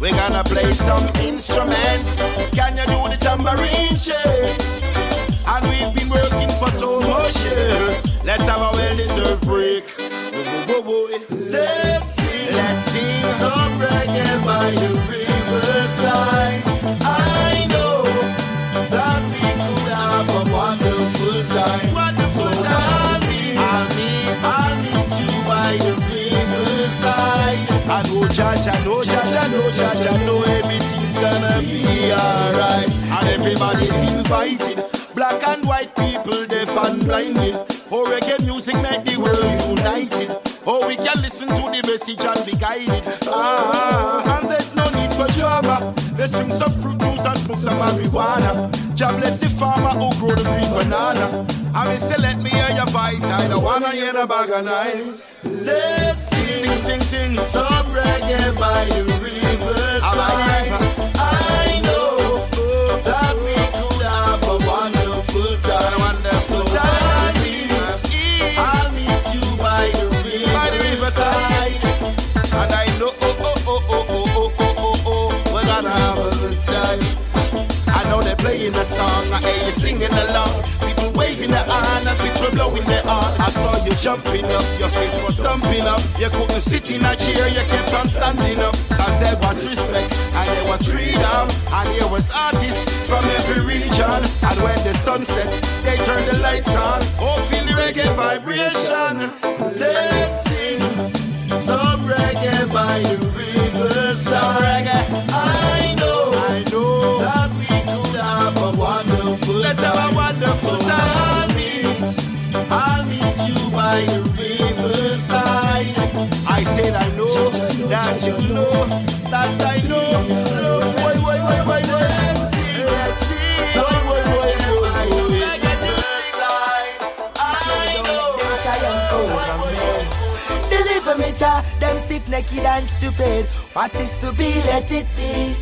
We're 0.00 0.12
gonna 0.12 0.42
play 0.44 0.72
some 0.72 1.06
instruments. 1.16 2.20
Can 2.50 2.76
you 2.76 2.86
do 2.86 3.08
the 3.08 3.16
tambourine 3.20 3.96
shake? 3.96 4.58
And 5.46 5.64
we've 5.68 5.94
been 5.94 6.08
working 6.10 6.48
for 6.58 6.70
so 6.70 7.00
much 7.00 7.36
years. 7.44 8.04
Let's 8.24 8.42
have 8.42 8.60
a 8.60 8.70
well-deserved 8.76 9.46
break. 9.46 9.84
Let's 11.30 12.14
sing, 12.14 12.54
let's 12.54 12.90
sing 12.90 13.34
some 13.40 13.78
reggae 13.80 14.44
by 14.44 14.70
the 14.72 14.88
riverside. 14.88 15.17
Everybody's 33.48 34.12
invited. 34.12 34.84
Black 35.14 35.46
and 35.48 35.64
white 35.64 35.94
people, 35.96 36.44
deaf 36.46 36.68
and 36.76 37.04
blinded. 37.04 37.54
Oh, 37.90 38.04
reggae 38.04 38.44
music 38.44 38.74
make 38.76 39.04
the 39.04 39.16
world 39.18 39.78
united. 39.78 40.36
Oh, 40.66 40.86
we 40.86 40.96
can 40.96 41.20
listen 41.22 41.48
to 41.48 41.54
the 41.54 41.82
message 41.86 42.20
and 42.20 42.46
be 42.46 42.52
guided. 42.56 43.02
Ah, 43.26 44.38
and 44.38 44.50
there's 44.50 44.74
no 44.74 44.84
need 44.96 45.10
for 45.12 45.26
drama. 45.38 45.94
Let's 46.18 46.32
drink 46.32 46.52
some 46.52 46.72
fruit 46.74 46.98
juice 47.00 47.24
and 47.24 47.38
smoke 47.38 47.58
some 47.58 47.78
marijuana. 47.78 48.70
Jah 48.94 49.16
bless 49.16 49.38
the 49.38 49.48
farmer 49.48 49.96
who 49.96 50.10
grow 50.20 50.34
the 50.34 50.44
green 50.44 50.70
banana. 50.74 51.46
I 51.74 51.88
mean, 51.88 52.00
say, 52.00 52.18
let 52.18 52.38
me 52.38 52.50
hear 52.50 52.70
your 52.76 52.86
voice. 52.86 53.24
I 53.24 53.48
don't 53.48 53.64
wanna 53.64 53.90
hear 53.92 54.12
the 54.12 54.26
bag 54.26 54.50
of 54.50 54.64
knives. 54.64 55.36
Let's 55.42 56.20
sing, 56.28 56.64
sing, 56.64 56.82
sing, 56.82 57.00
sing 57.00 57.36
some 57.46 57.86
reggae 57.96 58.58
by 58.58 58.84
the 58.84 59.04
riverside. 59.22 60.97
Playing 67.48 67.74
a 67.74 67.94
song, 67.94 68.22
I 68.56 70.20
hear 70.22 70.40
you 70.40 70.52
by 70.52 70.70
the 70.70 70.78
riverside. 70.90 71.84
And 72.52 72.72
I 72.72 72.98
know 72.98 73.12
we're 75.52 75.64
gonna 75.64 75.90
have 75.90 76.18
a 76.18 76.30
good 76.40 76.62
time. 76.62 77.00
I 77.88 78.08
know 78.08 78.20
they're 78.22 78.36
playing 78.36 78.72
the 78.72 78.84
song. 78.84 79.24
Hey, 79.42 79.62
you're 79.64 79.72
singing 79.72 80.12
along. 80.12 80.97
Hand 81.68 82.08
and 82.08 82.18
people 82.18 82.50
blowing 82.52 82.84
their 82.84 83.02
horn. 83.02 83.40
I 83.40 83.50
saw 83.50 83.84
you 83.84 83.94
jumping 83.94 84.44
up, 84.46 84.64
your 84.78 84.88
face 84.88 85.22
was 85.22 85.36
thumping 85.36 85.82
up. 85.82 86.00
You 86.18 86.30
couldn't 86.30 86.60
sit 86.60 86.90
in 86.90 87.04
a 87.04 87.14
chair, 87.14 87.48
you 87.48 87.64
kept 87.68 87.92
on 87.94 88.08
standing 88.08 88.60
up. 88.60 88.74
Cause 88.88 89.16
there 89.20 89.36
was 89.42 89.58
respect 89.64 90.12
and 90.16 90.48
there 90.48 90.66
was 90.68 90.82
freedom. 90.86 91.48
And 91.70 91.88
there 92.00 92.08
was 92.08 92.30
artists 92.30 93.08
from 93.08 93.24
every 93.24 93.64
region. 93.64 94.20
And 94.48 94.58
when 94.64 94.78
the 94.86 94.94
sun 94.94 95.22
set, 95.22 95.48
they 95.84 95.96
turn 96.04 96.24
the 96.26 96.38
lights 96.38 96.74
on. 96.74 97.00
Oh, 97.20 97.38
feel 97.50 97.64
the 97.64 97.72
reggae 97.72 98.08
vibration. 98.16 99.30
Let's 99.78 100.44
sing 100.48 100.80
some 101.60 102.00
reggae 102.08 102.72
by 102.72 103.02
the 103.02 103.28
reggae. 104.60 105.28
I 105.30 105.94
know, 105.98 106.32
I 106.34 106.64
know 106.70 107.18
that 107.18 107.50
we 107.58 107.66
could 107.66 108.20
have 108.20 108.56
a 108.56 108.78
wonderful 108.78 109.54
Let's 109.54 109.80
have 109.80 110.12
a 110.12 110.14
wonderful 110.14 110.78
time. 110.78 111.47
I 113.98 114.27
necked 132.38 132.52
and 132.52 132.88
stupid. 132.88 133.46
What 133.72 133.94
is 134.00 134.16
to 134.18 134.32
be, 134.32 134.50
let 134.64 134.90
it 134.92 135.06
be. 135.16 135.56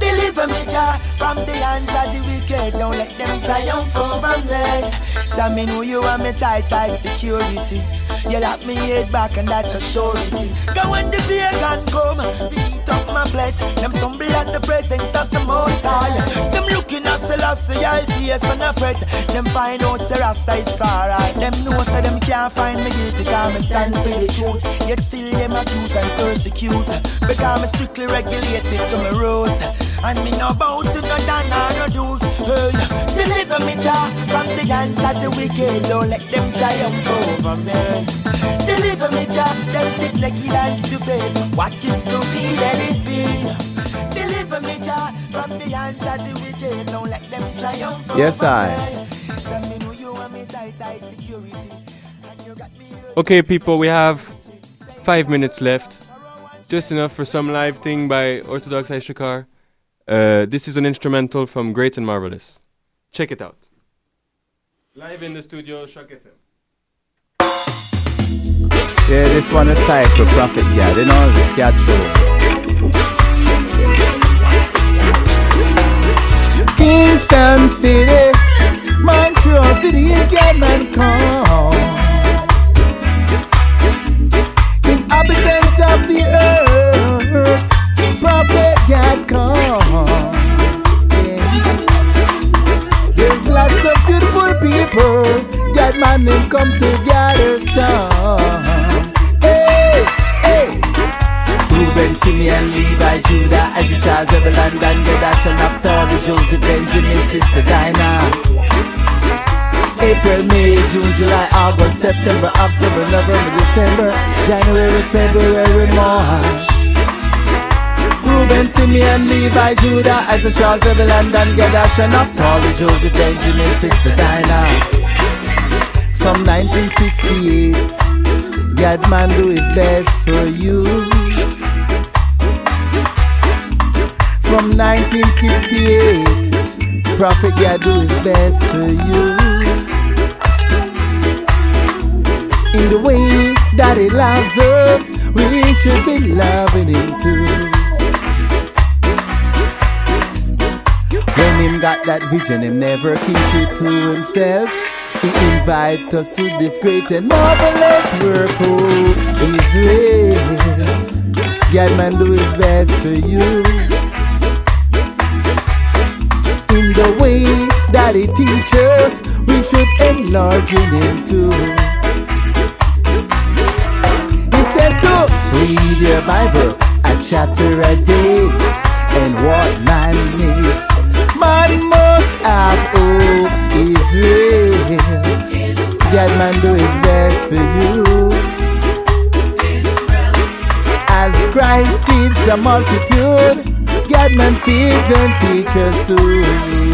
Deliver 0.00 0.46
me, 0.46 0.64
Jah, 0.68 1.00
from 1.18 1.36
the 1.46 1.52
hands 1.52 1.90
of 1.90 2.12
the 2.12 2.20
wicked. 2.26 2.78
Don't 2.78 2.92
let 2.92 3.16
them 3.18 3.40
triumph 3.40 3.96
over 3.96 4.38
me. 4.44 4.90
Jah, 5.34 5.50
me 5.54 5.66
know 5.66 5.82
you 5.82 6.00
are 6.00 6.18
me 6.18 6.32
tight, 6.32 6.66
tight 6.66 6.96
security. 6.96 7.82
You 8.28 8.40
lock 8.40 8.64
me 8.64 8.74
head 8.74 9.12
back 9.12 9.36
and 9.36 9.48
that's 9.48 9.74
a 9.74 9.80
surety. 9.80 10.48
Go 10.74 10.90
when 10.90 11.10
the 11.10 11.18
pagan 11.28 11.84
come, 11.86 12.18
beat 12.50 12.88
up 12.88 13.06
my 13.08 13.24
flesh. 13.26 13.58
Them 13.80 13.92
stumble 13.92 14.30
at 14.32 14.52
the 14.52 14.60
presence 14.60 15.14
of 15.14 15.30
the 15.30 15.40
Most 15.44 15.82
High. 15.84 16.10
Them 16.50 16.64
looking 16.74 17.06
at 17.06 17.18
the 17.20 17.36
Selassie, 17.36 17.84
I 17.84 18.04
face 18.06 18.44
and 18.44 18.62
a 18.62 18.72
fret. 18.72 19.00
Them 19.28 19.44
find 19.46 19.82
out 19.82 20.00
Serasta 20.00 20.60
is 20.60 20.76
far 20.76 21.08
right. 21.08 21.34
Them 21.34 21.52
know 21.64 21.78
say 21.82 22.00
them 22.00 22.20
can't 22.20 22.52
find 22.52 22.82
me 22.84 22.90
guilty, 22.90 23.24
cause 23.24 23.54
me 23.54 23.60
stand 23.60 23.94
for 23.94 24.18
the 24.20 24.28
truth. 24.28 24.62
Yet 24.88 25.00
still 25.00 25.30
them 25.32 25.52
accuse 25.52 25.96
and 25.96 26.10
persecute. 26.18 26.90
Because 27.26 27.60
me 27.60 27.66
strictly 27.66 28.06
regulated 28.06 28.88
to 28.90 28.96
my 28.96 29.10
roots. 29.10 29.62
And 30.02 30.22
me 30.24 30.30
no 30.32 30.54
bow 30.54 30.82
to 30.82 31.00
no 31.02 31.16
dan 31.26 31.46
or 31.52 31.88
no 31.88 32.18
dudes. 32.18 32.27
Hey, 32.48 32.70
deliver 33.14 33.62
me, 33.62 33.74
Jah, 33.74 34.08
from 34.32 34.46
the 34.56 34.64
hands 34.72 34.98
of 35.04 35.20
the 35.20 35.28
wicked. 35.36 35.82
Don't 35.82 36.08
let 36.08 36.22
them 36.32 36.50
triumph 36.54 37.06
over 37.06 37.56
me. 37.56 38.06
Deliver 38.64 39.10
me, 39.12 39.26
Jah, 39.26 39.52
them 39.72 39.90
stiff 39.90 40.14
necked 40.18 40.40
and 40.48 40.78
stupid. 40.78 41.36
What 41.54 41.74
is 41.84 42.04
to 42.04 42.18
be, 42.32 42.56
let 42.56 42.78
it 42.88 43.04
be. 43.04 44.18
Deliver 44.18 44.62
me, 44.62 44.78
Jah, 44.78 45.12
from 45.30 45.58
the 45.58 45.68
hands 45.76 46.02
of 46.02 46.18
the 46.26 46.32
wicked. 46.42 46.86
Don't 46.86 47.10
let 47.10 47.30
them 47.30 47.54
triumph 47.54 48.10
Yes, 48.16 48.42
over 48.42 48.46
I. 48.46 49.04
me. 49.04 49.42
Jah, 49.46 49.60
me 49.68 49.78
know 49.84 49.92
you 49.92 50.12
want 50.14 50.32
me 50.32 50.46
tight, 50.46 50.74
tight 50.74 51.04
security. 51.04 51.70
And 52.30 52.46
you 52.46 52.54
got 52.54 52.72
me 52.78 52.86
Okay, 53.18 53.42
people, 53.42 53.76
we 53.76 53.88
have 53.88 54.20
five 55.02 55.28
minutes 55.28 55.60
left. 55.60 56.02
Just 56.66 56.92
enough 56.92 57.12
for 57.12 57.26
some 57.26 57.52
live 57.52 57.76
thing 57.80 58.08
by 58.08 58.40
Orthodox 58.40 58.90
Issachar. 58.90 59.46
Uh, 60.08 60.46
this 60.46 60.66
is 60.66 60.78
an 60.78 60.86
instrumental 60.86 61.46
from 61.46 61.74
Great 61.74 61.98
and 61.98 62.06
Marvelous. 62.06 62.60
Check 63.12 63.30
it 63.30 63.42
out. 63.42 63.68
Live 64.94 65.22
in 65.22 65.34
the 65.34 65.42
studio, 65.42 65.84
Shock 65.84 66.08
FM. 66.08 66.32
Yeah, 69.10 69.24
this 69.24 69.52
one 69.52 69.68
is 69.68 69.78
tied 69.80 70.06
to 70.16 70.24
Prophet 70.32 70.62
Gad, 70.74 70.96
you 70.96 71.04
know, 71.04 71.30
this 71.32 71.48
cat 71.56 71.74
show. 71.84 72.02
Kingston 76.76 77.68
City, 77.80 78.32
Montreal 79.00 79.74
City, 79.82 80.12
again, 80.12 80.58
man, 80.58 80.90
come. 80.90 81.72
Inhabitants 84.84 85.80
of 85.92 86.08
the 86.08 86.22
earth, 86.24 86.67
God, 88.88 89.28
come. 89.28 90.06
There's 93.14 93.46
lots 93.46 93.74
of 93.74 93.98
beautiful 94.06 94.54
people, 94.64 95.24
God, 95.74 95.98
man, 96.00 96.24
them 96.24 96.48
come 96.48 96.72
together, 96.72 97.60
some. 97.76 98.64
Hey, 99.44 100.08
hey. 100.40 100.68
Reuben, 101.68 102.14
Simeon, 102.24 102.72
Levi, 102.72 103.20
Judah, 103.28 103.74
Issachar, 103.76 104.24
Zebulun, 104.30 104.78
Dan, 104.78 105.04
Gad, 105.04 105.22
Asher, 105.22 105.50
and 105.50 105.58
Naphtali, 105.58 106.18
Joseph, 106.24 106.62
Benjamin, 106.62 107.28
Sister 107.28 107.60
Dinah. 107.60 108.24
April, 110.00 110.44
May, 110.44 110.76
June, 110.88 111.12
July, 111.16 111.46
August, 111.52 112.00
September, 112.00 112.50
October, 112.56 113.04
November, 113.10 113.58
December, 113.58 114.10
January, 114.46 115.02
February, 115.12 115.86
March. 115.94 116.77
Reuben, 118.38 118.66
Simeon, 118.72 119.26
Levi, 119.26 119.74
Judah, 119.74 120.24
Issachar, 120.30 120.78
Zebulun, 120.84 121.30
Dan, 121.32 121.56
Gad, 121.56 121.74
Asher, 121.74 122.02
and 122.02 122.12
Naphtali, 122.12 122.72
Joseph, 122.74 123.12
Benjamin, 123.12 123.80
Sister 123.80 124.14
Dinah. 124.14 124.68
From 126.14 126.44
1968, 126.46 127.74
Gadman 128.78 129.28
do 129.34 129.48
his 129.50 129.60
best 129.74 130.08
for 130.22 130.44
you. 130.62 130.84
From 134.46 134.70
1968, 134.78 137.18
Prophet 137.18 137.56
Gad 137.56 137.80
do 137.80 137.98
his 138.00 138.12
best 138.22 138.62
for 138.70 138.86
you. 138.86 139.34
In 142.78 142.86
the 142.90 142.98
way 143.04 143.54
that 143.76 143.96
he 143.96 144.08
loves 144.10 144.58
us, 144.58 145.02
we 145.34 145.74
should 145.82 146.04
be 146.04 146.18
loving 146.34 146.86
him 146.86 147.18
too. 147.20 147.77
Got 151.80 152.02
that 152.06 152.24
vision, 152.24 152.62
him 152.62 152.80
never 152.80 153.14
keep 153.14 153.36
it 153.54 153.76
to 153.78 154.12
himself. 154.12 154.68
He 155.22 155.28
invite 155.28 156.12
us 156.12 156.28
to 156.36 156.42
this 156.58 156.76
great 156.78 157.08
and 157.12 157.28
marvelous 157.28 158.12
work. 158.24 158.50
Oh, 158.66 159.14
Israel, 159.46 160.34
Gadman 161.70 162.18
do 162.18 162.32
his 162.32 162.52
best 162.58 162.90
for 163.00 163.14
you. 163.14 163.62
In 166.76 166.92
the 166.92 167.16
way 167.22 167.44
that 167.92 168.14
he 168.16 168.26
teaches, 168.34 169.14
we 169.46 169.62
should 169.70 169.90
enlarge 170.02 170.72
in 170.74 170.90
him 170.98 171.16
too. 171.24 171.52
He 174.50 174.62
said 174.74 174.98
to 175.00 175.14
read 175.54 175.98
your 176.02 176.22
Bible 176.26 176.76
a 177.04 177.14
chapter 177.24 177.80
a 177.82 177.94
day, 178.04 178.50
and 179.14 179.34
what 179.46 179.80
man 179.82 180.16
needs, 180.36 180.87
man 181.36 181.88
must 181.88 182.34
have. 182.46 182.78
Oh, 182.94 183.48
Israel, 183.74 184.72
do 186.62 186.72
his 186.72 186.94
best 187.04 187.40
for 187.48 187.64
you. 187.78 188.28
As 191.10 191.34
Christ 191.52 191.90
feeds 192.06 192.40
the 192.46 192.56
multitude, 192.62 193.58
Gadman 194.08 194.56
feeds 194.64 195.08
and 195.18 195.32
teaches 195.42 195.96
too. 196.08 196.87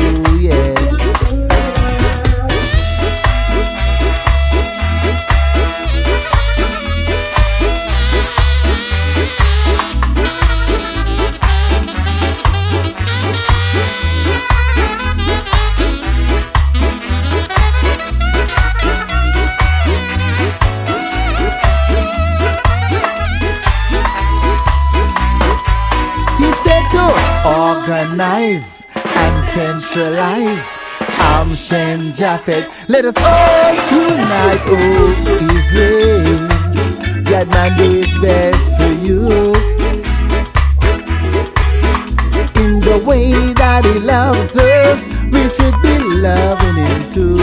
Organize 28.15 28.85
and 28.95 29.45
centralize. 29.83 30.65
I'm 31.19 31.53
Shem 31.53 32.13
Japhet. 32.13 32.71
Let 32.89 33.07
us 33.07 33.17
all 33.17 33.75
unite. 33.91 34.63
Oh, 34.69 35.57
Israel. 35.57 36.49
Gadman 37.25 37.75
do 37.75 37.83
his 37.83 38.19
best 38.23 38.65
for 38.79 38.93
you. 39.05 39.27
In 42.63 42.79
the 42.79 43.03
way 43.05 43.31
that 43.55 43.83
he 43.83 43.99
loves 43.99 44.55
us, 44.55 45.03
we 45.33 45.49
should 45.51 45.77
be 45.83 45.99
loving 45.99 46.77
him 46.87 46.99
too. 47.11 47.35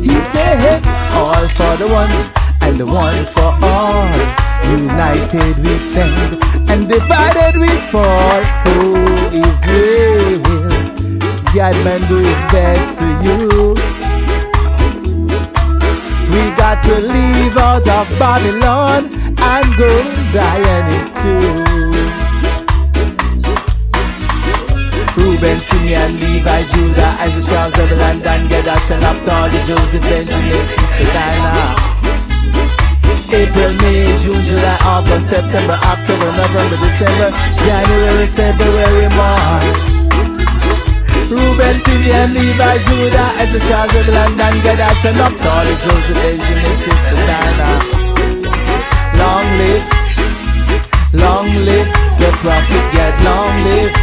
He 0.00 0.16
said, 0.32 0.80
all 1.12 1.46
for 1.48 1.76
the 1.76 1.88
one 1.92 2.10
and 2.62 2.78
the 2.78 2.86
one 2.86 3.26
for 3.26 3.52
all. 3.62 4.44
United 4.70 5.58
we 5.58 5.78
stand 5.90 6.53
and 6.74 6.88
divided 6.88 7.54
we 7.60 7.68
fall. 7.92 8.40
Oh, 8.66 9.42
Israel, 9.46 10.42
Gadman 11.54 12.02
do 12.08 12.16
his 12.16 12.42
best 12.50 12.88
for 12.98 13.12
you. 13.26 13.74
We 16.32 16.42
got 16.56 16.82
to 16.88 16.94
leave 17.14 17.56
out 17.56 17.86
of 17.86 18.06
Babylon 18.18 19.04
and 19.52 19.66
go 19.78 19.90
to 20.16 20.22
Zion, 20.34 20.84
it's 20.96 21.12
true. 21.20 21.62
Reuben, 25.16 25.58
Simeon, 25.66 26.10
Levi, 26.20 26.62
Judah, 26.72 27.12
Issachar, 27.24 27.70
Zebulun, 27.76 28.18
Dan, 28.18 28.48
Gad, 28.48 28.66
Asher, 28.66 28.98
Naphtali, 28.98 29.58
Joseph, 29.64 30.02
Benjamin, 30.02 30.66
Sister 30.66 31.12
Dinah. 31.14 31.83
April, 33.34 33.72
May, 33.82 34.06
June, 34.22 34.44
July, 34.46 34.78
August, 34.86 35.26
September, 35.28 35.74
October, 35.74 36.30
November, 36.38 36.76
December, 36.78 37.30
January, 37.66 38.26
February, 38.30 39.08
March. 39.18 39.78
Reuben, 41.34 41.76
Simeon, 41.82 42.30
Levi, 42.30 42.78
Judah, 42.86 43.34
Issachar, 43.42 43.90
Zebulun, 43.90 44.36
Dan, 44.38 44.54
Gad, 44.62 44.78
Asher, 44.78 45.12
Naphtali, 45.18 45.74
Joseph, 45.82 46.14
Benjamin, 46.14 46.76
Sister 46.78 47.22
Dinah. 47.26 47.76
Long 49.18 49.48
live, 49.58 49.84
long 51.12 51.48
live 51.66 51.90
the 52.22 52.30
prophet, 52.38 52.84
get 52.94 53.14
long 53.26 53.54
live. 53.66 53.94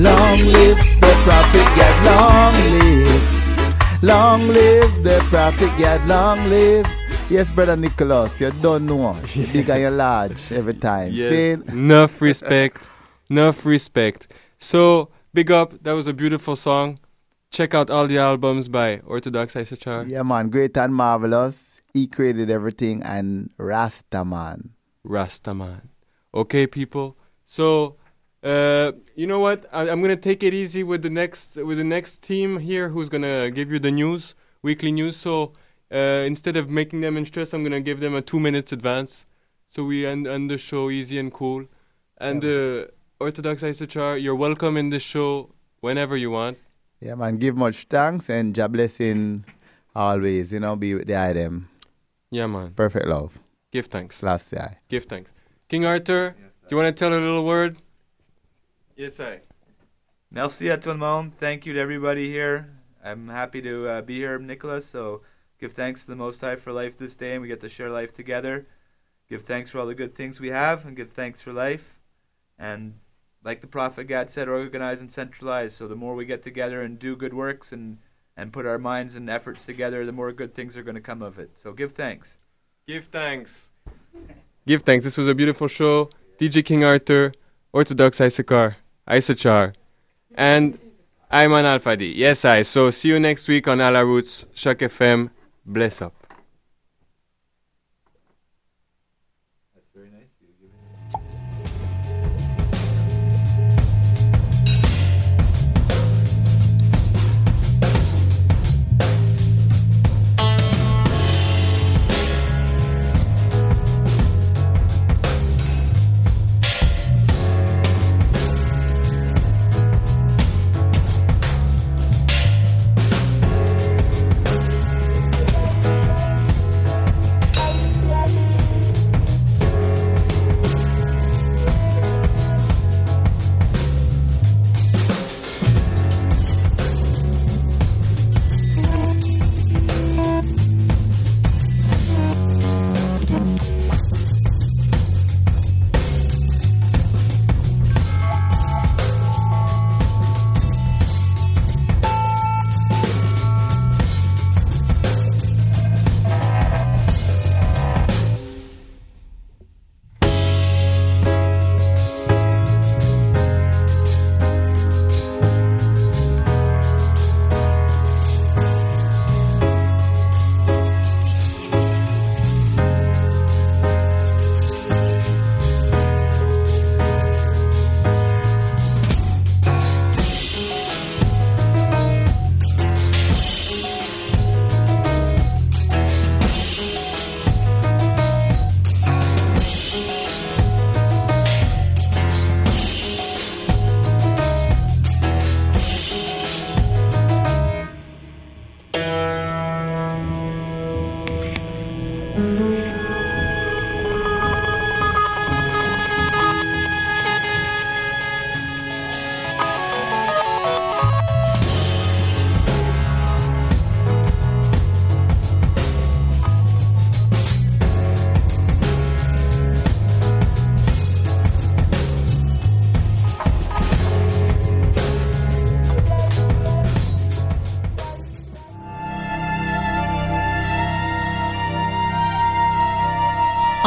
Long 0.00 0.40
live 0.56 0.78
the 1.02 1.14
prophet, 1.22 1.66
get 1.78 1.96
long 2.10 2.54
live. 2.74 4.02
Long 4.02 4.48
live 4.48 5.04
the 5.04 5.18
prophet, 5.30 5.70
get 5.78 6.04
long 6.08 6.48
live. 6.50 6.97
Yes, 7.30 7.50
brother 7.50 7.76
Nicholas, 7.76 8.40
you 8.40 8.50
don't 8.52 8.86
know. 8.86 9.14
You 9.34 9.46
big 9.48 9.68
and 9.68 9.82
you 9.82 9.90
large 9.90 10.50
every 10.50 10.72
time. 10.72 11.12
Yes. 11.12 11.30
See? 11.30 11.72
Enough 11.72 12.22
respect. 12.22 12.88
Enough 13.28 13.66
respect. 13.66 14.28
So, 14.58 15.10
big 15.34 15.50
up. 15.50 15.82
That 15.82 15.92
was 15.92 16.06
a 16.06 16.14
beautiful 16.14 16.56
song. 16.56 16.98
Check 17.50 17.74
out 17.74 17.90
all 17.90 18.06
the 18.06 18.16
albums 18.16 18.68
by 18.68 19.00
Orthodox 19.00 19.56
Issachar. 19.56 20.04
Yeah, 20.08 20.22
man, 20.22 20.48
great 20.48 20.74
and 20.78 20.94
marvelous. 20.94 21.82
He 21.92 22.06
created 22.06 22.48
everything 22.48 23.02
and 23.02 23.50
Rastaman. 23.58 24.70
Rastaman. 25.06 25.82
Okay, 26.32 26.66
people. 26.66 27.18
So, 27.46 27.96
uh, 28.42 28.92
you 29.16 29.26
know 29.26 29.38
what? 29.38 29.66
I, 29.70 29.90
I'm 29.90 30.00
gonna 30.00 30.16
take 30.16 30.42
it 30.42 30.54
easy 30.54 30.82
with 30.82 31.02
the 31.02 31.10
next 31.10 31.56
with 31.56 31.76
the 31.76 31.84
next 31.84 32.22
team 32.22 32.58
here, 32.58 32.88
who's 32.88 33.10
gonna 33.10 33.50
give 33.50 33.70
you 33.70 33.78
the 33.78 33.90
news, 33.90 34.34
weekly 34.62 34.92
news. 34.92 35.16
So, 35.16 35.52
uh, 35.92 36.24
instead 36.26 36.56
of 36.56 36.70
making 36.70 37.00
them 37.00 37.16
in 37.16 37.24
stress, 37.26 37.52
I'm 37.52 37.62
gonna 37.62 37.80
give 37.80 38.00
them 38.00 38.14
a 38.14 38.22
two 38.22 38.40
minutes 38.40 38.72
advance, 38.72 39.26
so 39.68 39.84
we 39.84 40.06
end, 40.06 40.26
end 40.26 40.50
the 40.50 40.58
show 40.58 40.90
easy 40.90 41.18
and 41.18 41.32
cool. 41.32 41.66
And 42.18 42.44
uh, 42.44 42.86
Orthodox 43.20 43.62
Issachar, 43.62 44.16
you're 44.16 44.34
welcome 44.34 44.76
in 44.76 44.90
the 44.90 44.98
show 44.98 45.50
whenever 45.80 46.16
you 46.16 46.30
want. 46.30 46.58
Yeah, 47.00 47.14
man, 47.14 47.38
give 47.38 47.56
much 47.56 47.84
thanks 47.84 48.28
and 48.28 48.54
job 48.54 48.72
blessing 48.72 49.44
always, 49.94 50.52
you 50.52 50.60
know, 50.60 50.76
be 50.76 50.94
with 50.94 51.06
the 51.06 51.16
item. 51.16 51.68
Yeah, 52.30 52.46
man. 52.46 52.72
Perfect 52.74 53.06
love. 53.06 53.38
Give 53.70 53.86
thanks. 53.86 54.22
Last 54.22 54.52
year. 54.52 54.76
Give 54.88 55.04
thanks. 55.04 55.32
King 55.68 55.84
Arthur, 55.84 56.30
do 56.30 56.68
you 56.70 56.76
want 56.76 56.94
to 56.94 56.98
tell 56.98 57.12
a 57.12 57.20
little 57.20 57.44
word? 57.44 57.76
Yes, 58.96 59.20
I. 59.20 59.40
Merci 60.30 60.68
à 60.68 60.80
tout 60.80 60.90
le 60.90 60.98
monde. 60.98 61.32
Thank 61.38 61.64
you 61.66 61.72
to 61.72 61.80
everybody 61.80 62.28
here. 62.30 62.68
I'm 63.02 63.28
happy 63.28 63.62
to 63.62 63.88
uh, 63.88 64.02
be 64.02 64.18
here, 64.18 64.38
Nicholas. 64.38 64.84
So 64.86 65.22
give 65.58 65.72
thanks 65.72 66.02
to 66.02 66.10
the 66.10 66.16
Most 66.16 66.40
High 66.40 66.56
for 66.56 66.72
life 66.72 66.96
this 66.96 67.16
day, 67.16 67.32
and 67.32 67.42
we 67.42 67.48
get 67.48 67.60
to 67.60 67.68
share 67.68 67.90
life 67.90 68.12
together. 68.12 68.66
Give 69.28 69.42
thanks 69.42 69.70
for 69.70 69.78
all 69.78 69.86
the 69.86 69.94
good 69.94 70.14
things 70.14 70.40
we 70.40 70.50
have, 70.50 70.86
and 70.86 70.96
give 70.96 71.10
thanks 71.10 71.42
for 71.42 71.52
life. 71.52 72.00
And 72.58 72.94
like 73.44 73.60
the 73.60 73.66
Prophet 73.66 74.04
Gad 74.04 74.30
said, 74.30 74.48
organize 74.48 75.00
and 75.00 75.12
centralize. 75.12 75.74
So 75.74 75.86
the 75.86 75.96
more 75.96 76.14
we 76.14 76.24
get 76.24 76.42
together 76.42 76.82
and 76.82 76.98
do 76.98 77.16
good 77.16 77.34
works 77.34 77.72
and 77.72 77.98
and 78.38 78.52
put 78.52 78.64
our 78.64 78.78
minds 78.78 79.16
and 79.16 79.28
efforts 79.28 79.66
together, 79.66 80.06
the 80.06 80.12
more 80.12 80.32
good 80.32 80.54
things 80.54 80.76
are 80.76 80.84
going 80.84 80.94
to 80.94 81.00
come 81.00 81.22
of 81.22 81.40
it. 81.40 81.58
So 81.58 81.72
give 81.72 81.92
thanks. 81.92 82.38
Give 82.86 83.04
thanks. 83.04 83.70
Give 84.64 84.82
thanks. 84.82 85.04
This 85.04 85.18
was 85.18 85.26
a 85.26 85.34
beautiful 85.34 85.66
show. 85.66 86.08
DJ 86.38 86.64
King 86.64 86.84
Arthur, 86.84 87.32
Orthodox 87.72 88.20
Issachar, 88.20 88.76
Issachar, 89.10 89.74
and 90.36 90.78
Ayman 91.32 91.64
Al 91.64 91.80
Fadi. 91.80 92.12
Yes, 92.14 92.44
I. 92.44 92.62
So 92.62 92.90
see 92.90 93.08
you 93.08 93.18
next 93.18 93.48
week 93.48 93.66
on 93.66 93.80
Ala 93.80 94.06
Roots, 94.06 94.46
Shock 94.54 94.78
FM. 94.78 95.30
Bless 95.68 96.00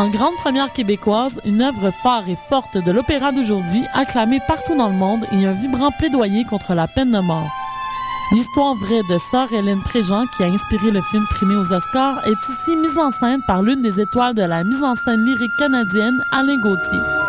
En 0.02 0.10
grande 0.10 0.34
première 0.38 0.74
québécoise, 0.74 1.40
une 1.46 1.62
œuvre 1.62 1.92
phare 1.92 2.28
et 2.28 2.36
forte 2.36 2.76
de 2.76 2.92
l'opéra 2.92 3.32
d'aujourd'hui, 3.32 3.84
acclamée 3.94 4.40
partout 4.48 4.76
dans 4.76 4.90
le 4.90 4.96
monde 4.96 5.28
et 5.32 5.46
un 5.46 5.52
vibrant 5.52 5.92
plaidoyer 5.92 6.44
contre 6.44 6.74
la 6.74 6.88
peine 6.88 7.12
de 7.12 7.20
mort. 7.20 7.52
L'histoire 8.32 8.74
vraie 8.74 9.04
de 9.12 9.20
Sœur 9.20 9.54
Hélène 9.54 9.84
Préjean, 9.84 10.26
qui 10.36 10.42
a 10.42 10.48
inspiré 10.48 10.90
le 10.90 11.02
film 11.02 11.24
primé 11.30 11.56
aux 11.56 11.72
Oscars, 11.72 12.26
est 12.26 12.32
ici 12.32 12.76
mise 12.78 12.98
en 12.98 13.12
scène 13.12 13.44
par 13.46 13.62
l'une 13.62 13.84
des 13.84 14.00
étoiles 14.00 14.34
de 14.34 14.42
la 14.42 14.64
mise 14.64 14.84
en 14.84 14.96
scène 14.96 15.24
lyrique 15.24 15.56
canadienne, 15.60 16.20
Alain 16.32 16.58
Gauthier. 16.58 17.21